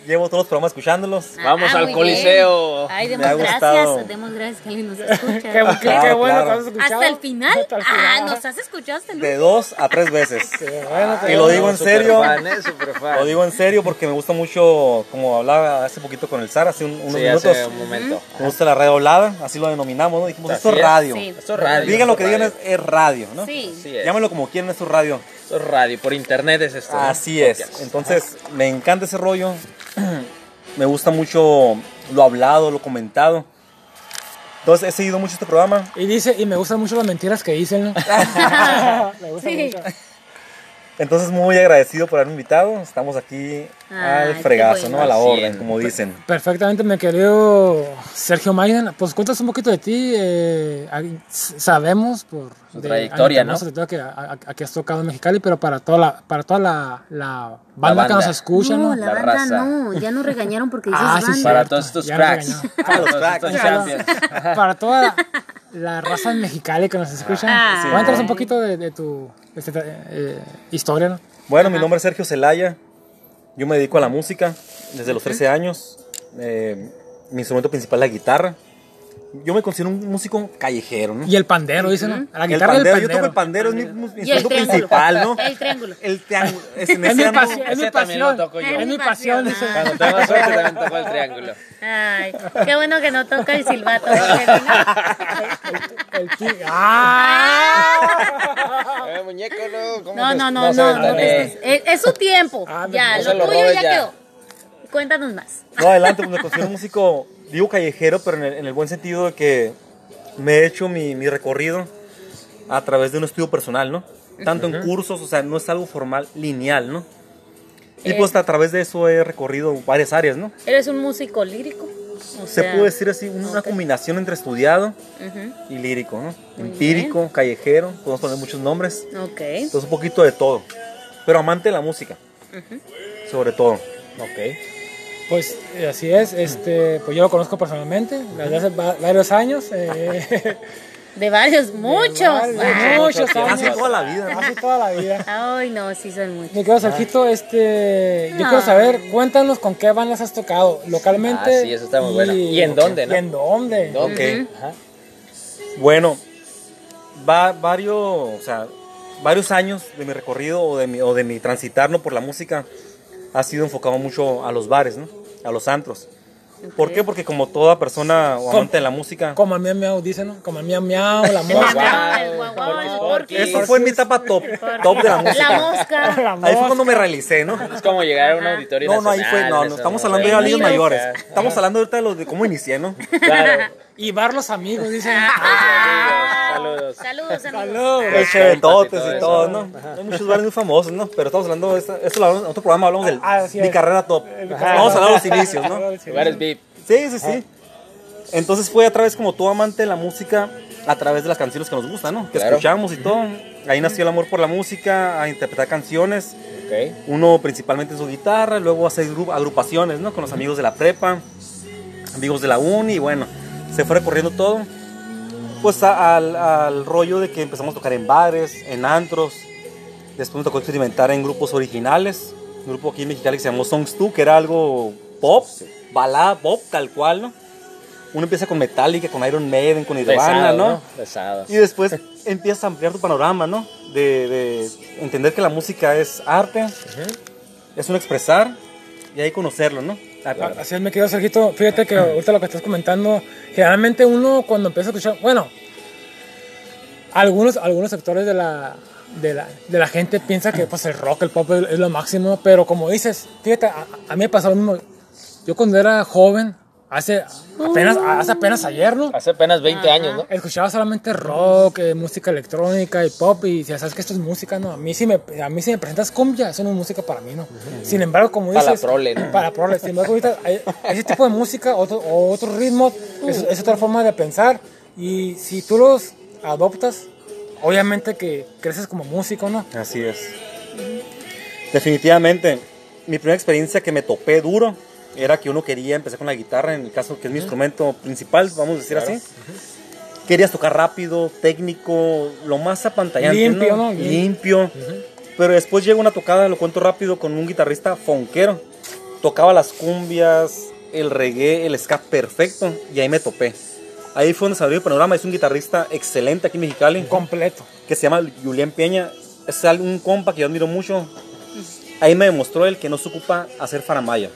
Ah. 0.04 0.08
Llevo 0.08 0.28
todos 0.28 0.40
los 0.42 0.48
programas 0.48 0.72
escuchándolos. 0.72 1.26
Vamos 1.44 1.72
Ah, 1.74 1.78
al 1.80 1.92
Coliseo. 1.92 2.88
bien. 2.88 2.92
Ay, 2.92 3.08
demos 3.08 3.26
gracias. 3.28 3.52
gustado. 3.54 4.04
Demos 4.06 4.32
gracias 4.34 4.62
que 4.62 4.70
alguien 4.70 4.88
nos 4.90 5.00
escucha. 5.00 5.34
Qué, 5.34 5.42
qué- 5.42 5.66
qué 5.74 5.80
Claro, 5.82 6.18
bueno 6.18 6.34
claro. 6.36 6.46
que 6.46 6.52
has 6.60 6.66
escuchado. 6.68 6.94
Hasta 7.02 7.08
el 7.08 7.18
final. 7.18 7.60
Hasta 7.60 7.76
el 7.78 7.82
Ah, 7.82 7.86
final. 7.96 8.26
nos 8.26 8.46
has 8.46 8.58
escuchado 8.58 8.98
hasta 9.00 9.12
el 9.14 9.20
De 9.20 9.28
último. 9.34 9.50
dos 9.50 9.76
a 9.78 9.90
tres 9.90 10.12
veces. 10.12 10.50
Bueno, 10.90 11.20
Y 11.30 11.34
lo 11.34 11.48
digo 11.48 11.70
en 11.70 11.78
serio. 11.78 12.20
fan, 12.20 12.46
¿eh? 12.48 12.62
Super 12.62 12.94
fan. 13.00 13.20
Lo 13.20 13.26
digo 13.26 13.44
en 13.44 13.52
serio 13.52 13.84
porque 13.84 14.06
me 14.08 14.14
gusta 14.14 14.34
mucho, 14.34 15.06
como 15.12 15.38
hablaba 15.38 15.86
hace 15.86 16.02
poquito 16.02 16.28
con 16.28 16.42
el 16.42 16.50
Sara, 16.50 16.70
hace 16.72 16.86
un- 16.86 17.00
unos 17.02 17.14
Sí, 17.14 17.20
minutos. 17.22 17.46
hace 17.46 17.66
un 17.68 17.78
momento. 17.78 18.22
Me 18.40 18.46
gusta 18.46 18.66
la 18.66 18.76
radio 18.76 18.92
hablada, 18.94 19.34
así 19.44 19.60
lo 19.60 19.68
denominamos, 19.70 20.20
¿no? 20.22 20.28
Dijimos, 20.28 20.52
esto 20.52 20.70
es 20.70 20.76
es. 20.78 20.82
radio. 20.82 21.16
Sí. 21.16 21.36
Esto 21.38 21.54
es 21.54 21.60
radio. 21.60 21.92
Digan 21.92 22.08
lo 22.08 22.16
que 22.16 22.24
es 22.24 22.30
digan, 22.30 22.42
es, 22.44 22.54
radio. 22.54 22.70
es 22.74 22.80
radio, 22.86 23.28
¿no? 23.36 23.46
Sí. 23.46 23.82
Es. 23.86 24.06
Llámenlo 24.06 24.30
como 24.30 24.50
quieran, 24.50 24.70
esto 24.70 24.84
es 24.86 24.92
radio. 24.92 25.20
Esto 25.44 25.58
es 25.58 25.64
radio. 25.64 26.00
Por 26.00 26.14
internet 26.14 26.62
es 26.62 26.76
esto. 26.76 26.94
¿no? 26.94 27.02
Así 27.02 27.42
es. 27.42 27.60
Podcast. 27.62 27.82
Entonces, 27.82 28.38
me 28.54 28.68
encanta 28.68 29.06
ese 29.06 29.18
rollo. 29.18 29.54
Me 30.78 30.86
gusta 30.86 31.12
mucho 31.12 31.76
lo 32.12 32.24
hablado, 32.24 32.72
lo 32.72 32.80
comentado. 32.80 33.46
Entonces 34.62 34.90
he 34.90 34.92
seguido 34.92 35.20
mucho 35.20 35.34
este 35.34 35.46
programa. 35.46 35.84
Y 35.96 36.06
dice, 36.06 36.36
y 36.38 36.46
me 36.46 36.56
gustan 36.56 36.80
mucho 36.80 36.96
las 36.96 37.06
mentiras 37.06 37.44
que 37.44 37.52
dicen, 37.52 37.84
¿no? 37.84 37.94
me 39.22 39.32
gusta 39.32 39.50
Sí. 39.50 39.72
mucho. 39.74 39.78
Entonces 40.98 41.32
muy 41.32 41.58
agradecido 41.58 42.08
por 42.08 42.20
haberme 42.20 42.34
invitado. 42.34 42.80
Estamos 42.82 43.16
aquí 43.18 43.68
Ay, 43.94 44.30
al 44.30 44.36
fregazo, 44.36 44.82
bueno. 44.82 44.98
¿no? 44.98 45.04
A 45.04 45.06
la 45.08 45.18
orden, 45.18 45.58
como 45.58 45.78
dicen. 45.80 46.14
Perfectamente, 46.26 46.84
mi 46.84 46.98
querido 46.98 47.86
Sergio 48.14 48.54
Maiden. 48.54 48.92
Pues 48.98 49.14
cuéntanos 49.14 49.40
un 49.42 49.48
poquito 49.48 49.70
de 49.70 49.78
ti. 49.78 50.14
eh, 50.16 50.88
sabemos 51.30 52.24
por 52.24 52.52
Su 52.72 52.82
de- 52.82 52.88
trayectoria, 52.88 53.44
¿no? 53.44 53.56
trayectoria 53.56 53.88
que 53.88 54.00
a- 54.00 54.10
a- 54.10 54.38
aquí 54.48 54.64
has 54.64 54.72
tocado 54.72 55.02
en 55.02 55.08
Mexicali, 55.08 55.40
pero 55.40 55.60
para 55.60 55.80
toda 55.80 55.98
la, 55.98 56.18
para 56.28 56.44
toda 56.44 56.60
la, 56.60 57.04
la 57.10 57.58
banda, 57.76 58.04
que 58.08 58.14
banda. 58.14 58.26
nos 58.28 58.28
escucha, 58.28 58.76
¿no? 58.78 58.90
no, 58.90 58.96
la, 58.96 59.06
La 59.08 59.14
banda 59.14 59.34
raza. 59.34 59.58
no, 59.66 59.94
ya 59.94 60.12
nos 60.12 60.26
regañaron 60.26 60.70
porque 60.70 60.90
dices 60.92 61.06
Ah, 61.06 61.14
banda. 61.22 61.34
sí. 61.34 61.44
Para 61.44 61.66
todos 61.66 61.86
estos 61.86 62.08
cracks. 62.08 62.62
Para 62.86 62.98
los 63.00 63.10
todos 63.10 63.54
cracks. 63.60 64.06
Para- 64.56 64.76
toda 64.76 65.16
la 65.74 66.02
raza 66.02 66.32
en 66.32 66.42
Mexicali 66.42 66.88
que 66.90 66.98
nos 66.98 67.12
escucha. 67.12 67.48
Ah. 67.50 67.90
Cuéntanos 67.92 68.20
un 68.20 68.28
poquito 68.28 68.60
de, 68.60 68.78
de 68.78 68.92
tu 68.92 69.30
este, 69.56 69.72
eh, 69.76 70.40
historia, 70.72 71.10
¿no? 71.10 71.20
Bueno, 71.48 71.70
mi 71.70 71.78
nombre 71.80 71.98
es 71.98 72.04
Sergio 72.04 72.24
Celaya. 72.26 72.76
Yo 73.56 73.68
me 73.68 73.76
dedico 73.78 73.98
a 73.98 74.02
la 74.02 74.10
música 74.10 74.54
desde 74.94 75.14
los 75.14 75.24
13 75.24 75.48
años. 75.48 76.00
Eh, 76.40 76.90
mi 77.32 77.42
instrumento 77.42 77.70
principal 77.70 77.98
es 78.04 78.10
la 78.10 78.14
guitarra. 78.14 78.56
Yo 79.44 79.56
me 79.56 79.64
considero 79.64 79.90
un 79.90 80.00
músico 80.10 80.48
callejero, 80.60 81.16
¿no? 81.16 81.26
Y 81.26 81.36
el 81.36 81.46
pandero, 81.48 81.90
dice, 81.90 82.08
¿no? 82.08 82.28
La 82.34 82.46
el 82.46 82.52
guitarra 82.52 82.74
pandero, 82.74 82.98
y 82.98 83.02
yo 83.02 83.08
el 83.08 83.12
toco 83.14 83.26
el 83.26 83.32
pandero. 83.34 83.70
pandero, 83.72 83.90
es 83.90 83.96
mi, 83.96 84.22
el 84.22 84.30
instrumento 84.30 84.50
principal, 84.50 85.22
¿no? 85.24 85.36
El 85.40 85.58
triángulo. 85.58 85.96
El 86.02 86.20
triángulo. 86.22 86.62
Es, 86.78 86.90
en 86.90 87.04
Es 87.06 87.12
ese 87.14 87.16
mi 87.16 87.24
ando- 87.24 87.34
pasión, 87.34 87.62
es 87.68 87.78
mi 87.80 87.90
también 87.92 88.20
lo 88.20 88.26
pasión. 88.28 88.38
toco 88.48 88.62
yo. 88.62 88.68
Es 88.80 88.88
mi 88.88 88.98
pasión, 89.00 89.46
dice. 89.46 89.66
Ah. 89.68 89.74
Cuando 89.74 90.06
tengo 90.06 90.26
suerte 90.28 90.54
también 90.54 90.76
toco 90.76 90.98
el 90.98 91.06
triángulo. 91.06 91.54
Ay, 91.82 92.36
qué 92.64 92.76
bueno 92.76 93.02
que 93.02 93.10
no 93.12 93.26
toca 93.26 93.56
el 93.56 93.66
silbato. 93.66 94.06
Rogelio, 94.08 94.62
El 96.12 96.30
ti- 96.38 96.46
¡Ah! 96.68 97.63
Muñeco, 99.34 99.56
no. 99.72 100.04
¿cómo 100.04 100.16
No, 100.16 100.36
no, 100.36 100.52
no, 100.52 100.74
no. 100.74 100.74
no, 100.74 101.02
ventanee. 101.16 101.42
es, 101.44 101.58
es- 101.62 101.82
es 101.88 102.02
su 102.02 102.14
tiempo. 102.14 102.66
Ah, 102.68 102.88
ya, 102.90 103.18
no 103.20 103.34
lo 103.34 103.46
tuyo 103.46 103.60
robes 103.62 103.74
ya, 103.76 103.82
ya. 103.82 103.90
quedó. 103.92 104.14
Cuéntanos 104.92 105.34
más. 105.34 105.64
No, 105.80 105.88
adelante, 105.90 106.22
pues 106.24 106.30
me 106.30 106.40
considero 106.42 106.68
un 106.68 106.74
músico, 106.74 107.26
digo 107.52 107.68
callejero, 107.68 108.20
pero 108.24 108.38
en 108.38 108.44
el, 108.44 108.54
en 108.54 108.66
el 108.68 108.74
buen 108.74 108.88
sentido 108.88 109.26
de 109.26 109.34
que 109.34 109.74
me 110.38 110.60
he 110.60 110.66
hecho 110.68 110.88
mi, 110.88 111.16
mi 111.16 111.28
recorrido 111.30 111.88
a 112.70 112.82
través 112.86 113.12
de 113.12 113.18
un 113.18 113.24
estudio 113.24 113.50
personal, 113.50 113.92
¿no? 113.92 114.04
Tanto 114.46 114.68
en 114.68 114.82
cursos, 114.84 115.22
o 115.22 115.28
sea, 115.28 115.42
no 115.44 115.58
es 115.58 115.68
algo 115.70 115.86
formal, 115.86 116.28
lineal, 116.36 116.92
¿no? 116.92 117.06
Y 118.04 118.12
Eh. 118.12 118.16
pues 118.18 118.36
a 118.36 118.44
través 118.46 118.72
de 118.72 118.82
eso 118.82 119.08
he 119.10 119.24
recorrido 119.24 119.74
varias 119.86 120.12
áreas, 120.14 120.38
¿no? 120.38 120.52
¿Eres 120.66 120.88
un 120.88 121.00
músico 121.00 121.44
lírico? 121.46 121.88
O 122.42 122.48
Se 122.48 122.62
sea, 122.62 122.72
puede 122.74 122.86
decir 122.86 123.10
así, 123.10 123.28
una 123.30 123.62
combinación 123.62 124.18
entre 124.18 124.34
estudiado 124.34 124.94
y 125.70 125.76
lírico, 125.78 126.18
¿no? 126.18 126.34
Muy 126.58 126.70
Empírico, 126.70 127.30
callejero, 127.32 127.92
podemos 128.04 128.22
poner 128.22 128.38
muchos 128.38 128.60
nombres. 128.60 129.06
Ok. 129.22 129.40
Entonces 129.42 129.84
un 129.84 129.90
poquito 129.90 130.24
de 130.24 130.32
todo. 130.32 130.62
Pero 131.26 131.40
amante 131.40 131.70
de 131.70 131.74
la 131.74 131.82
música, 131.82 132.18
sobre 133.32 133.52
todo. 133.52 133.74
Ok. 133.74 134.56
Pues 135.30 135.56
eh, 135.76 135.88
así 135.88 136.12
es, 136.12 136.34
este, 136.34 137.00
pues 137.06 137.16
yo 137.16 137.24
lo 137.24 137.30
conozco 137.30 137.58
personalmente, 137.58 138.20
desde 138.38 138.58
hace 138.58 138.70
va- 138.70 138.96
varios 139.02 139.32
años. 139.32 139.66
eh, 139.72 140.58
De 141.16 141.30
varios, 141.30 141.74
muchos. 141.74 142.20
varios, 142.20 143.00
muchos 143.00 143.22
mucho 143.22 143.40
años. 143.40 143.62
Casi 143.62 143.72
toda 143.72 143.90
la 143.90 144.02
vida, 144.04 144.30
¿no? 144.34 144.40
Casi 144.40 144.56
toda 144.56 144.78
la 144.80 144.92
vida. 145.00 145.24
Ay, 145.28 145.70
no, 145.70 145.94
sí 145.94 146.12
son 146.12 146.36
muchos. 146.36 146.54
Mi 146.54 146.64
querido 146.64 146.80
Sergito, 146.80 147.28
este, 147.28 148.32
yo 148.32 148.38
quiero 148.38 148.62
saber, 148.62 149.00
cuéntanos 149.12 149.60
con 149.60 149.76
qué 149.76 149.92
bandas 149.92 150.22
has 150.22 150.34
tocado 150.34 150.82
localmente. 150.88 151.60
Ah, 151.60 151.62
sí, 151.62 151.74
eso 151.74 151.86
está 151.86 152.02
muy 152.02 152.14
bueno. 152.14 152.34
¿Y 152.34 152.62
en 152.62 152.74
dónde, 152.76 153.06
no? 153.06 153.14
¿Y 153.14 153.18
en 153.18 153.32
dónde? 153.32 153.92
Ok. 153.96 154.56
Ajá. 154.58 154.74
Bueno, 155.78 156.18
va 157.28 157.52
varios, 157.52 157.96
o 157.96 158.40
sea, 158.44 158.68
varios 159.24 159.52
años 159.52 159.84
de 159.98 160.06
mi 160.06 160.14
recorrido 160.14 160.62
o 160.62 160.78
de 160.78 160.88
mi, 160.88 161.02
o 161.02 161.14
de 161.14 161.24
mi 161.24 161.40
transitar 161.40 161.90
¿no? 161.90 162.02
por 162.02 162.14
la 162.14 162.22
música 162.22 162.66
ha 163.34 163.44
sido 163.44 163.64
enfocado 163.64 163.98
mucho 163.98 164.46
a 164.46 164.52
los 164.52 164.68
bares, 164.68 164.98
¿no? 164.98 165.08
A 165.44 165.52
los 165.52 165.68
antros. 165.68 166.08
¿Por 166.76 166.92
qué? 166.92 167.04
Porque 167.04 167.24
como 167.26 167.48
toda 167.48 167.78
persona 167.80 168.38
o 168.40 168.50
amante 168.52 168.78
de 168.78 168.82
la 168.82 168.90
música, 168.90 169.36
Como 169.36 169.56
el 169.56 169.62
miau 169.62 169.76
miau, 169.76 170.02
dice, 170.02 170.24
¿no? 170.26 170.38
Como 170.42 170.60
el 170.60 170.66
miau 170.66 170.82
miau, 170.82 171.24
la 171.32 171.44
mosca. 171.44 172.24
el 172.24 172.34
el 173.30 173.38
eso 173.50 173.60
fue 173.62 173.78
en 173.80 173.84
mi 173.84 173.90
etapa 173.92 174.20
top, 174.24 174.44
top 174.82 174.98
de 175.02 175.10
la 175.10 175.18
La 175.18 175.22
música. 175.22 175.60
mosca. 175.60 176.16
La 176.22 176.32
Ahí 176.34 176.40
fue 176.40 176.52
mosca. 176.52 176.68
cuando 176.68 176.86
me 176.86 176.96
realicé, 176.96 177.46
¿no? 177.46 177.60
Es 177.74 177.82
como 177.82 178.04
llegar 178.04 178.32
a 178.32 178.36
un 178.38 178.48
auditorio 178.48 178.90
No, 178.92 179.02
no, 179.02 179.10
ahí 179.10 179.24
fue, 179.24 179.50
no, 179.50 179.66
no, 179.66 179.76
estamos 179.76 180.04
hablando 180.06 180.28
de 180.28 180.42
Niños. 180.44 180.60
mayores. 180.62 181.02
Estamos 181.28 181.56
hablando 181.58 181.80
ahorita 181.80 181.98
de 181.98 182.04
los 182.04 182.18
de 182.18 182.26
cómo 182.26 182.46
inicié, 182.46 182.80
¿no? 182.80 182.96
Claro. 183.22 183.64
Y 183.98 184.12
bar 184.12 184.34
los 184.34 184.50
amigos, 184.50 184.90
dice. 184.90 185.12
Ah. 185.14 186.52
Saludos. 186.56 186.96
Saludos, 186.96 187.46
amigos. 187.46 187.68
Salud. 187.76 188.04
Los 188.12 188.32
chevetotes 188.32 189.02
y 189.16 189.20
todo 189.20 189.48
¿no? 189.48 189.68
Hay 189.98 190.04
muchos 190.04 190.28
bares 190.28 190.44
muy 190.44 190.52
famosos, 190.52 190.92
¿no? 190.92 191.08
Pero 191.08 191.28
estamos 191.28 191.46
hablando, 191.46 191.74
de 191.74 191.80
esta- 191.80 191.98
esto 191.98 192.20
lo 192.20 192.26
hablamos 192.28 192.46
en 192.46 192.52
otro 192.52 192.64
programa 192.64 192.88
hablamos 192.88 193.08
de 193.08 193.20
Ah, 193.22 193.38
así 193.38 193.60
mi 193.62 193.70
carrera 193.70 194.04
top. 194.06 194.26
Ajá. 194.54 194.74
Vamos 194.76 194.94
a 194.94 194.98
hablar 194.98 195.22
de 195.22 195.30
los 195.30 195.38
inicios, 195.38 195.68
¿no? 195.70 195.80
Lugares 196.08 196.38
VIP. 196.38 196.60
Sí, 196.88 197.10
sí, 197.12 197.20
sí. 197.20 197.44
Entonces 198.32 198.70
fue 198.70 198.86
a 198.86 198.92
través 198.92 199.16
como 199.16 199.34
todo 199.34 199.50
amante 199.50 199.84
de 199.84 199.88
la 199.88 199.96
música, 199.96 200.50
a 200.88 200.96
través 200.96 201.24
de 201.24 201.30
las 201.30 201.38
canciones 201.38 201.70
que 201.70 201.76
nos 201.76 201.88
gustan, 201.90 202.14
¿no? 202.16 202.26
Que 202.32 202.40
Claro. 202.40 202.56
escuchamos 202.56 202.92
y 202.94 202.98
todo. 202.98 203.26
Ahí 203.68 203.80
nació 203.80 204.04
el 204.04 204.08
amor 204.10 204.28
por 204.30 204.40
la 204.40 204.48
música, 204.48 205.22
a 205.22 205.30
interpretar 205.30 205.68
canciones. 205.68 206.36
Ok. 206.66 206.94
Uno 207.08 207.40
principalmente 207.42 207.94
en 207.94 208.00
su 208.00 208.08
guitarra, 208.08 208.60
luego 208.60 208.88
hacer 208.88 209.06
gru- 209.08 209.34
agrupaciones, 209.34 210.00
¿no? 210.00 210.14
Con 210.14 210.22
los 210.24 210.34
amigos 210.34 210.58
de 210.58 210.64
la 210.64 210.74
prepa, 210.74 211.20
amigos 212.16 212.42
de 212.42 212.48
la 212.48 212.58
uni, 212.58 212.94
y 212.94 213.00
bueno, 213.00 213.26
se 213.76 213.86
fue 213.86 214.00
recorriendo 214.00 214.32
todo. 214.32 214.62
Pues 215.62 215.82
a- 215.84 216.18
al, 216.18 216.36
al 216.36 216.86
rollo 216.86 217.20
de 217.20 217.32
que 217.32 217.42
empezamos 217.42 217.72
a 217.74 217.76
tocar 217.76 217.94
en 217.94 218.06
bares, 218.08 218.54
en 218.68 218.86
antros. 218.86 219.34
Después 220.18 220.40
me 220.40 220.44
tocó 220.44 220.58
experimentar 220.60 221.10
en 221.12 221.24
grupos 221.24 221.54
originales. 221.54 222.34
Un 222.66 222.74
grupo 222.74 222.92
aquí 222.92 223.02
en 223.04 223.10
Mexicali 223.10 223.38
que 223.38 223.44
se 223.44 223.50
llamó 223.50 223.64
Songs 223.64 223.98
2, 223.98 224.14
que 224.14 224.22
era 224.22 224.38
algo 224.38 224.94
pop, 225.20 225.46
balada 225.92 226.36
pop, 226.36 226.62
tal 226.70 226.90
cual, 226.90 227.22
¿no? 227.22 227.34
Uno 228.14 228.24
empieza 228.24 228.46
con 228.46 228.60
Metallica, 228.60 229.08
con 229.08 229.26
Iron 229.26 229.50
Maiden, 229.50 229.86
con 229.86 229.98
Nirvana, 229.98 230.52
¿no? 230.54 230.70
¿no? 230.74 230.82
Pesado. 230.96 231.46
Y 231.50 231.56
después 231.56 231.96
empiezas 232.26 232.64
a 232.64 232.68
ampliar 232.68 232.92
tu 232.92 233.00
panorama, 233.00 233.48
¿no? 233.48 233.66
De, 233.94 234.28
de 234.28 234.70
entender 235.00 235.34
que 235.34 235.42
la 235.42 235.50
música 235.50 235.96
es 235.96 236.22
arte, 236.26 236.66
es 237.76 237.90
un 237.90 237.96
expresar 237.96 238.56
y 239.16 239.22
hay 239.22 239.30
que 239.30 239.34
conocerlo, 239.34 239.82
¿no? 239.82 239.98
Ah. 240.26 240.54
Así 240.60 240.76
es, 240.76 240.82
mi 240.82 240.90
querido 240.90 241.08
Sergito. 241.08 241.54
Fíjate 241.54 241.86
que 241.86 241.98
ahorita 241.98 242.32
lo 242.32 242.40
que 242.40 242.46
estás 242.46 242.62
comentando, 242.62 243.22
generalmente 243.54 244.06
uno 244.06 244.44
cuando 244.48 244.70
empieza 244.70 244.90
a 244.90 244.92
escuchar, 244.92 245.18
bueno, 245.22 245.48
algunos, 247.14 247.58
algunos 247.58 247.90
sectores 247.90 248.26
de 248.26 248.34
la, 248.34 248.76
de 249.22 249.34
la, 249.34 249.48
de 249.68 249.80
la 249.80 249.88
gente 249.88 250.20
piensa 250.20 250.52
que 250.52 250.66
pues 250.66 250.86
el 250.86 250.94
rock, 250.94 251.24
el 251.24 251.30
pop 251.30 251.50
es, 251.52 251.72
es 251.72 251.80
lo 251.80 251.90
máximo, 251.90 252.40
pero 252.44 252.66
como 252.66 252.90
dices, 252.90 253.28
fíjate, 253.44 253.68
a, 253.68 253.86
a 254.08 254.16
mí 254.16 254.20
me 254.20 254.30
pasó 254.30 254.50
lo 254.50 254.56
mismo. 254.56 254.78
Yo 255.46 255.56
cuando 255.56 255.78
era 255.78 256.04
joven, 256.06 256.56
hace 256.94 257.24
apenas, 257.64 257.98
hace 257.98 258.32
apenas 258.32 258.64
ayer, 258.66 258.96
¿no? 258.96 259.12
Hace 259.14 259.32
apenas 259.32 259.62
20 259.62 259.90
años, 259.90 260.16
¿no? 260.16 260.26
Escuchaba 260.30 260.70
solamente 260.70 261.12
rock, 261.14 261.80
eh, 261.80 261.94
música 261.96 262.32
electrónica 262.32 263.06
y 263.06 263.10
pop 263.10 263.44
y 263.46 263.60
decía, 263.60 263.78
¿sabes 263.80 263.94
que 263.96 264.02
esto 264.02 264.14
es 264.14 264.20
música? 264.20 264.60
No, 264.60 264.72
a 264.72 264.78
mí 264.78 264.94
si 264.94 265.08
me, 265.08 265.20
a 265.44 265.50
mí 265.50 265.62
si 265.62 265.72
me 265.72 265.78
presentas 265.78 266.12
cumbia, 266.12 266.50
eso 266.50 266.64
no 266.64 266.70
es 266.70 266.76
música 266.76 267.02
para 267.02 267.22
mí, 267.22 267.34
¿no? 267.36 267.48
Sin 267.84 268.02
embargo, 268.02 268.32
como 268.32 268.54
Para 268.54 268.66
dices... 268.72 268.82
la 268.84 268.88
prole, 268.88 269.16
¿no? 269.16 269.32
Para 269.32 269.52
prole. 269.52 269.80
Sin 269.80 269.90
embargo, 269.90 270.12
ahorita 270.14 270.38
hay- 270.44 270.62
ese 270.90 271.04
tipo 271.04 271.24
de 271.24 271.30
música, 271.30 271.76
otro, 271.76 271.98
o 271.98 272.32
otro 272.32 272.56
ritmo, 272.58 272.94
es, 273.28 273.38
es 273.50 273.60
otra 273.60 273.76
forma 273.78 274.04
de 274.04 274.14
pensar 274.14 274.60
y 274.98 275.36
si 275.36 275.62
tú 275.62 275.78
los 275.78 276.12
adoptas, 276.44 277.04
obviamente 277.62 278.16
que 278.16 278.46
creces 278.62 278.88
como 278.88 279.04
músico, 279.04 279.50
¿no? 279.50 279.66
Así 279.76 280.02
es. 280.04 280.18
Definitivamente, 281.72 282.60
mi 283.08 283.18
primera 283.18 283.36
experiencia 283.36 283.82
que 283.82 283.92
me 283.92 284.02
topé 284.02 284.42
duro 284.42 284.76
era 285.16 285.40
que 285.40 285.50
uno 285.50 285.64
quería 285.64 285.96
empezar 285.96 286.18
con 286.18 286.28
la 286.28 286.36
guitarra, 286.36 286.76
en 286.76 286.86
el 286.86 286.92
caso 286.92 287.20
que 287.20 287.28
es 287.28 287.34
mi 287.34 287.40
instrumento 287.40 287.94
principal, 288.04 288.52
vamos 288.58 288.78
a 288.78 288.80
decir 288.80 288.98
así. 288.98 289.20
Querías 290.28 290.52
tocar 290.52 290.76
rápido, 290.76 291.30
técnico, 291.42 292.32
lo 292.46 292.58
más 292.58 292.86
apantallante, 292.86 293.38
Limpio, 293.38 293.76
¿no? 293.76 293.92
¿no? 293.92 294.00
Limpio. 294.00 294.72
Pero 295.38 295.54
después 295.54 295.84
llega 295.84 296.00
una 296.00 296.12
tocada, 296.12 296.48
lo 296.48 296.58
cuento 296.58 296.80
rápido, 296.80 297.20
con 297.20 297.34
un 297.34 297.48
guitarrista 297.48 297.96
fonquero. 297.96 298.62
Tocaba 299.22 299.54
las 299.54 299.74
cumbias, 299.74 300.70
el 300.94 301.10
reggae, 301.10 301.66
el 301.66 301.78
ska 301.78 302.00
perfecto, 302.00 302.74
y 302.94 303.00
ahí 303.00 303.10
me 303.10 303.20
topé. 303.20 303.54
Ahí 304.16 304.34
fue 304.34 304.46
donde 304.46 304.58
se 304.58 304.64
abrió 304.64 304.78
el 304.78 304.84
panorama. 304.84 305.16
Es 305.16 305.26
un 305.26 305.32
guitarrista 305.32 305.88
excelente 305.90 306.48
aquí 306.48 306.58
en 306.58 306.62
Mexicali 306.62 307.02
Completo. 307.04 307.66
que 307.88 307.96
se 307.96 308.04
llama 308.04 308.22
Julián 308.44 308.72
Peña. 308.72 309.12
Es 309.48 309.64
un 309.64 310.00
compa 310.00 310.34
que 310.34 310.42
yo 310.42 310.48
admiro 310.48 310.68
mucho. 310.68 311.08
Ahí 312.00 312.16
me 312.16 312.26
demostró 312.26 312.66
él 312.66 312.78
que 312.78 312.90
no 312.90 312.98
se 312.98 313.10
ocupa 313.10 313.48
hacer 313.60 313.82
faramaya. 313.82 314.30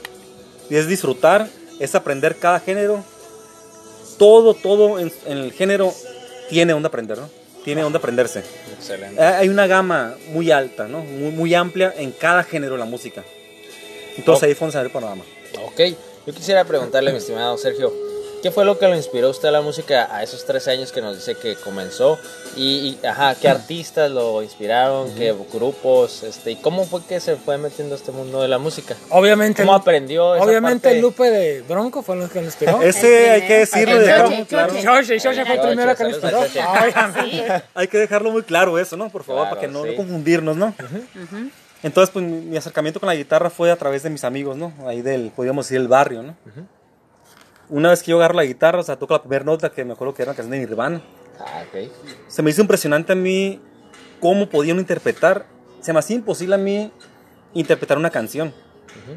Y 0.70 0.76
es 0.76 0.88
disfrutar, 0.88 1.48
es 1.78 1.94
aprender 1.94 2.36
cada 2.36 2.60
género. 2.60 3.02
Todo, 4.18 4.54
todo 4.54 4.98
en, 4.98 5.12
en 5.26 5.38
el 5.38 5.52
género 5.52 5.92
tiene 6.48 6.72
donde 6.72 6.88
aprender, 6.88 7.18
¿no? 7.18 7.30
Tiene 7.64 7.82
donde 7.82 7.98
aprenderse. 7.98 8.42
Excelente. 8.76 9.22
Hay 9.22 9.48
una 9.48 9.66
gama 9.66 10.16
muy 10.30 10.50
alta, 10.50 10.88
¿no? 10.88 11.00
Muy, 11.00 11.30
muy 11.30 11.54
amplia 11.54 11.94
en 11.96 12.12
cada 12.12 12.42
género 12.42 12.74
de 12.74 12.78
la 12.80 12.84
música. 12.84 13.24
Entonces 14.16 14.48
ahí 14.48 14.54
fue 14.54 14.70
se 14.70 14.78
abrió 14.78 14.88
el 14.88 14.92
panorama. 14.92 15.24
Ok. 15.64 15.80
Yo 16.26 16.34
quisiera 16.34 16.64
preguntarle, 16.64 17.12
mi 17.12 17.18
estimado 17.18 17.56
Sergio, 17.56 17.92
¿Qué 18.42 18.52
fue 18.52 18.64
lo 18.64 18.78
que 18.78 18.86
lo 18.86 18.94
inspiró 18.94 19.26
a 19.26 19.30
usted 19.30 19.48
a 19.48 19.50
la 19.50 19.60
música 19.62 20.08
a 20.14 20.22
esos 20.22 20.44
13 20.46 20.70
años 20.70 20.92
que 20.92 21.00
nos 21.00 21.16
dice 21.16 21.34
que 21.34 21.56
comenzó? 21.56 22.18
Y, 22.56 22.96
y, 23.02 23.06
ajá, 23.06 23.34
¿qué 23.34 23.48
artistas 23.48 24.10
lo 24.12 24.42
inspiraron? 24.44 25.12
¿Qué 25.16 25.34
grupos? 25.52 26.22
Este, 26.22 26.52
¿Y 26.52 26.56
cómo 26.56 26.84
fue 26.84 27.02
que 27.04 27.18
se 27.18 27.34
fue 27.36 27.58
metiendo 27.58 27.96
a 27.96 27.98
este 27.98 28.12
mundo 28.12 28.40
de 28.40 28.46
la 28.46 28.58
música? 28.58 28.94
Obviamente, 29.10 29.62
¿Cómo 29.64 29.74
el- 29.74 29.80
aprendió 29.80 30.36
esa 30.36 30.44
obviamente 30.44 30.84
parte? 30.88 30.96
el 30.96 31.02
Lupe 31.02 31.30
de 31.30 31.62
Bronco 31.62 32.02
fue 32.02 32.14
lo 32.14 32.28
que 32.28 32.38
lo 32.40 32.46
inspiró. 32.46 32.80
Ese 32.80 33.30
hay 33.30 33.40
que 33.42 33.54
El 33.54 33.60
decirlo. 33.60 33.98
Choche. 34.46 34.80
George, 34.82 35.18
George 35.20 35.44
fue 35.44 35.54
el 35.54 35.60
primero 35.60 35.96
que 35.96 36.04
lo 36.04 36.10
inspiró. 36.10 36.44
Sí. 36.44 36.58
Hay 37.74 37.88
que 37.88 37.98
dejarlo 37.98 38.30
muy 38.30 38.42
claro 38.44 38.78
eso, 38.78 38.96
¿no? 38.96 39.10
Por 39.10 39.24
favor, 39.24 39.42
Claro, 39.42 39.56
para 39.56 39.60
que 39.66 39.72
no, 39.72 39.82
sí. 39.82 39.90
no 39.90 39.96
confundirnos, 39.96 40.56
¿no? 40.56 40.74
Entonces, 41.82 42.10
pues 42.12 42.24
mi, 42.24 42.32
mi 42.40 42.56
acercamiento 42.56 43.00
con 43.00 43.08
la 43.08 43.14
guitarra 43.14 43.50
fue 43.50 43.70
a 43.70 43.76
través 43.76 44.02
de 44.04 44.10
mis 44.10 44.22
amigos, 44.24 44.56
¿no? 44.56 44.72
Ahí 44.86 45.02
del, 45.02 45.30
podríamos 45.34 45.66
decir, 45.66 45.78
el 45.80 45.88
barrio, 45.88 46.22
¿no? 46.22 46.34
Una 47.70 47.90
vez 47.90 48.02
que 48.02 48.10
yo 48.10 48.16
agarro 48.16 48.34
la 48.34 48.44
guitarra, 48.44 48.80
o 48.80 48.82
sea, 48.82 48.96
toco 48.98 49.14
la 49.14 49.20
primera 49.22 49.44
nota, 49.44 49.70
que 49.70 49.84
me 49.84 49.92
acuerdo 49.92 50.14
que 50.14 50.22
era 50.22 50.30
una 50.32 50.36
canción 50.36 50.52
de 50.52 50.58
Nirvana, 50.66 51.02
Ah, 51.38 51.62
ok. 51.68 51.90
se 52.28 52.42
me 52.42 52.50
hizo 52.50 52.60
impresionante 52.62 53.12
a 53.12 53.16
mí 53.16 53.60
cómo 54.20 54.48
podían 54.48 54.78
interpretar. 54.78 55.46
Se 55.80 55.92
me 55.92 55.98
hacía 55.98 56.16
imposible 56.16 56.54
a 56.54 56.58
mí 56.58 56.90
interpretar 57.54 57.98
una 57.98 58.10
canción. 58.10 58.52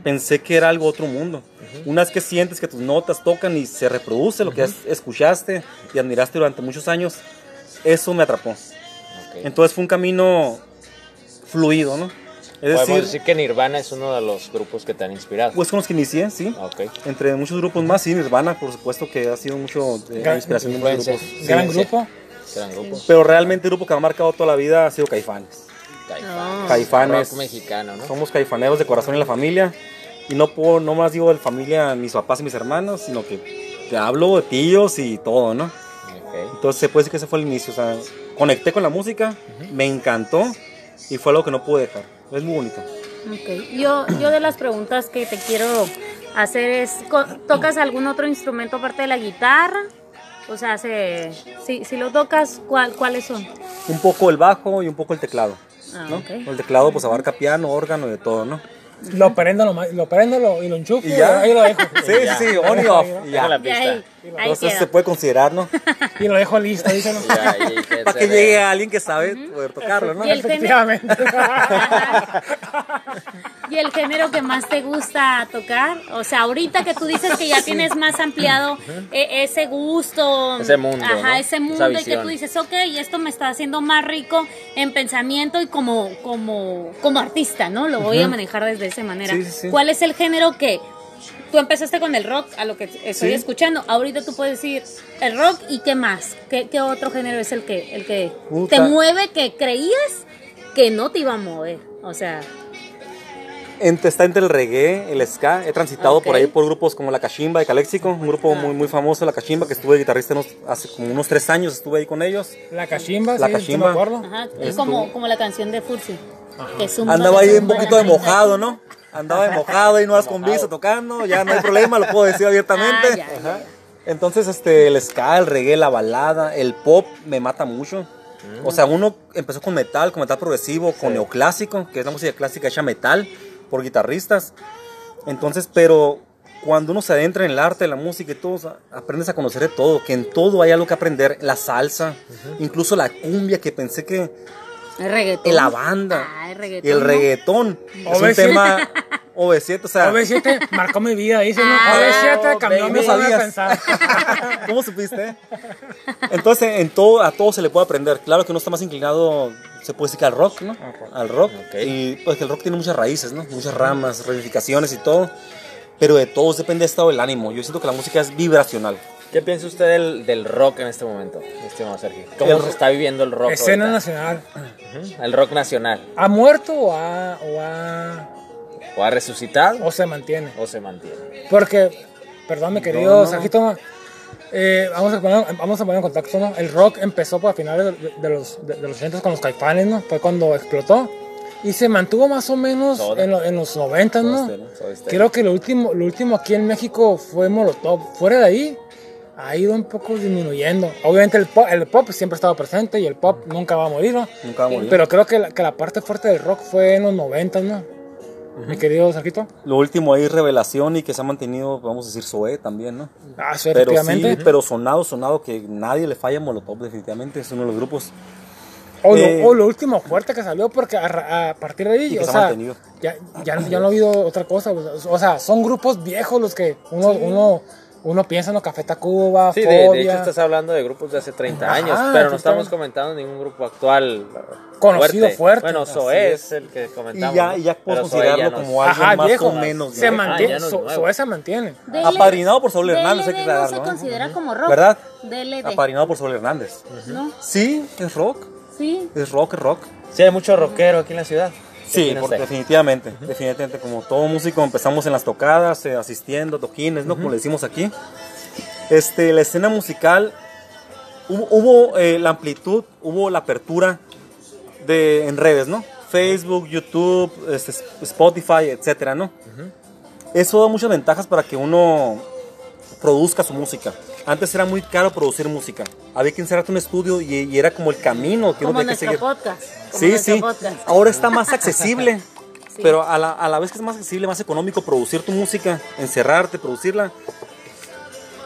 Pensé 0.04 0.40
que 0.42 0.56
era 0.56 0.70
algo 0.70 0.86
otro 0.86 1.08
mundo. 1.08 1.42
Una 1.86 2.02
vez 2.04 2.12
que 2.12 2.22
sientes 2.22 2.60
que 2.60 2.68
tus 2.68 2.80
notas 2.82 3.24
tocan 3.24 3.58
y 3.58 3.66
se 3.66 3.90
reproduce 3.90 4.44
lo 4.46 4.52
que 4.52 4.64
es- 4.64 4.86
escuchaste 4.86 5.64
y 5.94 5.98
admiraste 6.00 6.38
durante 6.38 6.62
muchos 6.62 6.88
años, 6.88 7.16
eso 7.84 8.14
me 8.14 8.24
atrapó. 8.24 8.52
ok. 8.52 8.58
Entonces 9.44 9.74
fue 9.74 9.82
un 9.84 9.88
camino 9.88 10.60
fluido, 11.46 11.98
¿no? 11.98 12.10
Es 12.62 12.74
Podemos 12.74 12.88
decir, 12.88 13.04
decir 13.04 13.22
que 13.24 13.34
Nirvana 13.36 13.80
es 13.80 13.92
uno 13.92 14.14
de 14.14 14.22
los 14.22 14.52
grupos 14.52 14.86
que 14.86 14.94
te 14.94 15.04
han 15.04 15.12
inspirado. 15.12 15.52
pues 15.54 15.70
con 15.70 15.78
los 15.78 15.88
que 15.88 15.94
inicié, 15.94 16.30
sí. 16.30 16.54
ok. 16.60 16.82
Entre 17.06 17.34
muchos 17.36 17.58
grupos 17.58 17.84
más, 17.84 18.02
sí, 18.04 18.14
Nirvana, 18.14 18.60
por 18.60 18.72
supuesto 18.72 19.10
que 19.10 19.30
ha 19.30 19.38
sido 19.38 19.58
mucho 19.58 19.98
de 20.10 20.22
Gran 20.22 20.36
inspiración 20.36 20.74
de 20.74 20.78
muchos 20.80 21.06
grupos. 21.06 21.22
Sí. 21.22 21.46
Gran 21.48 21.68
Sí. 21.72 21.78
grupo. 21.80 22.08
Gran 22.56 22.72
grupo. 22.72 23.02
Pero 23.08 23.24
realmente 23.24 23.68
el 23.68 23.72
grupo 23.72 23.86
que 23.88 23.94
me 23.94 23.98
ha 23.98 24.02
marcado 24.02 24.32
toda 24.34 24.48
la 24.48 24.56
vida 24.56 24.86
ha 24.86 24.92
sido 24.92 25.08
Caifanes. 25.08 25.64
Caifanes. 26.08 26.68
Caifanes. 26.68 27.30
Rock 27.30 27.38
mexicano, 27.40 27.96
¿no? 27.96 28.06
Somos 28.06 28.30
caifaneros 28.32 28.78
de 28.78 28.86
corazón 28.86 29.14
en 29.16 29.20
la 29.22 29.26
familia. 29.26 29.74
Y 30.30 30.36
no 30.36 30.48
puedo, 30.50 30.80
no 30.80 30.94
más 30.94 31.14
digo 31.14 31.32
de 31.34 31.40
familia, 31.40 31.96
mis 31.96 32.12
papás 32.14 32.40
y 32.42 32.44
mis 32.44 32.54
hermanos, 32.54 33.02
sino 33.06 33.26
que 33.26 33.86
te 33.90 33.98
hablo 33.98 34.36
de 34.36 34.44
tíos 34.44 35.00
y 35.00 35.18
todo, 35.18 35.54
¿no? 35.54 35.72
Entonces 36.54 36.80
se 36.80 36.90
puede 36.90 37.04
decir 37.04 37.12
que 37.12 37.18
ese 37.18 37.28
fue 37.28 37.40
el 37.40 37.48
inicio. 37.48 37.74
O 37.74 37.76
sea, 37.76 37.98
conecté 38.38 38.72
con 38.72 38.84
la 38.84 38.90
música, 38.90 39.36
me 39.74 39.86
encantó 39.86 40.44
y 41.10 41.18
fue 41.18 41.32
algo 41.32 41.44
que 41.44 41.52
no 41.52 41.64
pude 41.64 41.82
dejar. 41.82 42.04
Es 42.32 42.44
muy 42.44 42.56
bonito. 42.56 42.82
Ok. 43.28 43.74
Yo, 43.74 44.08
yo 44.20 44.30
de 44.30 44.40
las 44.40 44.58
preguntas 44.58 45.08
que 45.08 45.26
te 45.26 45.38
quiero 45.38 45.68
hacer 46.36 46.70
es, 46.70 46.98
¿tocas 47.48 47.78
algún 47.78 48.08
otro 48.08 48.28
instrumento 48.28 48.78
aparte 48.78 49.04
de 49.04 49.08
la 49.08 49.18
guitarra? 49.18 49.82
O 50.50 50.58
sea, 50.58 50.78
se, 50.78 51.32
si, 51.66 51.86
si 51.86 51.98
lo 51.98 52.12
tocas, 52.12 52.62
¿cuál, 52.68 52.94
¿cuáles 52.94 53.26
son? 53.26 53.46
Un 53.88 54.00
poco 54.00 54.30
el 54.30 54.38
bajo 54.38 54.82
y 54.84 54.88
un 54.88 54.96
poco 54.96 55.14
el 55.14 55.20
teclado. 55.20 55.56
Ah, 55.94 56.08
¿no? 56.10 56.24
El 56.30 56.58
teclado 56.58 56.92
pues 56.92 57.04
abarca 57.06 57.34
piano, 57.34 57.70
órgano 57.70 58.08
y 58.08 58.12
de 58.12 58.18
todo, 58.18 58.46
¿no? 58.46 58.62
Lo 59.14 59.34
prendo, 59.34 59.66
lo, 59.66 59.74
lo 59.94 60.06
prendo 60.08 60.40
lo- 60.40 60.62
y 60.64 60.68
lo 60.70 60.76
enchufo 60.76 61.08
Y 61.08 61.14
y, 61.14 61.18
ya. 61.18 61.40
ahí 61.42 61.54
lo 61.54 61.64
dejo. 61.64 61.82
Sí, 62.06 62.14
sí, 62.38 62.46
sí, 62.52 62.58
on 62.58 62.80
y 62.84 62.86
off. 62.88 63.08
y 63.26 63.32
la 63.32 63.48
ya. 63.50 63.60
Pista. 63.60 63.80
ahí 63.80 64.04
Entonces 64.24 64.74
se 64.78 64.88
puede 64.88 65.04
considerar, 65.06 65.52
¿no? 65.54 65.68
Y 66.20 66.28
lo 66.28 66.36
dejo 66.36 66.60
listo, 66.60 66.92
dicen. 66.92 67.16
Ya, 67.28 67.56
Para 68.06 68.20
que 68.20 68.28
llegue 68.28 68.60
alguien 68.60 68.90
que 68.90 69.00
sabe 69.00 69.36
poder 69.36 69.74
tocarlo, 69.74 70.14
¿no? 70.14 70.24
Efectivamente. 70.24 71.08
Y 73.72 73.78
el 73.78 73.92
género 73.92 74.30
que 74.32 74.42
más 74.42 74.68
te 74.68 74.82
gusta 74.82 75.48
tocar, 75.52 76.02
o 76.12 76.24
sea, 76.24 76.42
ahorita 76.42 76.84
que 76.84 76.94
tú 76.94 77.06
dices 77.06 77.38
que 77.38 77.48
ya 77.48 77.62
tienes 77.64 77.96
más 77.96 78.20
ampliado 78.20 78.78
eh, 79.12 79.44
ese 79.44 79.66
gusto, 79.68 80.60
Ese 80.60 80.78
mundo, 80.78 81.04
ajá, 81.06 81.16
¿no? 81.16 81.34
ese 81.36 81.60
mundo 81.60 81.90
y 81.92 82.04
que 82.04 82.18
tú 82.18 82.28
dices, 82.28 82.56
ok, 82.58 82.72
esto 82.98 83.18
me 83.18 83.30
está 83.30 83.48
haciendo 83.50 83.82
más 83.82 84.04
rico 84.06 84.48
en 84.76 84.94
pensamiento 84.94 85.62
y 85.62 85.68
como 85.68 86.10
como 86.22 86.92
como 87.02 87.20
artista, 87.20 87.70
¿no? 87.70 87.88
Lo 87.88 88.02
voy 88.02 88.22
a 88.22 88.28
manejar 88.28 88.66
desde 88.66 88.88
esa 88.88 89.04
manera. 89.04 89.34
Sí, 89.34 89.44
sí, 89.46 89.52
sí. 89.52 89.70
¿Cuál 89.70 89.90
es 89.90 90.02
el 90.02 90.14
género 90.14 90.58
que 90.58 90.80
Tú 91.52 91.58
empezaste 91.58 92.00
con 92.00 92.16
el 92.16 92.24
rock, 92.24 92.48
a 92.58 92.64
lo 92.64 92.78
que 92.78 92.86
estoy 92.86 93.14
Sí. 93.14 93.34
escuchando. 93.34 93.84
Ahorita 93.88 94.24
tú 94.24 94.34
puedes 94.34 94.62
decir 94.62 94.84
el 95.20 95.38
rock 95.38 95.60
y 95.70 95.80
qué 95.80 95.96
más. 95.96 96.38
¿Qué, 96.50 96.70
qué 96.70 96.80
otro 96.80 97.12
género 97.12 97.40
es 97.40 97.52
el 97.52 97.64
que, 97.66 97.94
el 97.94 98.06
que 98.06 98.32
Puta. 98.50 98.78
te 98.78 98.82
mueve 98.84 99.28
que 99.28 99.54
creías 99.56 100.26
que 100.76 100.92
no 100.92 101.12
te 101.12 101.20
iba 101.20 101.34
a 101.34 101.38
mover? 101.38 101.80
O 102.04 102.14
sea, 102.14 102.40
Entre- 103.82 104.10
está 104.10 104.26
entre 104.26 104.42
el 104.44 104.50
reggae, 104.50 105.12
el 105.12 105.26
ska. 105.28 105.66
He 105.68 105.74
transitado 105.74 106.22
por 106.22 106.36
ahí 106.36 106.48
por 106.48 106.66
grupos 106.66 106.94
como 106.96 107.10
La 107.12 107.20
Cachimba 107.20 107.60
de 107.60 107.66
Caléxico, 107.66 108.10
un 108.10 108.28
grupo 108.28 108.54
muy, 108.56 108.74
muy 108.74 108.88
famoso, 108.88 109.26
La 109.26 109.34
Cachimba, 109.34 109.66
que 109.68 109.74
estuve 109.74 109.96
de 109.96 110.00
guitarrista 110.04 110.34
unos- 110.34 110.48
hace 110.68 110.88
como 110.90 111.12
unos 111.12 111.28
tres 111.28 111.50
años, 111.50 111.74
estuve 111.74 112.00
ahí 112.00 112.06
con 112.06 112.22
ellos. 112.22 112.50
La 112.72 112.86
cachimba, 112.88 113.34
La 113.38 113.48
sí, 113.48 113.54
sí 113.54 113.60
cachimba. 113.60 113.88
me 113.88 113.92
acuerdo. 113.92 114.18
Ajá, 114.26 114.48
es 114.60 114.76
como, 114.76 115.12
como 115.12 115.28
la 115.28 115.38
canción 115.38 115.72
de 115.72 115.82
Fursi. 115.82 116.18
Que 116.78 116.88
Andaba 117.08 117.40
ahí 117.40 117.50
un 117.58 117.68
poquito 117.68 117.96
de 117.96 118.04
mojado, 118.04 118.58
¿no? 118.58 118.80
Andaba 119.14 119.48
de 119.50 119.56
mojado 119.56 120.00
y 120.00 120.06
no 120.08 120.16
has 120.16 120.28
con 120.28 120.44
viso 120.44 120.70
tocando, 120.70 121.26
ya 121.26 121.44
no 121.44 121.52
hay 121.54 121.60
problema, 121.62 121.98
lo 122.00 122.08
puedo 122.10 122.26
decir 122.26 122.46
abiertamente. 122.48 123.08
Ah, 123.14 123.16
ya, 123.16 123.28
ya, 123.28 123.38
Ajá. 123.40 123.60
Entonces, 124.06 124.48
este, 124.48 124.88
el 124.88 125.00
ska, 125.02 125.38
el 125.38 125.48
reggae, 125.48 125.76
la 125.78 125.90
balada, 125.90 126.56
el 126.56 126.74
pop 126.74 127.06
me 127.26 127.40
mata 127.40 127.66
mucho. 127.66 128.06
O 128.64 128.72
sea, 128.72 128.86
uno 128.86 129.16
empezó 129.36 129.62
con 129.62 129.74
metal, 129.76 130.12
con 130.12 130.22
metal 130.22 130.38
progresivo, 130.40 130.94
con 130.94 131.14
neoclásico, 131.14 131.88
que 131.94 132.00
es 132.00 132.06
la 132.06 132.12
música 132.12 132.32
clásica 132.34 132.68
hecha 132.68 132.82
metal 132.82 133.28
por 133.72 133.82
guitarristas. 133.82 134.54
Entonces, 135.26 135.68
pero 135.74 136.20
cuando 136.64 136.92
uno 136.92 137.02
se 137.02 137.14
adentra 137.14 137.46
en 137.46 137.52
el 137.52 137.60
arte, 137.60 137.88
la 137.88 137.96
música 137.96 138.34
y 138.34 138.36
todo, 138.36 138.78
aprendes 138.92 139.30
a 139.30 139.34
conocer 139.34 139.64
de 139.64 139.70
todo, 139.70 140.04
que 140.04 140.14
en 140.14 140.30
todo 140.30 140.62
hay 140.62 140.70
algo 140.70 140.86
que 140.86 140.94
aprender, 140.94 141.40
la 141.42 141.56
salsa, 141.56 142.14
incluso 142.60 142.96
la 142.96 143.10
cumbia, 143.10 143.60
que 143.60 143.72
pensé 143.72 144.06
que 144.06 144.30
El 145.00 145.12
reggaetón. 145.12 145.56
la 145.56 145.70
banda 145.70 146.28
Ah, 146.30 146.52
el 146.52 146.58
y 146.58 146.60
reggaetón. 146.60 146.92
el 146.92 147.00
¿no? 147.00 147.06
reggaetón 147.08 147.80
es 147.94 148.06
un 148.06 148.14
OV7. 148.14 148.36
tema 148.36 148.90
OV7, 149.36 149.80
o 149.84 149.88
sea, 149.88 150.12
OV7 150.12 150.68
marcó 150.72 151.00
mi 151.00 151.16
vida, 151.16 151.40
dice, 151.40 151.62
¿no? 151.64 151.72
Ah, 151.74 151.98
OV7 152.00 152.58
cambió 152.60 152.86
mi 152.88 152.92
No 152.94 153.00
de 153.00 153.06
sabías. 153.06 153.42
pensar. 153.42 153.80
¿cómo 154.68 154.84
supiste? 154.84 155.36
Entonces, 156.32 156.80
en 156.82 156.90
todo, 156.90 157.22
a 157.24 157.32
todo 157.32 157.52
se 157.54 157.62
le 157.62 157.70
puede 157.70 157.86
aprender. 157.86 158.20
Claro 158.20 158.46
que 158.46 158.52
uno 158.52 158.60
está 158.60 158.70
más 158.70 158.82
inclinado, 158.82 159.52
se 159.82 159.94
puede 159.94 160.10
decir 160.10 160.20
que 160.20 160.26
al 160.26 160.34
rock, 160.34 160.62
¿no? 160.62 160.76
Al 161.14 161.30
rock. 161.30 161.52
Ok. 161.68 161.76
Y 161.86 162.16
pues 162.18 162.38
que 162.38 162.44
el 162.44 162.50
rock 162.50 162.62
tiene 162.62 162.78
muchas 162.78 162.96
raíces, 162.96 163.32
¿no? 163.32 163.46
Muchas 163.50 163.74
ramas, 163.74 164.26
ramificaciones 164.28 164.92
y 164.94 164.98
todo. 164.98 165.32
Pero 165.98 166.16
de 166.16 166.26
todo 166.26 166.54
depende 166.54 166.80
del 166.80 166.90
estado 166.90 167.10
del 167.10 167.20
ánimo. 167.20 167.52
Yo 167.52 167.64
siento 167.64 167.80
que 167.80 167.88
la 167.88 167.94
música 167.94 168.20
es 168.20 168.36
vibracional. 168.36 168.98
¿Qué 169.32 169.42
piensa 169.42 169.68
usted 169.68 169.86
del, 169.88 170.26
del 170.26 170.44
rock 170.46 170.80
en 170.80 170.88
este 170.88 171.06
momento, 171.06 171.40
estimado 171.66 171.98
Sergio? 171.98 172.26
¿Cómo 172.38 172.52
El 172.52 172.62
se 172.64 172.70
está 172.70 172.90
viviendo 172.90 173.24
el 173.24 173.32
rock? 173.32 173.52
Escena 173.52 173.86
ahorita? 173.86 173.94
nacional. 174.12 174.42
Ujú, 174.56 175.24
El 175.24 175.34
rock 175.34 175.52
nacional. 175.54 176.02
¿Ha 176.18 176.28
muerto 176.28 176.74
o 176.74 176.92
ha, 176.94 177.38
o 177.42 177.60
ha 177.62 178.30
¿O 178.98 179.04
ha 179.04 179.10
resucitado 179.10 179.86
o 179.86 179.92
se 179.92 180.06
mantiene? 180.06 180.52
o 180.60 180.68
se 180.68 180.82
mantiene? 180.82 181.16
Porque, 181.50 181.92
perdón, 182.48 182.74
mi 182.74 182.82
querido 182.82 183.10
No, 183.10 183.22
no. 183.24 183.28
Sergito, 183.28 183.78
eh, 184.52 184.90
vamos, 184.92 185.14
a 185.14 185.22
poner, 185.22 185.46
vamos 185.58 185.80
a 185.80 185.86
poner 185.86 185.96
en 185.98 186.02
contacto, 186.02 186.38
¿no? 186.38 186.54
El 186.58 186.70
rock 186.74 186.98
empezó 186.98 187.40
pues, 187.40 187.54
a 187.54 187.56
finales 187.56 187.86
de, 188.02 188.14
de 188.22 188.30
los, 188.30 188.60
de, 188.68 188.76
de 188.76 188.88
los 188.90 188.98
80 188.98 189.22
con 189.22 189.32
los 189.32 189.40
caifanes, 189.40 189.88
¿no? 189.88 190.02
Fue 190.02 190.20
cuando 190.20 190.54
explotó. 190.56 191.10
Y 191.64 191.72
se 191.74 191.88
mantuvo 191.88 192.28
más 192.28 192.50
o 192.50 192.58
menos 192.58 193.00
en, 193.18 193.30
lo- 193.32 193.44
en 193.44 193.56
los 193.56 193.78
90, 193.78 194.24
¿no? 194.24 194.30
Soda 194.34 194.44
Stereo, 194.48 194.68
Soda 194.76 194.96
Stereo. 194.96 195.10
Creo 195.20 195.32
que 195.32 195.44
lo 195.44 195.52
último, 195.54 195.94
lo 195.94 196.04
último 196.06 196.36
aquí 196.36 196.54
en 196.56 196.68
México 196.68 197.18
fue 197.18 197.48
Molotov. 197.50 198.16
Fuera 198.18 198.40
de 198.40 198.46
ahí, 198.46 198.78
ha 199.38 199.56
ido 199.56 199.74
un 199.74 199.84
poco 199.86 200.14
disminuyendo. 200.16 200.92
Obviamente 201.04 201.38
el 201.38 201.46
pop, 201.46 201.66
el 201.70 201.88
pop 201.88 202.10
siempre 202.12 202.36
ha 202.36 202.38
estado 202.38 202.56
presente 202.56 203.00
y 203.00 203.06
el 203.08 203.16
pop 203.16 203.46
nunca 203.48 203.76
va 203.76 203.86
a 203.86 203.90
morir, 203.90 204.14
¿no? 204.14 204.28
Nunca 204.44 204.64
va 204.64 204.70
a 204.70 204.72
morir. 204.74 204.90
Pero 204.90 205.08
creo 205.08 205.26
que 205.26 205.40
la, 205.40 205.52
que 205.52 205.64
la 205.64 205.72
parte 205.76 206.02
fuerte 206.02 206.28
del 206.28 206.40
rock 206.40 206.60
fue 206.62 206.96
en 206.96 207.04
los 207.04 207.14
90, 207.14 207.62
¿no? 207.62 207.84
Mi 208.68 208.76
querido 208.78 209.12
Sergito. 209.14 209.48
Lo 209.64 209.78
último 209.78 210.14
ahí, 210.14 210.28
Revelación 210.28 210.98
y 210.98 211.04
que 211.04 211.14
se 211.14 211.22
ha 211.22 211.24
mantenido, 211.24 211.80
vamos 211.80 212.06
a 212.06 212.10
decir, 212.10 212.24
Zoé 212.24 212.58
también, 212.58 212.98
¿no? 212.98 213.10
Ah, 213.38 213.58
sí, 213.58 213.70
Pero 213.74 213.92
efectivamente. 213.92 214.36
sí, 214.36 214.42
pero 214.44 214.62
sonado, 214.62 215.04
sonado, 215.06 215.42
que 215.42 215.62
nadie 215.68 216.06
le 216.06 216.16
falla 216.16 216.38
a 216.38 216.42
Molotov, 216.42 216.78
definitivamente. 216.80 217.40
Es 217.40 217.52
uno 217.54 217.62
de 217.62 217.68
los 217.68 217.76
grupos. 217.78 218.12
O, 219.04 219.16
Eh, 219.16 219.40
lo, 219.42 219.48
o 219.48 219.54
lo 219.56 219.66
último 219.66 220.00
fuerte 220.02 220.34
que 220.34 220.44
salió, 220.44 220.70
porque 220.70 220.98
a, 220.98 221.50
a 221.52 221.54
partir 221.56 221.88
de 221.88 221.94
ahí, 221.94 222.18
o 222.20 222.26
se 222.26 222.32
sea, 222.32 222.42
mantenido. 222.42 222.76
ya, 223.02 223.16
ya, 223.46 223.60
ya 223.68 223.80
no 223.80 223.86
ha 223.86 223.88
habido 223.88 224.12
otra 224.28 224.44
cosa. 224.44 224.72
O 224.74 225.18
sea, 225.18 225.40
son 225.40 225.64
grupos 225.64 226.04
viejos 226.04 226.40
los 226.42 226.54
que 226.54 226.76
uno, 226.92 227.12
uno, 227.14 227.62
uno 228.04 228.24
piensa 228.28 228.50
en 228.50 228.56
los 228.56 228.64
Café 228.64 228.84
Tacuba, 228.84 229.54
Sí, 229.54 229.62
de, 229.62 230.02
hecho 230.02 230.12
estás 230.14 230.38
hablando 230.40 230.74
de 230.74 230.84
grupos 230.84 231.12
de 231.12 231.20
hace 231.20 231.32
30 231.32 231.66
Ajá, 231.66 231.76
años, 231.76 232.00
pero 232.14 232.30
no 232.32 232.36
estamos 232.36 232.64
está. 232.64 232.72
comentando 232.76 233.14
ningún 233.16 233.40
grupo 233.40 233.66
actual 233.66 234.26
Conocido, 234.80 235.30
fuerte. 235.30 235.62
Bueno, 235.62 235.86
Zoé 235.86 236.34
es. 236.34 236.46
es 236.46 236.52
el 236.54 236.68
que 236.70 236.86
Y 236.86 236.88
comentamos. 236.90 237.58
y 237.58 237.62
ya 237.64 237.76
puedo 237.76 237.98
ya 237.98 238.02
considerarlo 238.02 238.54
como 238.54 238.84
Ajá, 238.84 239.16
más 239.16 239.28
viejo. 239.28 239.48
o 239.48 239.52
menos. 239.54 239.94
se 239.94 240.02
viejo. 240.02 240.16
mantiene, 240.16 240.56
Ah, 240.56 240.60
no. 240.60 240.90
Zoé 240.90 241.14
se 241.14 241.26
mantiene. 241.26 241.76
DLD. 241.86 242.06
Apadrinado 242.06 242.62
por 242.62 242.72
Saúl 242.72 242.90
Hernández, 242.90 243.28
hay 243.28 243.34
que 243.36 243.46
no 243.46 243.68
se 243.68 243.76
¿no? 243.76 243.84
considera 243.84 244.32
como 244.32 244.56
rock. 244.56 244.70
¿Verdad? 244.70 244.98
DLD. 245.22 245.66
Apadrinado 245.74 246.08
por 246.08 246.18
Saúl 246.18 246.34
Hernández. 246.34 246.84
¿No? 247.06 247.32
Sí, 247.40 247.88
es 248.00 248.16
rock. 248.16 248.48
Sí. 248.78 249.08
Es 249.14 249.32
rock, 249.32 249.54
es 249.54 249.60
rock. 249.60 249.80
Sí, 250.12 250.24
hay 250.24 250.32
mucho 250.32 250.56
rockero 250.56 251.00
aquí 251.00 251.14
en 251.14 251.18
la 251.18 251.26
ciudad. 251.26 251.52
¿Qué 251.92 252.12
Sí, 252.12 252.18
porque 252.20 252.38
definitivamente, 252.38 253.14
definitivamente, 253.22 253.80
como 253.80 254.02
todo 254.02 254.28
músico 254.28 254.64
empezamos 254.64 255.06
en 255.06 255.12
las 255.12 255.24
tocadas, 255.24 255.86
eh, 255.86 255.96
asistiendo, 255.96 256.60
toquines, 256.60 257.06
¿no? 257.06 257.16
Como 257.16 257.30
le 257.30 257.36
decimos 257.36 257.64
aquí. 257.64 257.92
Este, 258.90 259.34
la 259.34 259.42
escena 259.42 259.70
musical, 259.70 260.34
hubo, 261.30 261.48
hubo, 261.50 261.98
eh, 261.98 262.20
la 262.20 262.30
amplitud, 262.32 262.84
hubo 263.02 263.30
la 263.30 263.40
apertura 263.40 264.00
de, 264.86 265.28
en 265.28 265.38
redes, 265.38 265.68
¿no? 265.68 265.84
Facebook, 266.10 266.68
YouTube, 266.68 267.32
este, 267.50 267.72
Spotify, 268.02 268.70
etcétera, 268.70 269.16
¿no? 269.16 269.32
Eso 270.34 270.62
da 270.62 270.68
muchas 270.68 270.90
ventajas 270.90 271.28
para 271.28 271.44
que 271.44 271.56
uno 271.56 272.22
produzca 273.02 273.44
su 273.44 273.54
música. 273.54 273.94
Antes 274.26 274.54
era 274.56 274.66
muy 274.66 274.82
caro 274.82 275.12
producir 275.12 275.48
música. 275.48 275.84
Había 276.14 276.32
que 276.32 276.42
encerrarte 276.42 276.72
en 276.72 276.76
un 276.76 276.78
estudio 276.78 277.22
y, 277.22 277.34
y 277.52 277.58
era 277.60 277.72
como 277.72 277.90
el 277.92 277.98
camino 278.00 278.56
que 278.58 278.66
uno 278.66 278.74
Como 278.74 278.80
tenía 278.80 278.94
que 278.96 279.00
seguir. 279.00 279.20
podcast. 279.20 279.62
como 279.92 280.00
Sí, 280.00 280.18
sí. 280.18 280.40
podcast. 280.40 280.78
Ahora 280.88 281.10
está 281.10 281.30
más 281.30 281.50
accesible. 281.54 282.22
Sí. 282.74 282.80
Pero 282.84 283.04
a 283.06 283.18
la, 283.18 283.32
a 283.34 283.50
la 283.50 283.60
vez 283.60 283.70
que 283.70 283.80
es 283.80 283.82
más 283.84 283.98
accesible, 283.98 284.28
más 284.28 284.40
económico 284.40 284.82
producir 284.82 285.22
tu 285.24 285.34
música, 285.34 285.82
encerrarte, 285.98 286.58
producirla, 286.58 287.12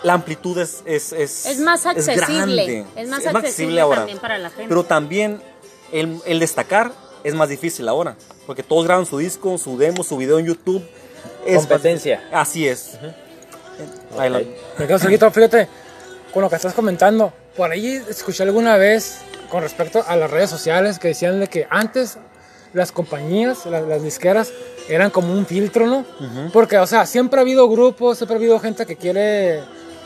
la 0.02 0.14
amplitud 0.14 0.58
es 0.58 0.82
es 0.84 1.14
Es, 1.14 1.46
Es 1.46 1.60
más 1.60 1.86
accesible. 1.86 2.26
grande. 2.66 2.86
Es 2.96 3.08
más 3.08 3.24
accesible 3.28 3.82
también 3.88 4.18
para 4.18 4.40
la 4.40 4.50
gente. 4.50 4.66
Pero 4.68 4.84
también 4.84 5.44
el, 5.92 6.20
el 6.26 6.40
destacar 6.40 6.92
es 7.24 7.36
más 7.36 7.50
difícil 7.50 7.88
ahora. 7.88 8.16
Porque 8.48 8.64
todos 8.64 8.84
graban 8.86 9.06
su 9.06 9.20
disco, 9.20 9.60
su 9.60 9.78
demo, 9.78 10.04
su 10.04 10.18
video 10.18 10.40
en 10.40 10.48
YouTube. 10.48 10.84
Es 11.46 11.58
Competencia. 11.60 12.28
Así 12.34 12.68
es. 12.68 12.98
Me 14.78 14.88
quedo 14.88 15.00
cerquita, 15.00 15.30
fíjate, 15.32 15.68
con 16.34 16.42
lo 16.44 16.50
que 16.50 16.56
estás 16.56 16.74
comentando. 16.74 17.34
Por 17.56 17.72
ahí 17.72 18.02
escuché 18.10 18.44
alguna 18.44 18.78
vez 18.78 19.20
con 19.50 19.62
respecto 19.62 20.04
a 20.08 20.16
las 20.16 20.30
redes 20.30 20.50
sociales 20.50 21.00
que 21.00 21.10
decían 21.10 21.40
de 21.40 21.48
que 21.48 21.68
antes 21.70 22.18
las 22.74 22.92
compañías, 22.92 23.66
las, 23.66 23.84
las 23.88 24.04
disqueras, 24.04 24.52
eran 24.90 25.10
como 25.10 25.34
un 25.34 25.46
filtro, 25.46 25.88
¿no? 25.88 26.06
Porque, 26.52 26.78
o 26.78 26.88
sea, 26.88 27.06
siempre 27.06 27.40
ha 27.40 27.42
habido 27.42 27.70
grupos, 27.70 28.18
siempre 28.18 28.36
ha 28.36 28.40
habido 28.40 28.60
gente 28.60 28.86
que 28.86 28.96
quiere 28.96 29.62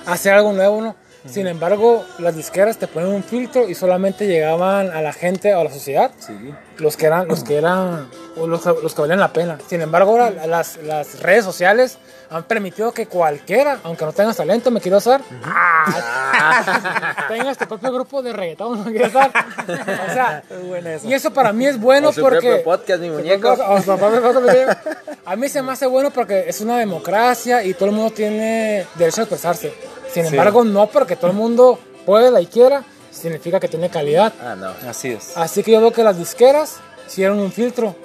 hacer 0.06 0.34
algo 0.34 0.54
nuevo, 0.54 0.82
¿no? 0.82 0.96
Sin 1.28 1.48
embargo, 1.48 2.06
las 2.20 2.36
disqueras 2.36 2.78
te 2.78 2.88
ponen 2.88 3.10
un 3.10 3.24
filtro 3.24 3.68
y 3.68 3.76
solamente 3.76 4.26
llegaban 4.28 4.90
a 4.92 5.02
la 5.02 5.12
gente 5.12 5.54
o 5.54 5.60
a 5.60 5.64
la 5.66 5.70
sociedad 5.72 6.12
Sí. 6.20 6.34
los 6.78 6.96
que 6.96 7.08
eran 7.08 7.28
los 7.28 7.44
que 7.44 7.58
eran 7.58 8.08
los, 8.38 8.66
los 8.66 8.94
que 8.96 9.02
valían 9.02 9.20
la 9.20 9.34
pena. 9.34 9.58
Sin 9.68 9.82
embargo, 9.82 10.12
ahora 10.12 10.30
las, 10.48 10.78
las 10.78 11.20
redes 11.22 11.44
sociales 11.44 11.98
han 12.30 12.44
permitido 12.44 12.92
que 12.94 13.08
cualquiera, 13.08 13.80
aunque 13.84 14.06
no 14.06 14.14
tengas 14.14 14.38
talento, 14.38 14.70
me 14.72 14.80
quiero 14.80 14.98
usar, 14.98 15.20
ah, 15.44 17.26
tengas 17.28 17.58
tu 17.58 17.68
propio 17.68 17.92
grupo 17.92 18.22
de 18.22 18.32
reggaetón, 18.34 18.86
me 18.86 18.92
quiero 18.92 19.08
usar. 19.08 19.32
O 19.68 20.14
sea, 20.14 20.44
y 21.04 21.14
eso 21.14 21.32
para 21.34 21.52
mí 21.52 21.66
es 21.66 21.80
bueno 21.80 22.10
O 22.10 22.14
su 22.14 22.22
porque 22.22 22.62
podcast, 22.64 23.02
mi 23.02 23.10
muñeco. 23.10 23.56
propio 23.56 24.68
a 25.26 25.36
mí 25.36 25.50
se 25.50 25.62
me 25.62 25.72
hace 25.72 25.86
bueno 25.88 26.12
porque 26.12 26.46
es 26.48 26.62
una 26.62 26.78
democracia 26.78 27.64
y 27.64 27.74
todo 27.74 27.90
el 27.90 27.96
mundo 27.96 28.12
tiene 28.12 28.86
derecho 28.96 29.22
a 29.22 29.24
expresarse. 29.24 29.74
Sin 30.14 30.26
embargo, 30.26 30.64
no 30.64 30.88
porque 30.88 31.16
todo 31.16 31.32
el 31.32 31.38
mundo 31.38 31.80
pueda 32.06 32.42
y 32.42 32.46
quiera, 32.48 32.84
significa 33.12 33.60
que 33.60 33.68
tiene 33.68 33.90
calidad. 33.90 34.34
Ah, 34.42 34.56
no. 34.56 34.74
Así 34.90 35.10
es. 35.10 35.36
Así 35.38 35.64
que 35.64 35.72
yo 35.72 35.82
veo 35.82 35.92
que 35.92 36.04
las 36.04 36.18
disqueras 36.18 36.78
hicieron 37.08 37.40
un 37.40 37.52
filtro. 37.52 37.96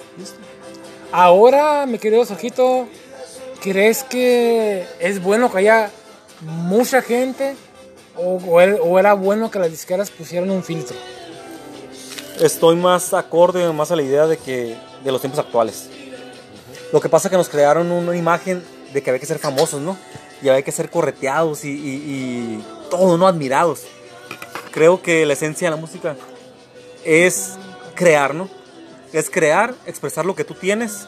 Ahora, 1.11 1.85
mi 1.85 1.97
querido 1.97 2.25
Sergito, 2.25 2.87
¿crees 3.61 4.03
que 4.03 4.85
es 4.99 5.21
bueno 5.21 5.51
que 5.51 5.59
haya 5.59 5.89
mucha 6.41 7.01
gente 7.01 7.55
o, 8.17 8.35
o 8.47 8.61
era- 8.61 8.75
o 8.75 8.99
era 8.99 9.13
bueno 9.13 9.49
que 9.49 9.59
las 9.59 9.71
disqueras 9.71 10.09
pusieran 10.11 10.49
un 10.51 10.63
filtro? 10.63 10.95
estoy 12.41 12.75
más 12.75 13.13
acorde, 13.13 13.71
más 13.71 13.91
a 13.91 13.95
la 13.95 14.01
idea 14.01 14.27
de 14.27 14.35
que 14.35 14.75
de 15.05 15.11
los 15.11 15.21
tiempos 15.21 15.39
actuales. 15.39 15.87
Lo 16.91 16.99
que 16.99 17.07
pasa 17.07 17.29
es 17.29 17.31
que 17.31 17.37
nos 17.37 17.47
crearon 17.47 17.89
una 17.93 18.13
imagen 18.15 18.61
de 18.93 19.01
que 19.01 19.09
había 19.09 19.21
que 19.21 19.25
ser 19.25 19.39
famosos, 19.39 19.79
¿no? 19.81 19.97
Y 20.41 20.49
había 20.49 20.61
que 20.63 20.71
ser 20.71 20.89
correteados 20.89 21.63
y, 21.65 21.69
y- 21.69 21.73
y 22.59 22.65
todo, 22.89 23.17
¿no? 23.17 23.27
Admirados. 23.27 23.81
Creo 24.71 25.01
que 25.01 25.25
la 25.25 25.33
esencia 25.33 25.67
de 25.69 25.75
la 25.75 25.81
música 25.81 26.15
es 27.03 27.53
crear, 27.95 28.33
¿no? 28.35 28.49
Es 29.13 29.29
crear, 29.29 29.73
expresar 29.85 30.25
lo 30.25 30.35
que 30.35 30.43
tú 30.43 30.53
tienes 30.53 31.07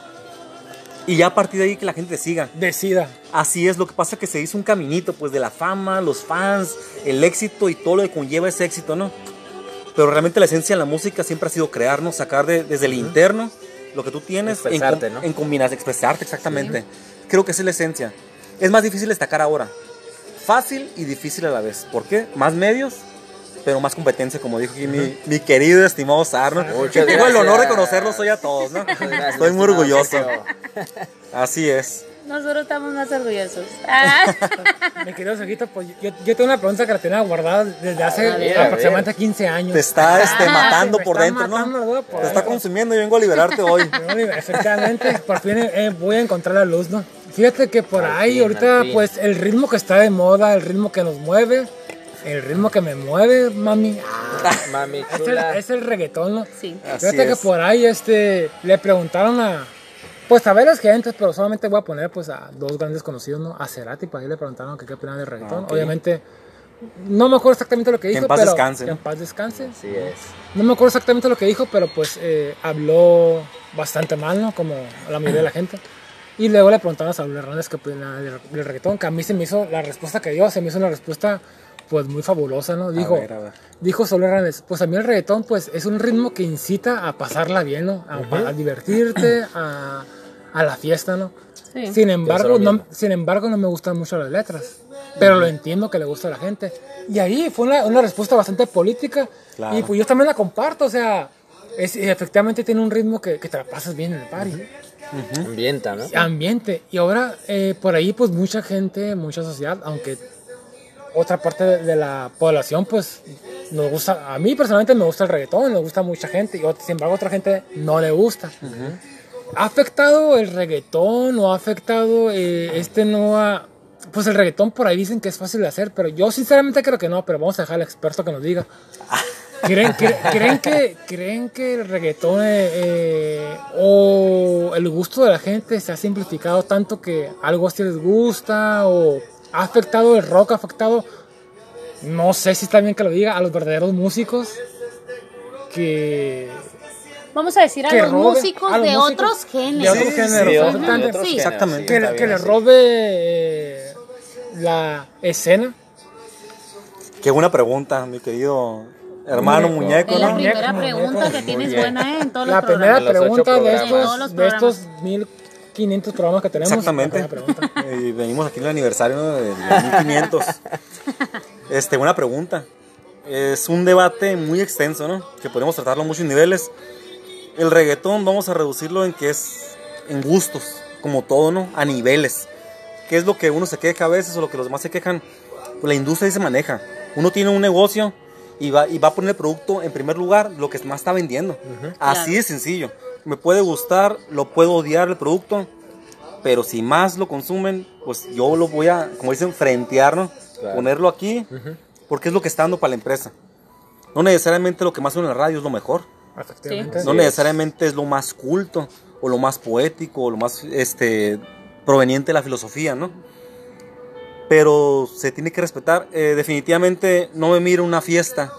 y 1.06 1.16
ya 1.18 1.28
a 1.28 1.36
partir 1.36 1.60
de 1.60 1.66
ahí 1.68 1.76
que 1.78 1.86
la 1.86 1.94
gente 1.94 2.16
te 2.18 2.22
siga. 2.22 2.50
Decida. 2.54 3.10
Así 3.34 3.68
es, 3.68 3.78
lo 3.78 3.86
que 3.88 3.94
pasa 3.94 4.16
es 4.16 4.20
que 4.20 4.28
se 4.28 4.40
hizo 4.42 4.58
un 4.58 4.64
caminito, 4.64 5.14
pues, 5.14 5.32
de 5.32 5.40
la 5.40 5.50
fama, 5.50 6.00
los 6.02 6.20
fans, 6.24 6.76
el 7.06 7.24
éxito 7.24 7.70
y 7.70 7.76
todo 7.76 7.98
lo 7.98 8.04
que 8.04 8.12
conlleva 8.12 8.48
ese 8.50 8.66
éxito, 8.66 8.96
¿no? 8.96 9.12
Pero 9.96 10.10
realmente 10.12 10.40
la 10.40 10.46
esencia 10.46 10.76
de 10.76 10.80
la 10.80 10.86
música 10.86 11.24
siempre 11.24 11.48
ha 11.48 11.50
sido 11.50 11.72
crear, 11.72 12.02
¿no? 12.02 12.12
Sacar 12.12 12.46
de- 12.46 12.64
desde 12.64 12.86
el 12.86 12.94
interno 12.94 13.50
lo 13.96 14.04
que 14.04 14.12
tú 14.12 14.22
tienes 14.22 14.60
en, 14.66 14.74
Expresarte, 14.74 15.10
¿no? 15.10 15.24
en 15.24 15.34
combinación, 15.34 15.74
expresarte 15.74 16.24
exactamente. 16.24 16.84
Creo 17.28 17.44
que 17.44 17.52
esa 17.52 17.62
es 17.62 17.66
la 17.66 17.72
esencia. 17.72 18.14
Es 18.60 18.72
más 18.72 18.84
difícil 18.84 19.10
destacar 19.10 19.42
ahora. 19.42 19.68
Fácil 20.46 20.90
y 20.96 21.04
difícil 21.06 21.46
a 21.46 21.52
la 21.52 21.62
vez. 21.62 21.86
¿Por 21.92 22.04
qué? 22.04 22.28
Más 22.36 22.54
medios, 22.54 22.96
pero 23.66 23.80
más 23.82 23.96
competencia, 23.96 24.40
como 24.40 24.60
dijo 24.60 24.74
aquí 24.74 24.88
mi, 24.88 25.18
mi 25.26 25.40
querido 25.40 25.86
estimado 25.86 26.24
Sarno. 26.26 26.66
Que 26.92 27.04
tengo 27.04 27.28
el 27.28 27.36
honor 27.36 27.60
de 27.62 27.68
conocerlos 27.68 28.18
hoy 28.20 28.30
a 28.30 28.38
todos, 28.38 28.72
¿no? 28.72 28.86
Gracias, 28.86 29.34
Estoy 29.34 29.52
muy 29.52 29.66
orgulloso. 29.66 30.18
Así 31.34 31.70
es. 31.70 32.06
Nosotros 32.26 32.64
estamos 32.64 32.94
más 32.94 33.10
orgullosos. 33.12 33.66
Ah. 33.88 34.26
Mi 35.06 35.14
querido 35.14 35.38
Sergito, 35.38 35.68
pues 35.68 35.88
yo, 36.02 36.12
yo 36.26 36.36
tengo 36.36 36.46
una 36.46 36.58
pregunta 36.58 36.86
que 36.86 36.92
la 36.92 37.00
tenía 37.00 37.22
guardada 37.22 37.64
desde 37.64 38.04
hace 38.04 38.30
A 38.30 38.36
ver, 38.38 38.58
a 38.58 38.66
aproximadamente 38.66 39.14
15 39.14 39.48
años. 39.48 39.74
Te 39.74 39.80
está 39.80 40.22
este, 40.22 40.44
Ah, 40.46 40.52
matando 40.52 40.98
me 40.98 41.04
por 41.06 41.16
está 41.16 41.26
dentro, 41.26 41.48
matando, 41.48 41.80
¿no? 41.80 41.86
por 41.86 42.04
Te 42.04 42.28
está 42.28 42.40
dentro. 42.40 42.46
consumiendo 42.46 42.96
y 42.96 42.98
vengo 42.98 43.16
a 43.16 43.20
liberarte 43.20 43.62
hoy. 43.62 43.90
No, 44.08 44.20
Efectivamente, 44.34 45.20
por 45.20 45.40
fin 45.40 45.58
eh, 45.58 45.94
voy 45.98 46.18
a 46.18 46.20
encontrar 46.20 46.56
la 46.56 46.66
luz, 46.66 46.90
¿no? 46.90 47.04
Fíjate 47.38 47.70
que 47.70 47.84
por 47.84 48.04
Al 48.04 48.18
ahí 48.18 48.34
fin, 48.34 48.42
ahorita 48.42 48.84
pues 48.94 49.18
el 49.18 49.36
ritmo 49.36 49.70
que 49.70 49.76
está 49.76 50.00
de 50.00 50.10
moda, 50.10 50.56
el 50.56 50.62
ritmo 50.64 50.92
que 50.92 51.04
nos 51.04 51.18
mueve, 51.18 51.68
el 52.26 52.42
ritmo 52.42 52.72
que 52.72 52.82
me 52.82 52.96
mueve, 52.96 53.52
mami, 53.52 54.00
Mami 54.72 55.00
es 55.14 55.28
el, 55.28 55.38
es 55.38 55.70
el 55.70 55.82
reggaetón, 55.82 56.34
¿no? 56.34 56.46
Sí. 56.60 56.76
Así 56.84 57.06
Fíjate 57.06 57.28
que 57.28 57.34
es. 57.34 57.40
por 57.40 57.62
ahí 57.62 57.86
este 57.86 58.50
le 58.64 58.78
preguntaron 58.80 59.40
a 59.40 59.66
pues 60.28 60.46
a 60.48 60.54
varias 60.54 60.80
gentes, 60.80 61.14
pero 61.18 61.32
solamente 61.32 61.68
voy 61.68 61.80
a 61.80 61.84
poner 61.84 62.10
pues 62.10 62.28
a 62.30 62.50
dos 62.54 62.76
grandes 62.78 63.04
conocidos, 63.04 63.40
¿no? 63.40 63.56
A 63.58 63.68
Cerati, 63.68 64.08
por 64.08 64.20
ahí 64.20 64.28
le 64.28 64.36
preguntaron 64.36 64.76
que 64.76 64.88
qué 64.88 64.96
opinaba 64.96 65.20
del 65.20 65.28
reggaetón. 65.28 65.66
Ok. 65.66 65.72
Obviamente 65.74 66.22
no 67.08 67.30
me 67.30 67.36
acuerdo 67.38 67.54
exactamente 67.54 67.92
lo 67.92 68.00
que 68.00 68.08
Que 68.08 68.16
dijo, 68.16 68.24
en 68.24 68.28
paz 68.28 68.40
pero 68.40 68.52
descanse, 68.52 68.84
que 68.86 68.92
¿no? 68.92 68.98
en 68.98 69.04
paz 69.04 69.20
descanse. 69.20 69.66
Así 69.68 69.88
es. 69.88 70.16
No 70.56 70.64
me 70.64 70.74
acuerdo 70.74 70.88
exactamente 70.88 71.30
lo 71.30 71.36
que 71.36 71.46
dijo, 71.46 71.68
pero 71.72 71.88
pues 71.88 72.18
eh, 72.22 72.56
habló 72.64 73.42
bastante 73.76 74.16
mal, 74.16 74.42
¿no? 74.42 74.54
Como 74.54 74.74
la 75.10 75.20
mayoría 75.20 75.42
de 75.42 75.44
la 75.46 75.52
gente. 75.52 75.80
Y 76.38 76.50
luego 76.50 76.70
le 76.70 76.80
preguntaron 76.80 77.12
a 77.12 77.14
Saúl 77.14 77.36
Hernández 77.36 77.68
qué 77.70 77.78
opina 77.78 78.22
del, 78.22 78.40
del 78.52 78.66
reggaetón, 78.66 78.98
que 78.98 79.08
a 79.08 79.12
mí 79.12 79.24
se 79.24 79.34
me 79.34 79.44
hizo, 79.44 79.66
la 79.66 79.82
respuesta 79.82 80.20
que 80.20 80.32
dio, 80.32 80.50
se 80.50 80.62
me 80.62 80.68
hizo 80.68 80.78
una 80.78 80.90
respuesta 80.90 81.42
pues 81.90 82.08
muy 82.08 82.22
fabulosa, 82.22 82.76
¿no? 82.76 82.92
Dijo, 82.92 83.16
ver, 83.16 83.34
a 83.34 83.40
ver. 83.40 83.54
dijo 83.80 84.06
Saúl 84.06 84.24
Hernández, 84.24 84.62
pues 84.68 84.82
a 84.82 84.88
mí 84.88 84.98
el 84.98 85.04
reggaetón 85.04 85.44
pues 85.44 85.72
es 85.74 85.86
un 85.86 86.00
ritmo 86.00 86.34
que 86.34 86.44
incita 86.44 87.08
a 87.08 87.18
pasarla 87.18 87.64
bien, 87.64 87.86
¿no? 87.86 88.06
A, 88.10 88.50
a 88.50 88.54
divertirte, 88.54 89.46
a, 89.56 90.04
a 90.54 90.64
la 90.64 90.76
fiesta, 90.76 91.16
¿no? 91.16 91.32
Sí. 91.74 91.94
Sin 91.94 92.10
embargo, 92.10 92.60
no, 92.60 92.86
sin 92.90 93.12
embargo, 93.12 93.50
no 93.50 93.58
me 93.58 93.68
gustan 93.68 93.98
mucho 93.98 94.18
las 94.18 94.32
letras. 94.32 94.82
Pero 95.20 95.36
lo 95.36 95.48
entiendo 95.48 95.90
que 95.90 96.00
le 96.00 96.06
gusta 96.06 96.28
a 96.28 96.32
la 96.32 96.38
gente. 96.38 96.72
Y 97.10 97.20
ahí 97.20 97.50
fue 97.50 97.68
una, 97.68 97.86
una 97.86 98.02
respuesta 98.02 98.36
bastante 98.36 98.68
política. 98.68 99.28
Claro. 99.56 99.78
Y 99.78 99.84
pues 99.84 99.98
yo 100.00 100.06
también 100.06 100.28
la 100.28 100.34
comparto. 100.34 100.86
O 100.86 100.90
sea, 100.90 101.30
es, 101.78 101.96
efectivamente 101.96 102.64
tiene 102.64 102.82
un 102.82 102.92
ritmo 102.92 103.22
que, 103.22 103.40
que 103.40 103.50
te 103.50 103.58
la 103.58 103.64
pasas 103.64 103.96
bien 103.96 104.14
en 104.14 104.22
el 104.22 104.28
party. 104.28 104.64
Ambienta, 105.38 105.96
¿no? 105.96 106.06
Ambiente. 106.16 106.82
Y 106.92 106.98
ahora, 106.98 107.36
eh, 107.48 107.76
por 107.80 107.96
ahí, 107.96 108.14
pues 108.14 108.32
mucha 108.32 108.62
gente, 108.62 109.16
mucha 109.16 109.44
sociedad, 109.44 109.80
aunque 109.84 110.18
otra 111.14 111.38
parte 111.38 111.64
de, 111.64 111.96
la 111.96 112.30
población, 112.38 112.86
pues 112.86 113.22
nos 113.72 113.90
gusta. 113.90 114.34
A 114.34 114.40
mí 114.40 114.56
personalmente 114.56 114.96
me 114.96 115.06
gusta 115.06 115.24
el 115.24 115.30
reggaetón, 115.30 115.74
me 115.74 115.80
gusta 115.80 116.02
mucha 116.02 116.28
gente. 116.28 116.58
Y 116.58 116.62
sin 116.62 116.92
embargo, 116.92 117.14
a 117.14 117.16
otra 117.16 117.30
gente 117.30 117.64
no 117.76 118.00
le 118.00 118.12
gusta. 118.12 118.52
¿Ha 119.56 119.66
afectado 119.66 120.38
el 120.38 120.50
reggaetón 120.50 121.40
o 121.40 121.54
ha 121.54 121.56
afectado 121.56 122.32
eh, 122.32 122.78
este 122.78 123.06
nueva... 123.06 123.68
Pues 124.12 124.28
el 124.28 124.36
reggaetón 124.36 124.72
por 124.72 124.88
ahí 124.88 124.96
dicen 124.96 125.20
que 125.20 125.28
es 125.30 125.38
fácil 125.38 125.62
de 125.62 125.68
hacer, 125.68 125.92
pero 125.92 126.08
yo 126.08 126.32
sinceramente 126.32 126.82
creo 126.82 126.98
que 126.98 127.10
no, 127.10 127.26
pero 127.26 127.40
vamos 127.40 127.60
a 127.60 127.64
dejar 127.64 127.76
al 127.76 127.82
experto 127.82 128.24
que 128.24 128.32
nos 128.32 128.42
diga. 128.42 128.66
¿Creen, 129.64 129.92
cre- 129.94 130.18
creen, 130.32 130.60
que, 130.60 130.98
¿Creen 131.08 131.50
que 131.50 131.74
el 131.76 131.88
reggaetón 131.88 132.42
eh, 132.42 132.70
eh, 132.74 133.58
o 133.78 134.72
el 134.76 134.88
gusto 134.90 135.24
de 135.24 135.32
la 135.32 135.40
gente 135.40 135.80
se 135.80 135.92
ha 135.92 135.98
simplificado 135.98 136.64
tanto 136.64 137.02
que 137.02 137.30
algo 137.42 137.68
así 137.68 137.84
les 137.84 137.98
gusta 137.98 138.88
o 138.88 139.20
ha 139.52 139.64
afectado 139.64 140.16
el 140.16 140.28
rock, 140.28 140.52
ha 140.52 140.56
afectado, 140.56 141.04
no 142.04 142.34
sé 142.34 142.54
si 142.56 142.66
está 142.66 142.80
bien 142.82 142.94
que 142.96 143.04
lo 143.04 143.10
diga, 143.10 143.36
a 143.36 143.42
los 143.42 143.52
verdaderos 143.52 143.94
músicos 143.94 144.50
que 145.74 146.50
Vamos 147.34 147.56
a 147.58 147.62
decir 147.62 147.86
a 147.86 147.90
que 147.90 148.02
los 148.02 148.12
robe- 148.12 148.24
músicos 148.36 148.72
a 148.74 148.78
los 148.80 148.88
de 148.88 148.98
músicos 148.98 149.14
otros 149.14 149.44
de 149.44 149.50
géneros. 149.60 149.98
otros 149.98 150.08
Sí, 150.08 150.12
géneros, 150.16 150.34
sí, 150.54 150.56
exactamente. 150.56 151.04
de 151.04 151.10
otros 151.10 151.28
Sí. 151.28 151.30
géneros, 151.30 151.38
Exactamente. 151.38 151.86
que, 151.94 152.00
que 152.08 152.14
bien, 152.26 152.30
le 152.30 152.38
robe 152.38 152.74
eh, 152.76 153.94
la 154.58 155.08
escena. 155.22 155.74
Qué 157.22 157.32
buena 157.32 157.52
pregunta, 157.52 158.06
mi 158.06 158.20
querido 158.20 158.86
hermano 159.28 159.70
Muñeco. 159.70 160.12
muñeco, 160.12 160.14
Es 160.14 160.20
la 160.20 160.28
¿no? 160.28 160.34
Muñeco, 160.36 160.54
primera 160.54 160.74
muñeco. 160.74 160.98
pregunta 160.98 161.26
que 161.32 161.38
Muy 161.38 161.46
tienes 161.46 161.76
buena 161.76 162.14
¿eh? 162.14 162.20
en 162.22 162.30
todos 162.32 162.48
La 162.48 162.56
los 162.62 162.66
primera 162.66 162.96
programas. 163.00 163.22
los 163.30 163.32
ocho 163.40 163.44
pregunta 163.44 163.70
de. 163.70 163.76
En 163.76 163.84
estos, 163.84 164.36
de 164.36 164.48
estos 164.48 164.76
programas. 164.78 165.04
1500 165.74 166.14
programas 166.14 166.42
que 166.42 166.50
tenemos. 166.50 166.72
Exactamente. 166.72 167.20
la 167.20 167.28
primera. 167.28 167.72
Y 168.02 168.12
venimos 168.12 168.48
aquí 168.48 168.60
en 168.60 168.64
el 168.66 168.70
aniversario 168.72 169.18
¿no? 169.18 169.34
del 169.34 169.54
1500. 169.56 170.46
Este, 171.70 171.98
buena 171.98 172.16
pregunta. 172.16 172.64
Es 173.28 173.68
un 173.68 173.84
debate 173.84 174.38
muy 174.38 174.62
extenso, 174.62 175.06
¿no? 175.08 175.22
Que 175.42 175.50
podemos 175.50 175.76
tratarlo 175.76 176.04
a 176.04 176.06
muchos 176.06 176.24
niveles. 176.26 176.72
El 177.58 177.72
reggaetón 177.72 178.24
vamos 178.24 178.48
a 178.48 178.54
reducirlo 178.54 179.04
en 179.04 179.12
que 179.12 179.30
es 179.30 179.76
en 180.08 180.22
gustos, 180.22 180.64
como 181.02 181.24
todo, 181.24 181.52
¿no? 181.52 181.68
A 181.76 181.84
niveles. 181.84 182.48
¿Qué 183.10 183.18
es 183.18 183.26
lo 183.26 183.38
que 183.38 183.52
uno 183.52 183.66
se 183.66 183.78
queja 183.78 184.06
a 184.06 184.08
veces 184.08 184.38
o 184.38 184.42
lo 184.42 184.50
que 184.50 184.56
los 184.56 184.68
demás 184.68 184.80
se 184.82 184.90
quejan? 184.90 185.22
Pues 185.82 185.84
la 185.84 185.94
industria 185.96 186.28
ahí 186.28 186.32
se 186.32 186.40
maneja. 186.40 186.80
Uno 187.18 187.32
tiene 187.32 187.50
un 187.50 187.60
negocio 187.62 188.14
y 188.60 188.72
va, 188.72 188.88
y 188.88 188.98
va 188.98 189.10
a 189.10 189.14
poner 189.14 189.30
el 189.32 189.36
producto 189.36 189.82
en 189.82 189.92
primer 189.92 190.18
lugar, 190.18 190.52
lo 190.58 190.70
que 190.70 190.80
más 190.86 191.02
está 191.02 191.14
vendiendo. 191.14 191.58
Así 192.00 192.24
Claro. 192.26 192.32
de 192.32 192.44
sencillo. 192.44 192.92
Me 193.26 193.38
puede 193.38 193.62
gustar, 193.62 194.18
lo 194.30 194.50
puedo 194.54 194.74
odiar 194.74 195.10
el 195.10 195.18
producto, 195.18 195.68
pero 196.44 196.64
si 196.64 196.82
más 196.82 197.18
lo 197.18 197.28
consumen, 197.28 197.86
pues 198.06 198.28
yo 198.34 198.56
lo 198.56 198.68
voy 198.68 198.88
a, 198.88 199.12
como 199.18 199.32
dicen, 199.32 199.54
frentear, 199.54 200.16
¿no? 200.16 200.32
Claro. 200.60 200.76
Ponerlo 200.76 201.08
aquí, 201.08 201.46
porque 202.08 202.30
es 202.30 202.34
lo 202.34 202.42
que 202.42 202.48
está 202.48 202.64
dando 202.64 202.78
para 202.78 202.90
la 202.90 202.96
empresa. 202.96 203.32
No 204.16 204.24
necesariamente 204.24 204.84
lo 204.84 204.94
que 204.94 205.02
más 205.02 205.14
suena 205.14 205.30
en 205.30 205.38
la 205.38 205.44
radio 205.44 205.58
es 205.58 205.64
lo 205.64 205.70
mejor. 205.70 206.04
Efectivamente. 206.40 207.04
No 207.04 207.14
necesariamente 207.14 207.86
es 207.86 207.96
lo 207.96 208.06
más 208.06 208.34
culto, 208.34 208.88
o 209.22 209.30
lo 209.30 209.38
más 209.38 209.60
poético, 209.60 210.24
o 210.26 210.32
lo 210.32 210.38
más 210.38 210.64
este, 210.64 211.40
proveniente 211.86 212.28
de 212.28 212.34
la 212.34 212.44
filosofía, 212.44 212.96
¿no? 212.96 213.12
Pero 214.50 215.10
se 215.14 215.32
tiene 215.32 215.52
que 215.52 215.62
respetar. 215.62 216.08
Eh, 216.14 216.34
definitivamente 216.36 217.30
no 217.34 217.52
me 217.52 217.60
miro 217.60 217.84
una 217.84 218.02
fiesta 218.02 218.54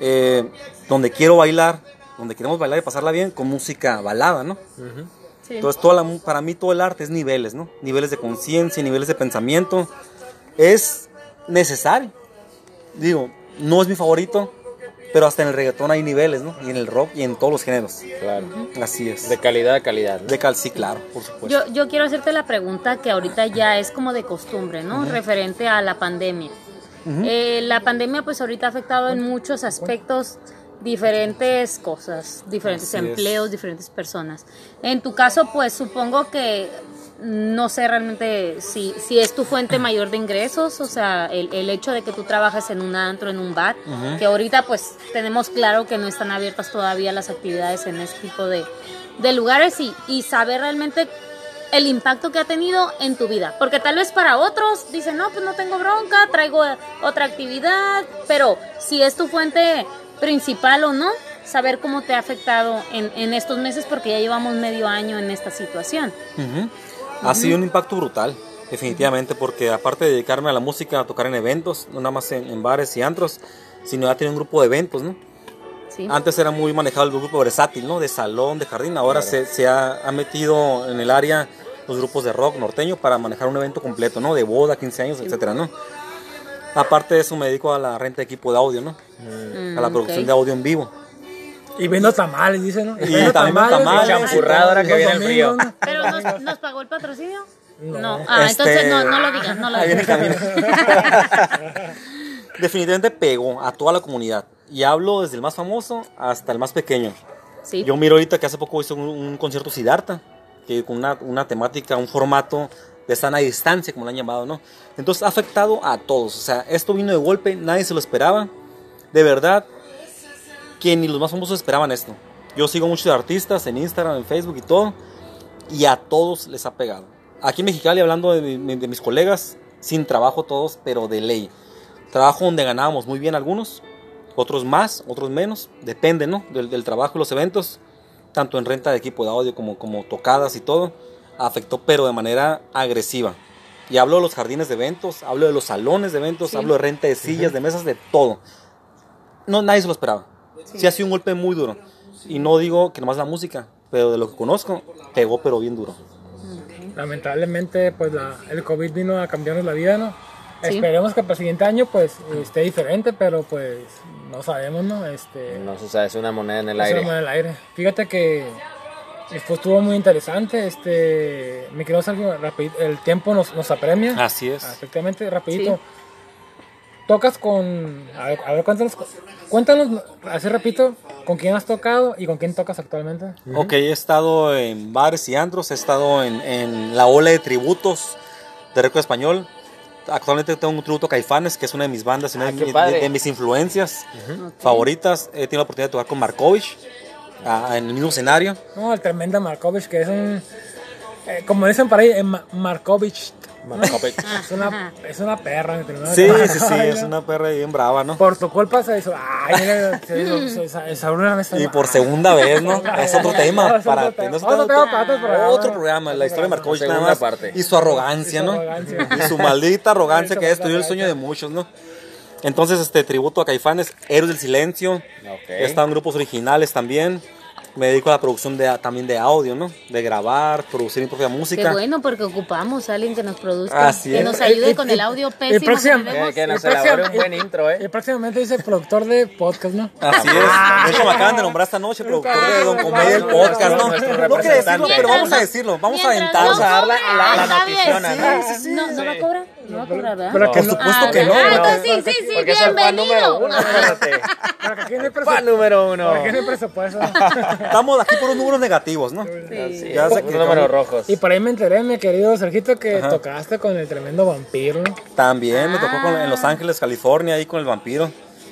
eh, 0.00 0.48
donde 0.88 1.10
quiero 1.10 1.36
bailar, 1.36 1.80
donde 2.18 2.34
queremos 2.34 2.58
bailar 2.58 2.78
y 2.78 2.82
pasarla 2.82 3.10
bien 3.10 3.30
con 3.30 3.46
música 3.46 4.00
balada, 4.00 4.42
¿no? 4.42 4.56
Sí. 5.46 5.56
Entonces, 5.56 5.80
toda 5.80 6.02
la 6.02 6.18
para 6.18 6.40
mí 6.40 6.54
todo 6.54 6.72
el 6.72 6.80
arte 6.80 7.04
es 7.04 7.10
niveles, 7.10 7.54
¿no? 7.54 7.68
Niveles 7.82 8.10
de 8.10 8.16
conciencia, 8.16 8.82
niveles 8.82 9.08
de 9.08 9.14
pensamiento. 9.14 9.88
Es 10.56 11.08
necesario. 11.46 12.10
Digo, 12.94 13.30
no 13.58 13.82
es 13.82 13.88
mi 13.88 13.94
favorito, 13.94 14.52
pero 15.16 15.26
hasta 15.26 15.40
en 15.40 15.48
el 15.48 15.54
reggaetón 15.54 15.90
hay 15.90 16.02
niveles, 16.02 16.42
¿no? 16.42 16.54
Y 16.62 16.68
en 16.68 16.76
el 16.76 16.86
rock 16.86 17.08
y 17.14 17.22
en 17.22 17.36
todos 17.36 17.50
los 17.50 17.62
géneros. 17.62 18.02
Claro. 18.20 18.68
Así 18.82 19.08
es. 19.08 19.30
De 19.30 19.38
calidad 19.38 19.74
a 19.74 19.80
calidad. 19.80 20.20
¿no? 20.20 20.26
De 20.26 20.38
cal, 20.38 20.54
sí, 20.54 20.70
claro, 20.70 21.00
por 21.14 21.22
supuesto. 21.22 21.48
Yo, 21.48 21.72
yo 21.72 21.88
quiero 21.88 22.04
hacerte 22.04 22.34
la 22.34 22.44
pregunta 22.44 22.98
que 22.98 23.10
ahorita 23.10 23.46
ya 23.46 23.78
es 23.78 23.90
como 23.90 24.12
de 24.12 24.24
costumbre, 24.24 24.84
¿no? 24.84 25.06
Referente 25.06 25.68
a 25.68 25.80
la 25.80 25.98
pandemia. 25.98 26.50
Eh, 27.24 27.60
la 27.62 27.80
pandemia 27.80 28.24
pues 28.24 28.42
ahorita 28.42 28.66
ha 28.66 28.68
afectado 28.68 29.08
en 29.08 29.22
muchos 29.22 29.64
aspectos 29.64 30.36
diferentes 30.82 31.78
cosas, 31.78 32.44
diferentes 32.50 32.94
Así 32.94 32.98
es. 32.98 33.10
empleos, 33.10 33.50
diferentes 33.50 33.88
personas. 33.88 34.44
En 34.82 35.00
tu 35.00 35.14
caso 35.14 35.48
pues 35.50 35.72
supongo 35.72 36.30
que 36.30 36.68
no 37.20 37.68
sé 37.68 37.88
realmente 37.88 38.60
si, 38.60 38.94
si 38.98 39.18
es 39.18 39.34
tu 39.34 39.44
fuente 39.44 39.78
mayor 39.78 40.10
de 40.10 40.18
ingresos, 40.18 40.80
o 40.80 40.86
sea, 40.86 41.26
el, 41.26 41.48
el 41.52 41.70
hecho 41.70 41.92
de 41.92 42.02
que 42.02 42.12
tú 42.12 42.24
trabajes 42.24 42.68
en 42.70 42.82
un 42.82 42.94
antro, 42.94 43.30
en 43.30 43.38
un 43.38 43.54
bar, 43.54 43.74
que 44.18 44.26
ahorita 44.26 44.62
pues 44.62 44.96
tenemos 45.12 45.48
claro 45.48 45.86
que 45.86 45.96
no 45.96 46.06
están 46.06 46.30
abiertas 46.30 46.70
todavía 46.70 47.12
las 47.12 47.30
actividades 47.30 47.86
en 47.86 48.00
ese 48.00 48.18
tipo 48.18 48.46
de, 48.46 48.64
de 49.18 49.32
lugares 49.32 49.80
y, 49.80 49.94
y 50.08 50.22
saber 50.22 50.60
realmente 50.60 51.08
el 51.72 51.86
impacto 51.86 52.30
que 52.30 52.38
ha 52.38 52.44
tenido 52.44 52.92
en 53.00 53.16
tu 53.16 53.28
vida. 53.28 53.54
Porque 53.58 53.80
tal 53.80 53.96
vez 53.96 54.12
para 54.12 54.36
otros 54.36 54.92
dicen, 54.92 55.16
no, 55.16 55.30
pues 55.30 55.44
no 55.44 55.54
tengo 55.54 55.78
bronca, 55.78 56.28
traigo 56.30 56.62
otra 57.02 57.24
actividad, 57.24 58.04
pero 58.28 58.58
si 58.78 59.02
es 59.02 59.16
tu 59.16 59.26
fuente 59.26 59.86
principal 60.20 60.84
o 60.84 60.92
no, 60.92 61.10
saber 61.44 61.78
cómo 61.78 62.02
te 62.02 62.14
ha 62.14 62.18
afectado 62.18 62.82
en, 62.92 63.10
en 63.16 63.32
estos 63.32 63.58
meses 63.58 63.86
porque 63.88 64.10
ya 64.10 64.18
llevamos 64.18 64.54
medio 64.54 64.86
año 64.88 65.18
en 65.18 65.30
esta 65.30 65.50
situación. 65.50 66.12
Ha 67.22 67.34
sido 67.34 67.56
un 67.56 67.62
impacto 67.64 67.96
brutal, 67.96 68.36
definitivamente, 68.70 69.34
porque 69.34 69.70
aparte 69.70 70.04
de 70.04 70.12
dedicarme 70.12 70.50
a 70.50 70.52
la 70.52 70.60
música, 70.60 71.00
a 71.00 71.06
tocar 71.06 71.26
en 71.26 71.34
eventos, 71.34 71.88
no 71.92 72.00
nada 72.00 72.10
más 72.12 72.30
en, 72.32 72.48
en 72.48 72.62
bares 72.62 72.96
y 72.96 73.02
antros, 73.02 73.40
sino 73.84 74.06
ya 74.06 74.16
tenía 74.16 74.30
un 74.30 74.36
grupo 74.36 74.60
de 74.60 74.66
eventos, 74.66 75.02
¿no? 75.02 75.16
¿sí? 75.88 76.06
Antes 76.10 76.38
era 76.38 76.50
muy 76.50 76.72
manejado 76.72 77.06
el 77.06 77.12
grupo 77.12 77.38
versátil, 77.38 77.86
¿no? 77.86 78.00
De 78.00 78.08
salón, 78.08 78.58
de 78.58 78.66
jardín. 78.66 78.96
Ahora 78.96 79.22
se, 79.22 79.46
se 79.46 79.66
ha, 79.66 80.06
ha 80.06 80.12
metido 80.12 80.90
en 80.90 81.00
el 81.00 81.10
área 81.10 81.48
los 81.88 81.98
grupos 81.98 82.24
de 82.24 82.32
rock 82.32 82.56
norteño 82.56 82.96
para 82.96 83.16
manejar 83.18 83.48
un 83.48 83.56
evento 83.56 83.80
completo, 83.80 84.20
¿no? 84.20 84.34
De 84.34 84.42
boda, 84.42 84.76
15 84.76 85.02
años, 85.02 85.20
etcétera, 85.20 85.54
¿no? 85.54 85.70
Aparte 86.74 87.14
de 87.14 87.20
eso 87.22 87.36
me 87.36 87.46
dedico 87.46 87.72
a 87.72 87.78
la 87.78 87.96
renta 87.96 88.18
de 88.18 88.24
equipo 88.24 88.52
de 88.52 88.58
audio, 88.58 88.80
¿no? 88.82 88.96
Mm, 89.20 89.78
A 89.78 89.80
la 89.80 89.88
producción 89.88 90.20
ok. 90.20 90.26
de 90.26 90.32
audio 90.32 90.52
en 90.52 90.62
vivo. 90.62 90.90
Y 91.78 91.88
vendo 91.88 92.12
tamales, 92.12 92.62
dice, 92.62 92.84
¿no? 92.84 92.96
Y 92.98 93.30
también 93.32 93.54
tamales. 93.54 94.08
Champurrado 94.08 94.68
ahora 94.68 94.84
que 94.84 94.94
viene 94.94 95.12
el 95.12 95.22
frío. 95.22 95.56
Domingos, 96.12 96.22
¿no? 96.22 96.22
¿Pero 96.22 96.32
nos, 96.32 96.42
nos 96.42 96.58
pagó 96.58 96.80
el 96.80 96.88
patrocinio? 96.88 97.40
No. 97.80 97.98
No. 97.98 98.24
Ah, 98.28 98.46
Este, 98.46 98.62
entonces 98.62 98.90
no, 98.90 99.04
no 99.04 99.20
lo 99.20 99.32
digas, 99.32 99.56
no 99.58 99.70
lo 99.70 99.76
ahí 99.76 99.86
viene 99.88 100.02
digas. 100.02 100.36
Definitivamente 102.58 103.10
pegó 103.10 103.60
a 103.60 103.72
toda 103.72 103.92
la 103.92 104.00
comunidad. 104.00 104.46
Y 104.70 104.82
hablo 104.82 105.22
desde 105.22 105.36
el 105.36 105.42
más 105.42 105.54
famoso 105.54 106.02
hasta 106.16 106.52
el 106.52 106.58
más 106.58 106.72
pequeño. 106.72 107.12
Sí. 107.62 107.84
Yo 107.84 107.96
miro 107.96 108.14
ahorita 108.14 108.38
que 108.38 108.46
hace 108.46 108.56
poco 108.58 108.80
hizo 108.80 108.94
un, 108.94 109.00
un 109.08 109.36
concierto 109.36 109.70
Siddhartha, 109.70 110.20
que 110.66 110.84
con 110.84 110.96
una, 110.96 111.18
una 111.20 111.46
temática, 111.46 111.96
un 111.96 112.08
formato 112.08 112.70
de 113.06 113.14
sana 113.14 113.38
distancia, 113.38 113.92
como 113.92 114.04
lo 114.04 114.10
han 114.10 114.16
llamado, 114.16 114.46
¿no? 114.46 114.60
Entonces 114.96 115.22
ha 115.22 115.28
afectado 115.28 115.84
a 115.84 115.98
todos. 115.98 116.36
O 116.36 116.40
sea, 116.40 116.64
esto 116.68 116.94
vino 116.94 117.12
de 117.12 117.18
golpe, 117.18 117.54
nadie 117.54 117.84
se 117.84 117.94
lo 117.94 118.00
esperaba. 118.00 118.48
De 119.12 119.22
verdad, 119.22 119.64
que 120.80 120.96
ni 120.96 121.08
los 121.08 121.20
más 121.20 121.30
famosos 121.30 121.60
esperaban 121.60 121.92
esto. 121.92 122.14
Yo 122.56 122.66
sigo 122.68 122.88
muchos 122.88 123.06
artistas 123.12 123.66
en 123.66 123.76
Instagram, 123.76 124.16
en 124.16 124.24
Facebook 124.24 124.56
y 124.56 124.62
todo, 124.62 124.94
y 125.70 125.84
a 125.84 125.96
todos 125.96 126.46
les 126.48 126.66
ha 126.66 126.74
pegado. 126.74 127.04
Aquí 127.42 127.62
en 127.62 127.66
Mexicali, 127.66 128.00
hablando 128.00 128.32
de, 128.32 128.40
mi- 128.58 128.76
de 128.76 128.88
mis 128.88 129.00
colegas, 129.00 129.58
sin 129.80 130.06
trabajo 130.06 130.42
todos, 130.42 130.78
pero 130.84 131.06
de 131.08 131.20
ley. 131.20 131.50
Trabajo 132.12 132.44
donde 132.44 132.64
ganábamos 132.64 133.06
muy 133.06 133.18
bien 133.18 133.34
algunos, 133.34 133.82
otros 134.36 134.64
más, 134.64 135.04
otros 135.06 135.30
menos, 135.30 135.68
depende, 135.82 136.26
¿no? 136.26 136.44
Del, 136.52 136.70
del 136.70 136.84
trabajo 136.84 137.12
y 137.16 137.18
los 137.18 137.32
eventos, 137.32 137.78
tanto 138.32 138.58
en 138.58 138.64
renta 138.64 138.90
de 138.90 138.96
equipo 138.98 139.24
de 139.24 139.30
audio 139.30 139.54
como, 139.54 139.78
como 139.78 140.04
tocadas 140.04 140.56
y 140.56 140.60
todo, 140.60 140.92
afectó, 141.38 141.78
pero 141.82 142.06
de 142.06 142.12
manera 142.12 142.62
agresiva. 142.72 143.34
Y 143.88 143.98
hablo 143.98 144.16
de 144.16 144.22
los 144.22 144.34
jardines 144.34 144.68
de 144.68 144.74
eventos, 144.74 145.22
hablo 145.22 145.46
de 145.46 145.52
los 145.52 145.64
salones 145.64 146.12
de 146.12 146.18
eventos, 146.18 146.50
Sí. 146.50 146.56
hablo 146.56 146.72
de 146.74 146.78
renta 146.78 147.06
de 147.06 147.14
sillas, 147.14 147.52
de 147.52 147.60
mesas, 147.60 147.84
de 147.84 147.94
todo. 148.10 148.38
No, 149.46 149.62
nadie 149.62 149.80
se 149.80 149.86
lo 149.86 149.92
esperaba. 149.92 150.26
Sí. 150.64 150.86
ha 150.86 150.90
sido 150.90 151.06
un 151.06 151.10
golpe 151.10 151.34
muy 151.34 151.54
duro. 151.54 151.76
Y 152.28 152.38
no 152.40 152.58
digo 152.58 152.92
que 152.92 153.00
nomás 153.00 153.16
la 153.18 153.24
música, 153.24 153.68
pero 153.90 154.10
de 154.10 154.18
lo 154.18 154.28
que 154.30 154.36
conozco, 154.36 154.82
pegó 155.16 155.38
pero 155.38 155.58
bien 155.58 155.74
duro. 155.74 155.96
Lamentablemente, 156.94 157.90
pues 157.92 158.12
la, 158.12 158.36
el 158.50 158.62
COVID 158.62 158.92
vino 158.92 159.20
a 159.20 159.26
cambiarnos 159.26 159.64
la 159.64 159.72
vida, 159.72 159.98
¿no? 159.98 160.14
Sí. 160.62 160.74
Esperemos 160.76 161.12
que 161.14 161.22
para 161.22 161.32
el 161.34 161.38
siguiente 161.38 161.64
año, 161.64 161.86
pues, 161.86 162.16
esté 162.40 162.60
diferente, 162.60 163.12
pero 163.12 163.42
pues, 163.42 163.78
no 164.30 164.42
sabemos, 164.42 164.84
¿no? 164.84 165.04
Este, 165.06 165.58
No 165.58 165.78
se 165.78 165.88
sabe, 165.88 166.06
es 166.06 166.14
una 166.14 166.32
moneda 166.32 166.60
en 166.60 166.68
el 166.70 166.80
es 166.80 166.80
una 166.80 166.86
aire. 166.86 167.00
moneda 167.02 167.18
en 167.18 167.22
el 167.24 167.28
aire. 167.28 167.56
Fíjate 167.74 168.06
que 168.06 168.46
esto 169.32 169.54
estuvo 169.54 169.80
muy 169.80 169.96
interesante, 169.96 170.66
este, 170.66 171.68
me 171.72 171.84
quiero 171.84 171.98
hacer 171.98 172.16
rapidito, 172.40 172.78
el 172.80 172.96
tiempo 172.98 173.34
nos, 173.34 173.54
nos 173.54 173.70
apremia. 173.70 174.14
Así 174.24 174.50
es. 174.50 174.64
Ah, 174.64 174.72
Efectivamente, 174.72 175.28
rapidito. 175.28 175.74
Sí. 175.76 175.80
Tocas 177.06 177.38
con, 177.38 178.08
a 178.18 178.24
ver, 178.24 178.40
a 178.44 178.52
ver, 178.52 178.64
cuéntanos, 178.64 178.96
cuéntanos, 179.48 180.02
así 180.28 180.48
repito, 180.48 180.96
con 181.24 181.36
quién 181.36 181.54
has 181.54 181.64
tocado 181.64 182.16
y 182.18 182.26
con 182.26 182.36
quién 182.36 182.52
tocas 182.54 182.78
actualmente. 182.80 183.26
Ok, 183.54 183.74
he 183.74 183.92
estado 183.92 184.56
en 184.56 184.92
bares 184.92 185.28
y 185.28 185.36
antros, 185.36 185.70
he 185.70 185.74
estado 185.74 186.24
en, 186.24 186.40
en 186.40 186.96
la 186.96 187.06
ola 187.06 187.30
de 187.30 187.38
tributos 187.38 188.16
de 188.74 188.82
rock 188.82 188.96
español. 188.96 189.46
Actualmente 190.08 190.56
tengo 190.56 190.72
un 190.74 190.82
tributo 190.82 191.06
a 191.06 191.08
Caifanes, 191.08 191.56
que 191.56 191.66
es 191.66 191.74
una 191.74 191.84
de 191.84 191.88
mis 191.88 192.02
bandas 192.02 192.34
y 192.34 192.38
una 192.38 192.48
Ah, 192.48 192.52
de, 192.52 192.58
qué 192.58 192.64
mi- 192.66 192.72
padre. 192.72 192.92
de- 192.96 193.00
de 193.02 193.08
mis 193.08 193.24
influencias 193.26 194.04
favoritas. 194.58 195.30
He 195.32 195.46
tenido 195.46 195.58
la 195.58 195.62
oportunidad 195.62 195.88
de 195.88 195.92
tocar 195.92 196.06
con 196.06 196.18
Markovich 196.18 196.76
ah, 197.44 197.74
en 197.76 197.86
el 197.86 197.94
mismo 197.94 198.08
escenario. 198.08 198.56
No, 198.74 198.92
el 198.92 199.00
tremendo 199.00 199.40
Markovich, 199.40 199.86
que 199.86 200.00
es 200.02 200.08
un, 200.08 200.42
eh, 201.28 201.44
como 201.46 201.66
dicen 201.68 201.88
por 201.88 202.00
ahí, 202.00 202.10
eh, 202.10 202.24
Es 204.44 204.50
una, 204.52 204.92
es 205.08 205.18
una 205.20 205.36
perra. 205.36 205.82
Sí, 206.14 206.28
sí, 206.48 206.58
sí, 206.60 206.74
es 206.82 207.02
una 207.02 207.20
perra 207.20 207.50
bien 207.50 207.72
brava, 207.72 208.04
¿no? 208.04 208.16
Por 208.16 208.36
tu 208.36 208.48
culpa 208.48 208.82
se 208.82 208.98
hizo. 208.98 209.12
Ay, 209.14 209.54
mira, 209.60 210.00
se 210.06 210.22
hizo. 210.22 210.48
Se, 210.48 210.68
se, 210.68 210.96
se 210.96 211.06
abrió 211.06 211.26
una 211.26 211.34
mesa- 211.36 211.58
Y 211.58 211.66
por 211.68 211.86
segunda 211.88 212.34
vez, 212.34 212.62
¿no? 212.62 212.80
Es 212.98 213.14
otro 213.14 213.32
tema. 213.32 213.80
Para, 213.82 214.06
otro 214.08 214.12
tema. 214.14 214.30
no 214.30 214.36
es 214.36 214.42
Otro 214.42 214.66
tema 214.66 214.84
para 214.90 215.02
otro 215.02 215.18
programa. 215.18 215.48
Otro 215.48 215.72
programa, 215.72 216.14
la 216.14 216.26
historia 216.26 216.44
de 216.44 216.48
Markovich 216.50 216.82
nada 216.82 217.00
más. 217.00 217.18
parte. 217.18 217.52
Y 217.54 217.62
su 217.62 217.76
arrogancia, 217.76 218.40
Y 218.42 218.44
su 218.46 218.52
¿no? 218.52 219.16
Y 219.24 219.28
su 219.28 219.38
maldita 219.38 219.90
arrogancia 219.90 220.36
que 220.36 220.46
ha 220.46 220.50
destruido 220.50 220.78
el 220.78 220.84
sueño 220.84 221.06
de 221.06 221.14
muchos, 221.14 221.50
¿no? 221.50 221.66
Entonces, 222.42 222.78
este 222.80 223.02
tributo 223.02 223.40
a 223.40 223.44
Caifanes, 223.44 223.92
Héroes 224.08 224.28
del 224.28 224.38
Silencio. 224.38 225.02
En 225.48 225.90
grupos 225.90 226.14
originales 226.14 226.72
también. 226.72 227.20
Me 227.76 227.88
dedico 227.88 228.08
a 228.08 228.12
la 228.14 228.20
producción 228.20 228.56
de, 228.56 228.76
también 228.78 229.06
de 229.06 229.18
audio, 229.18 229.54
¿no? 229.54 229.70
De 229.90 230.02
grabar, 230.02 230.64
producir 230.64 231.02
mi 231.02 231.08
propia 231.08 231.28
Qué 231.28 231.32
música. 231.34 231.72
bueno, 231.72 232.00
porque 232.00 232.24
ocupamos 232.24 232.88
a 232.88 232.94
alguien 232.94 233.14
que 233.14 233.22
nos 233.22 233.38
produzca, 233.38 233.88
Así 233.88 234.10
que 234.10 234.18
es. 234.20 234.24
nos 234.24 234.40
ayude 234.40 234.70
Y- 234.70 234.74
con 234.74 234.88
y- 234.88 234.94
el 234.94 235.00
audio 235.00 235.28
y 235.28 235.32
pésimo 235.32 235.60
que 235.60 235.66
próxima- 235.66 236.04
tenemos. 236.04 236.28
Que, 236.28 236.34
que 236.34 236.46
nos 236.46 236.56
Y 236.64 236.66
próxima- 236.66 236.82
elabore 236.94 237.08
un 237.10 237.14
buen 237.16 237.34
intro, 237.34 237.70
Y 237.70 237.74
¿eh? 237.84 237.88
próximamente 237.90 238.40
dice 238.40 238.58
productor 238.60 239.04
de 239.04 239.26
podcast, 239.26 239.74
¿no? 239.74 239.90
Así 240.00 240.26
es. 240.28 240.34
De 240.34 240.90
hecho, 240.90 241.04
me 241.04 241.10
acaban 241.10 241.36
de 241.36 241.42
nombrar 241.42 241.64
esta 241.64 241.78
noche 241.78 242.02
productor 242.04 242.34
de 242.34 242.64
Don 242.64 242.78
Comedia, 242.78 243.16
el 243.16 243.24
podcast, 243.26 243.76
¿no? 243.76 243.88
No 244.28 244.36
quiere 244.40 244.56
decirlo, 244.56 244.86
pero 244.96 245.08
vamos 245.08 245.32
a 245.32 245.36
decirlo. 245.38 245.78
Vamos 245.78 246.04
a 246.04 246.06
aventar. 246.08 246.32
Vamos 246.46 246.60
a 246.60 246.64
dar 246.68 246.86
la- 246.86 246.94
la- 246.94 247.46
la 247.46 247.46
¿no? 247.46 247.66
Sí, 248.42 248.54
sí, 248.54 248.62
sí. 248.64 248.70
No, 248.70 248.86
¿no 248.86 249.04
va 249.04 249.12
a 249.12 249.18
cobrar? 249.18 249.44
No 249.68 249.86
¿verdad? 249.86 250.30
Pero 250.32 250.52
que 250.52 250.60
Por 250.62 250.70
supuesto 250.70 251.04
Ah, 251.06 251.10
que 251.12 251.24
no. 251.24 251.32
ah, 251.34 251.42
¿no? 251.42 251.56
entonces 251.56 251.82
sí, 252.04 252.12
sí, 252.12 252.26
sí, 252.28 252.32
Porque 252.34 252.52
es 252.52 252.60
el 252.60 252.74
fan 252.74 252.96
número 252.96 252.96
bienvenido. 252.96 253.38
uno, 253.38 253.58
espérate. 253.58 254.10
pero 254.62 254.74
que 254.76 254.82
aquí 254.82 254.94
no 254.94 255.02
hay 255.04 255.10
presupuesto. 255.10 255.50
número 255.50 255.90
uno. 255.92 256.10
Aquí 256.10 256.32
no 256.32 256.38
hay 256.38 256.46
presupuesto. 256.46 257.00
Estamos 257.64 258.00
aquí 258.00 258.14
por 258.16 258.24
unos 258.30 258.36
números 258.36 258.60
negativos, 258.60 259.12
¿no? 259.12 259.24
Sí. 259.24 259.92
Ya 259.92 260.08
sé 260.10 260.22
que 260.22 260.32
números 260.32 260.70
rojos. 260.70 261.08
Y 261.08 261.16
por 261.16 261.30
ahí 261.32 261.40
me 261.40 261.50
enteré, 261.50 261.82
mi 261.82 261.98
querido 261.98 262.36
Sergito, 262.36 262.78
que 262.78 262.98
Ajá. 262.98 263.08
tocaste 263.10 263.58
con 263.58 263.76
el 263.76 263.86
tremendo 263.88 264.26
vampiro. 264.26 264.82
También 265.14 265.70
me 265.72 265.78
tocó 265.78 266.00
con- 266.02 266.14
en 266.14 266.30
Los 266.30 266.44
Ah. 266.44 266.50
Ángeles, 266.50 266.78
California, 266.80 267.34
ahí 267.34 267.46
con 267.46 267.60
el 267.60 267.66
vampiro. 267.66 268.10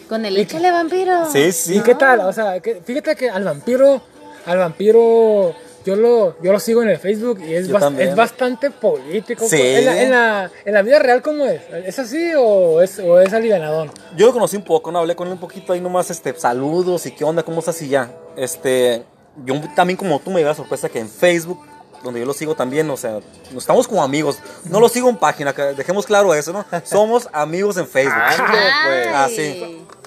Con 0.09 0.25
el 0.25 0.37
échale 0.37 0.71
vampiro. 0.71 1.31
Sí, 1.31 1.51
sí. 1.53 1.77
¿Y 1.79 1.81
qué 1.81 1.95
tal? 1.95 2.21
O 2.21 2.33
sea, 2.33 2.61
que- 2.61 2.81
fíjate 2.85 3.17
que 3.17 3.31
al 3.31 3.43
vampiro, 3.45 4.03
al 4.47 4.59
vampiro, 4.59 5.55
yo 5.85 5.97
lo, 5.97 6.41
yo 6.41 6.53
lo 6.53 6.59
sigo 6.59 6.83
en 6.83 6.89
el 6.89 6.99
Facebook 6.99 7.41
y 7.41 7.55
es, 7.55 7.69
es 7.99 8.17
bastante 8.17 8.71
político. 8.71 9.47
Sí. 9.47 9.61
En 9.61 9.85
la, 9.85 10.03
en, 10.03 10.11
la, 10.11 10.51
en 10.65 10.75
la 10.75 10.83
vida 10.83 10.99
real, 10.99 11.21
¿cómo 11.21 11.45
es? 11.45 11.61
¿Es 11.85 11.99
así 11.99 12.33
o 12.37 12.81
es, 12.81 12.99
o 12.99 13.21
es 13.21 13.33
alivianadón? 13.33 13.91
Yo 14.17 14.27
lo 14.27 14.33
conocí 14.33 14.57
un 14.57 14.65
poco, 14.65 14.91
¿no? 14.91 15.01
Hablé 15.01 15.15
con 15.15 15.27
él 15.27 15.35
un 15.35 15.41
poquito 15.41 15.73
ahí 15.73 15.81
nomás, 15.81 16.11
este, 16.11 16.35
saludos 16.39 17.05
y 17.07 17.11
qué 17.11 17.25
onda, 17.25 17.43
cómo 17.43 17.59
estás 17.59 17.81
y 17.83 17.89
ya. 17.89 18.11
Este, 18.37 19.05
yo 19.45 19.61
también 19.75 19.97
como 19.97 20.19
tú 20.21 20.31
me 20.31 20.39
dio 20.39 20.49
la 20.49 20.55
sorpresa 20.55 20.89
que 20.89 21.01
en 21.01 21.09
Facebook, 21.09 21.61
donde 22.03 22.21
yo 22.21 22.27
lo 22.27 22.33
sigo 22.35 22.55
también, 22.55 22.89
o 22.91 22.97
sea, 22.97 23.21
nos 23.53 23.63
estamos 23.63 23.87
como 23.87 24.03
amigos. 24.03 24.39
No 24.65 24.81
lo 24.81 24.89
sigo 24.89 25.09
en 25.11 25.17
página, 25.17 25.53
que 25.53 25.63
dejemos 25.75 26.07
claro 26.07 26.35
eso, 26.35 26.53
¿no? 26.53 26.65
Somos 26.85 27.29
amigos 27.33 27.77
en 27.77 27.87
Facebook. 27.87 28.23
Ande, 28.23 28.59
pues. 28.87 29.09
Ah, 29.13 29.29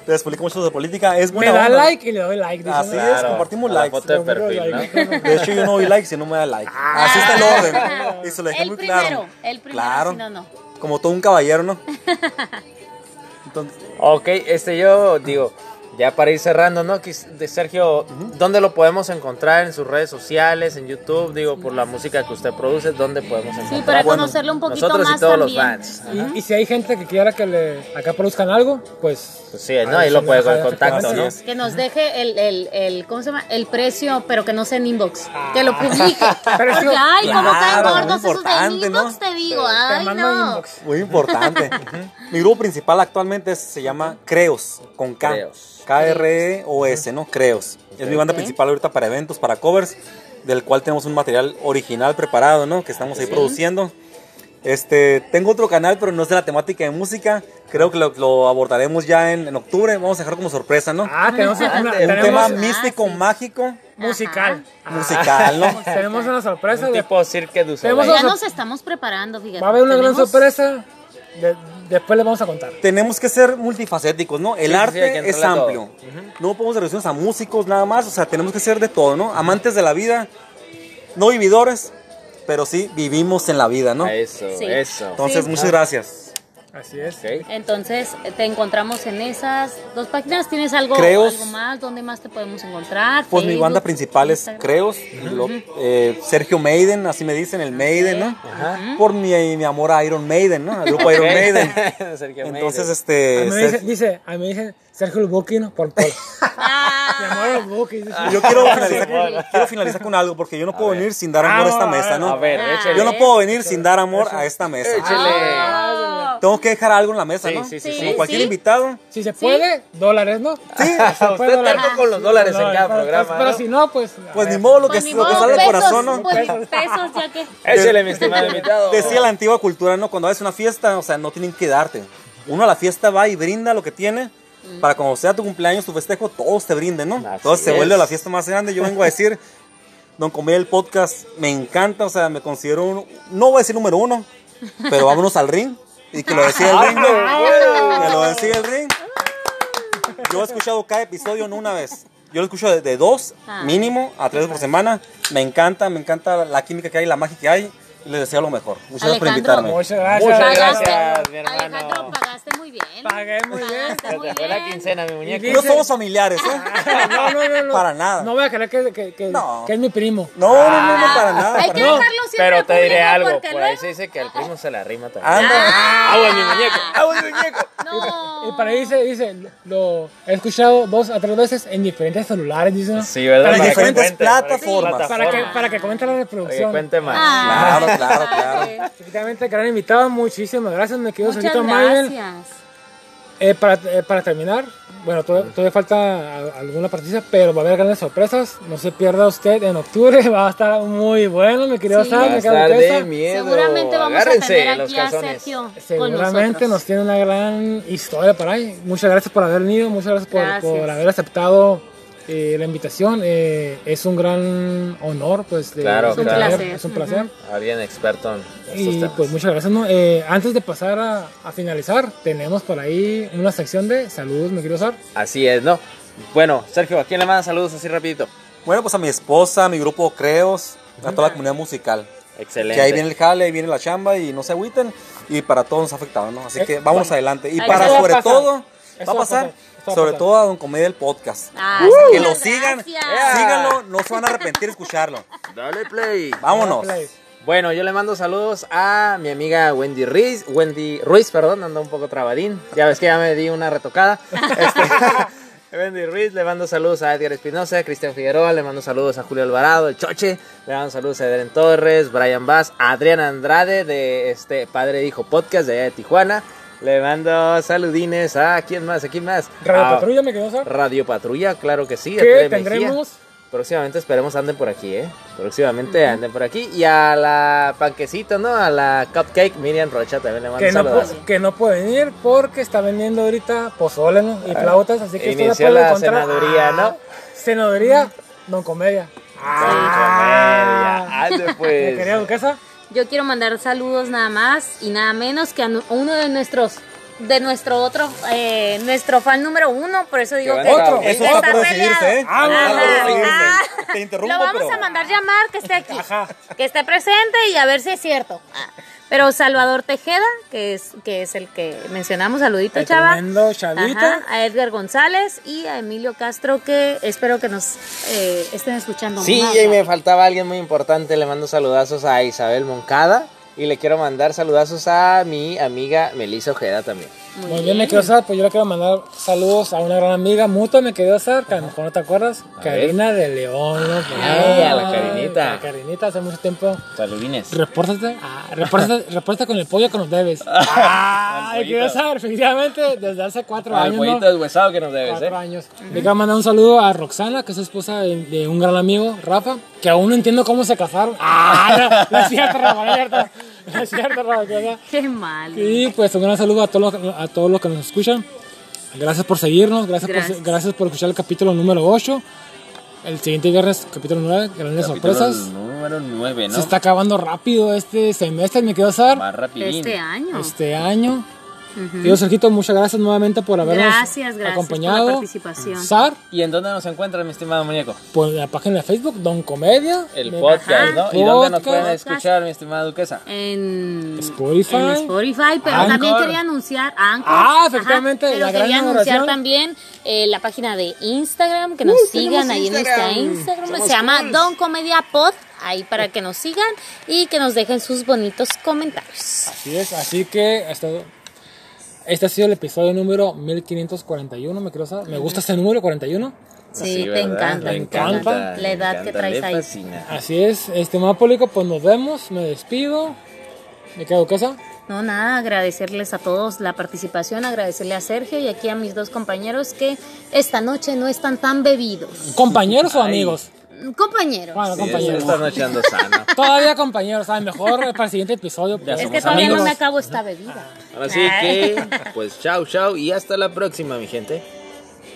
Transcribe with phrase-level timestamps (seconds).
[0.08, 1.78] Les explico mucho de política, es Me buena da onda.
[1.84, 2.70] like y le doy like.
[2.70, 3.02] Así ¿no?
[3.16, 5.06] es, compartimos la foto de me like.
[5.06, 5.20] ¿no?
[5.20, 6.72] De hecho, yo no doy like si no me da like.
[6.74, 8.22] Así está el orden.
[8.26, 9.26] Y se lo dejé El muy primero, claro.
[9.44, 10.12] el primero, Claro.
[10.12, 10.46] si no, no.
[10.80, 11.78] Como todo un caballero, ¿no?
[13.46, 15.52] Entonces, Ok, este yo digo,
[15.98, 17.00] ya para ir cerrando, ¿no?
[17.00, 18.06] De Sergio,
[18.38, 21.34] ¿dónde lo podemos encontrar en sus redes sociales, en YouTube?
[21.34, 23.80] Digo, por la música que usted produce, ¿dónde podemos encontrar?
[23.80, 25.78] Sí, para Bueno, conocerlo un poquito Nosotros más y todos también.
[25.80, 26.34] los fans.
[26.36, 29.76] Y, y si hay gente que quiera que le acá produzcan algo, pues Pues sí,
[29.88, 29.98] ¿no?
[29.98, 31.46] Ahí lo puede con contacto, Así ¿no?
[31.46, 33.44] Que nos deje el, el, el, ¿cómo se llama?
[33.50, 35.28] El precio, pero que no sea en inbox.
[35.54, 36.18] Que lo publique.
[36.58, 39.18] Pero Porque, ay, cómo caen claro, gordos muy esos de importante, inbox, ¿no?
[39.20, 39.64] te digo.
[39.66, 40.50] te Ay, no.
[40.50, 40.82] inbox.
[40.86, 41.70] Muy importante.
[42.32, 45.30] Mi grupo principal actualmente se llama Creos, con K.
[45.32, 45.82] Creos.
[45.88, 47.26] K-R-E-O-S, ¿no?
[47.26, 47.78] Creos.
[47.98, 49.96] Es mi banda principal ahorita para eventos, para covers,
[50.44, 52.84] del cual tenemos un material original preparado, ¿no?
[52.84, 53.32] Que estamos ahí Sí.
[53.32, 53.92] produciendo.
[54.64, 57.42] Este, tengo otro canal, pero no es de la temática de música.
[57.72, 59.96] Creo que lo, lo abordaremos ya en, en octubre.
[59.98, 61.08] Vamos a dejar como sorpresa, ¿no?
[61.10, 63.14] Ah, tenemos una, Un tenemos tema Ah, místico, sí.
[63.16, 64.64] mágico, musical.
[64.90, 65.68] musical, ¿no?
[65.86, 66.88] Tenemos una sorpresa.
[66.88, 68.08] Un de- tipo Cirque du Soleil.
[68.10, 69.62] Ya nos estamos preparando, fíjate.
[69.62, 70.84] va a haber una gran sorpresa.
[71.40, 71.56] de-
[71.90, 72.72] después les vamos a contar.
[72.82, 74.56] tenemos que ser multifacéticos, ¿no?
[74.56, 75.90] El Sí, arte sí, es amplio.
[76.40, 79.34] No podemos reducirnos a músicos nada más, o sea, tenemos que ser de todo, ¿no?
[79.34, 80.28] Amantes de la vida,
[81.16, 81.92] no vividores,
[82.46, 84.08] pero sí vivimos en la vida, ¿no?
[84.08, 84.66] Eso, Sí.
[84.66, 85.10] eso.
[85.10, 85.50] Entonces, Sí.
[85.50, 86.27] muchas gracias.
[86.80, 87.18] Así es.
[87.50, 90.48] Entonces, te encontramos en esas dos páginas.
[90.50, 91.34] ¿Tienes algo, Creos.
[91.34, 91.80] algo más?
[91.80, 93.26] ¿Dónde más te podemos encontrar?
[93.30, 94.62] Pues mi banda principal es Instagram.
[94.62, 94.98] Creos,
[95.34, 95.48] lo-
[95.80, 98.28] eh, Sergio Maiden, así me dicen, el Maiden, ¿no?
[98.28, 98.96] Ajá.
[98.98, 100.74] Por mi, mi amor a Iron Maiden, ¿no?
[100.74, 101.74] Al grupo Iron Maiden.
[102.18, 102.90] Sergio Entonces, Maiden.
[102.90, 103.42] A este...
[103.46, 106.06] mí me dice, dice, a mí me dice Sergio el Booking por por.
[106.58, 107.66] Ah, el
[108.32, 111.68] yo quiero finalizar, quiero finalizar con algo, porque yo no puedo venir sin dar amor
[111.68, 112.30] a esta Ah, mesa, ¿no?
[112.30, 112.76] A ver, Ah.
[112.80, 112.98] échale.
[112.98, 114.96] Yo no puedo venir sin dar amor a esta mesa.
[114.96, 115.97] Échale.
[116.40, 117.64] Tengo que dejar algo en la mesa, Sí, ¿no?
[117.66, 118.44] sí, sí, Sí, Como cualquier sí.
[118.44, 118.98] invitado.
[119.10, 120.56] Si se puede, dólares, ¿no?
[120.56, 121.82] Sí, puede Usted dólares.
[121.82, 123.38] tanto con los dólares en cada pero, programa.
[123.38, 123.58] Pero ¿no?
[123.58, 124.12] si no, pues.
[124.34, 126.22] pues ni modo lo que, Pues que modo, sale del pesos, corazón, ¿no?
[126.24, 126.36] pues,
[126.68, 127.46] pesos, ya que.
[127.64, 128.92] Échale, mi estimado invitado.
[128.92, 130.10] Decía la antigua cultura, ¿no?
[130.10, 132.04] Cuando haces una fiesta, o sea, no tienen que darte.
[132.48, 134.30] Uno a la fiesta va y brinda lo que tiene.
[134.82, 137.16] Para cuando sea tu cumpleaños, tu festejo, todos te brinden, ¿no?
[137.18, 137.78] Así Entonces se es.
[137.78, 138.74] vuelve la fiesta más grande.
[138.74, 139.40] Yo vengo a decir,
[140.18, 143.76] Don Comedia, el podcast me encanta, o sea, me considero, un- no voy a decir
[143.76, 144.26] número uno,
[144.90, 145.76] pero vámonos al ring.
[146.14, 148.02] Y que lo decía el ring, ¿no?
[148.02, 148.88] que lo decía el ring.
[150.32, 152.06] Yo he escuchado cada episodio no una vez.
[152.34, 153.64] Yo lo escucho de, de dos, Ah.
[153.64, 155.00] mínimo, a tres por semana.
[155.32, 157.72] Me encanta, me encanta la química que hay, la magia que hay.
[158.08, 158.78] Y les deseo lo mejor.
[158.90, 159.70] Muchas gracias por invitarme.
[159.70, 160.24] Muchas gracias.
[160.24, 161.58] Muchas Pagaste, gracias, mi hermano.
[161.62, 162.86] Alejandro, pagaste muy bien.
[163.04, 163.98] Pagué muy bien.
[164.02, 164.72] Pagaste Se muy la bien.
[164.72, 165.46] quincena, mi muñeco.
[165.46, 166.62] Y No dice- somos familiares, ¿eh?
[167.10, 167.74] No, no, no, no.
[167.74, 168.24] Para nada.
[168.24, 169.64] No voy a creer que, que, que, No.
[169.68, 170.30] que es mi primo.
[170.38, 171.56] No, no, no, no, para nada.
[171.56, 171.98] Hay para que nada.
[171.98, 174.84] dejarlo siempre Pero te diré algo, por ahí se dice que al primo se la
[174.86, 175.34] rima también.
[175.34, 176.14] Anda.
[176.14, 176.76] ¡Agua, mi muñeco!
[176.94, 177.60] ¡Agua, mi muñeco!
[177.86, 178.50] No.
[178.50, 179.36] Y para ahí dice, dice,
[179.66, 182.94] lo he escuchado dos a tres veces en diferentes celulares, dice.
[182.94, 183.04] ¿no?
[183.04, 183.46] Sí, ¿verdad?
[183.52, 185.08] Para En que diferentes plataformas.
[185.08, 186.72] Para que, para que cuente la reproducción.
[186.72, 187.18] cuente más.
[187.20, 187.80] Ah.
[187.80, 188.86] Claro, claro, claro.
[188.86, 191.32] Efectivamente, gran invitado, muchísimas gracias, me quedo
[191.64, 192.14] Maiden.
[192.14, 192.58] gracias.
[193.40, 194.66] Eh, para, eh, para terminar,
[195.06, 198.58] bueno, todavía, todavía falta alguna partida, pero va a haber grandes sorpresas.
[198.68, 202.10] No se pierda usted en octubre, va a estar muy bueno, mi querido Sí.
[202.10, 203.06] Sam, Va a mi querido estar de Tessa.
[203.06, 203.46] miedo.
[203.46, 205.10] Seguramente vamos a tener aquí a.
[205.12, 208.80] Sergio Seguramente nos tiene una gran historia para ahí.
[208.86, 210.74] Muchas gracias por haber venido, muchas gracias por, Gracias.
[210.74, 211.82] por haber aceptado
[212.28, 213.22] eh, la invitación.
[213.24, 215.74] Eh, es un gran honor, pues.
[215.76, 216.62] de- Claro, Es un placer.
[216.62, 217.26] Es un placer.
[217.52, 219.12] Alguien experto en estos Y temas.
[219.18, 219.72] pues muchas gracias.
[219.72, 219.86] ¿no?
[219.88, 224.62] Eh, antes de pasar a, a finalizar, tenemos por ahí una sección de saludos, me
[224.62, 224.94] quiero Sar.
[225.16, 225.80] Así es, ¿no?
[226.34, 228.28] Bueno, Sergio, ¿a quién le manda saludos así rapidito?
[228.66, 230.76] Bueno, pues a mi esposa, a mi grupo Creos,
[231.06, 232.08] a toda la comunidad musical.
[232.40, 232.76] Excelente.
[232.76, 234.94] Que ahí viene el jale, ahí viene la chamba y no se agüiten.
[235.30, 236.46] Y para todos nos ha afectado, ¿no?
[236.46, 237.50] Así Eh, que bueno, adelante.
[237.52, 238.64] Y para sobre todo,
[239.00, 239.52] Eso va a va a pasar,
[239.94, 241.52] sobre todo a Don Comedia el podcast.
[241.56, 245.24] Ah, que lo sigan, síganlo, no se van a arrepentir de escucharlo.
[245.56, 246.32] Dale play.
[246.42, 246.86] Vámonos.
[246.86, 247.10] Play.
[247.46, 251.88] Bueno, yo le mando saludos a mi amiga Wendy Ruiz, Wendy Ruiz, perdón, ando un
[251.88, 252.60] poco trabadín.
[252.76, 254.20] Ya ves que ya me di una retocada.
[254.32, 254.82] Este,
[255.78, 259.24] Wendy Ruiz, le mando saludos a Edgar Espinosa, a Cristian Figueroa, le mando saludos a
[259.24, 263.84] Julio Alvarado, el Choche, le mando saludos a Eden Torres, Brian Bass, a Adrián Andrade
[263.84, 266.44] de este Padre e Hijo Podcast de allá de Tijuana.
[266.82, 269.50] Le mando saludines a quién más, a quién más.
[269.66, 270.68] Radio A Patrulla me quedó, ¿sabes?
[270.68, 272.12] Radio Patrulla, claro que sí.
[272.16, 272.50] Mejía.
[272.50, 273.14] tendremos
[273.50, 275.10] Próximamente esperemos anden por aquí, ¿eh?
[275.38, 276.70] Próximamente anden por aquí.
[276.76, 278.54] Y a la panquecito, ¿no?
[278.54, 281.14] A la cupcake Miriam Rocha también le mando que no, saludos.
[281.16, 284.38] pu- que no pueden ir porque está vendiendo ahorita pozole ¿no?
[284.46, 286.14] y flautas, así que Inició puede la encontrar.
[286.26, 286.82] cenaduría, ¿no?
[286.88, 286.96] Ah,
[287.36, 288.12] Cenaduría,
[288.48, 289.08] Don Comedia.
[289.40, 291.24] Comedia.
[291.24, 291.98] Ande, ¿Me pues.
[291.98, 292.58] quería duquesa?
[292.90, 296.76] Yo quiero mandar saludos nada más y nada menos que a uno de nuestros
[297.20, 301.02] de nuestro otro eh, nuestro fan número uno por eso digo Que Otro.
[301.02, 302.26] Eso está por decidirse, ¿eh?
[302.30, 303.88] Ah, por.
[303.94, 306.28] Te interrumpo, lo vamos pero- a mandar llamar que esté aquí Ajá.
[306.56, 308.68] que esté presente y a ver si es cierto Ah,
[309.10, 313.14] pero Salvador Tejeda que es que es el que mencionamos saludito El chava.
[313.98, 317.76] Ajá, a Edgar González y a Emilio Castro que espero que nos
[318.10, 321.18] eh, estén escuchando Sí, más y me faltaba alguien muy importante.
[321.18, 323.28] Le mando saludazos a Isabel Moncada.
[323.56, 327.10] Y le quiero mandar saludazos a mi amiga Melissa Ojeda también.
[327.38, 330.12] Muy Muy bien, me quedó Sar, pues yo le quiero mandar saludos a una gran
[330.12, 333.82] amiga mutua, me quedó Sar, que a lo mejor no te acuerdas, Karina de León.
[333.88, 334.00] ¿no?
[334.22, 335.46] Ay, a la Karinita.
[335.54, 336.76] La Karinita, hace mucho tiempo.
[336.96, 337.54] Saludines.
[337.54, 340.44] Repórtate, ah, repórtate, repórtate con el pollo que nos debes.
[340.48, 341.90] Ah, Al pollito.
[341.90, 343.94] Sar, efectivamente, desde hace cuatro Al años.
[343.94, 344.00] ¿no?
[344.00, 345.38] pollito deshuesado que nos debes, Cuatro ¿eh?
[345.38, 345.66] años.
[345.94, 349.16] Le quiero mandar un saludo a Roxana, que es esposa de, de un gran amigo,
[349.24, 351.16] Rafa, que aún no entiendo cómo se casaron.
[351.20, 353.18] Ah, no, no es cierto, Rafa, no es cierto.
[353.74, 354.46] No es cierto, Rafa.
[354.90, 357.86] qué mal Y pues un gran saludo a todos los, a todos los que nos
[357.86, 358.24] escuchan.
[358.96, 360.38] Gracias por seguirnos, gracias, Gracias.
[360.38, 362.22] Por, gracias por escuchar el capítulo número 8.
[363.06, 365.36] El siguiente viernes, capítulo 9, grandes sorpresas.
[365.50, 366.54] Número 9, ¿no?
[366.56, 369.76] Se está acabando rápido este semestre, me quedó Sar, Más rapidín.
[369.76, 371.24] este año este año.
[372.04, 374.98] Tío Sergito, muchas gracias nuevamente por habernos Gracias, gracias acompañado.
[374.98, 375.84] por la participación.
[375.84, 377.96] Sar, ¿Y en dónde nos encuentra, mi estimado muñeco?
[378.14, 380.06] por la página de Facebook, Don Comedia.
[380.16, 381.10] El podcast, Ajá.
[381.12, 381.20] ¿no?
[381.20, 383.22] ¿Y dónde nos pueden escuchar, mi estimada duquesa?
[383.28, 384.76] en Spotify.
[384.76, 385.88] en Spotify, pero Anchor.
[385.88, 387.26] también quería anunciar Anchor.
[387.28, 389.76] Ah, Ajá, efectivamente, pero la gran quería anunciar también
[390.06, 393.82] eh, la página de Instagram, que nos sigan ahí en nuestra Instagram.
[393.82, 396.68] Se llama Don Comedia Pod, ahí para que nos sigan
[397.08, 399.48] y que nos dejen sus bonitos comentarios.
[399.48, 400.88] Así es, así que hasta,
[402.08, 404.72] este ha sido el episodio número 1541, me.
[405.10, 406.34] Me gusta ese número 41.
[406.72, 407.32] Sí, te ¿verdad?
[407.32, 409.56] encanta, Le te encanta encanta, la edad que traes ahí.
[409.56, 410.06] fascina.
[410.10, 413.16] Así es, estimado público, pues nos vemos, me despido.
[413.98, 414.56] ¿Me quedo casa?
[414.88, 419.10] No, nada, agradecerles a todos la participación, agradecerle a Sergio y aquí a mis dos
[419.10, 419.98] compañeros que
[420.32, 422.34] esta noche no están tan bebidos.
[422.36, 423.12] ¿Compañeros o Ay.
[423.78, 423.96] Amigos?
[423.96, 424.56] Compañeros.
[424.56, 425.22] Bueno, Sí, compañeros.
[425.22, 426.18] esta noche ando sano.
[426.36, 427.44] Todavía compañeros, ¿sabes?
[427.44, 428.78] Mejor para el siguiente episodio.
[428.78, 429.60] pues, es que todavía amigos.
[429.60, 430.68] no me acabo esta bebida.
[431.00, 434.44] Así que, pues chao, chao y hasta la próxima, mi gente.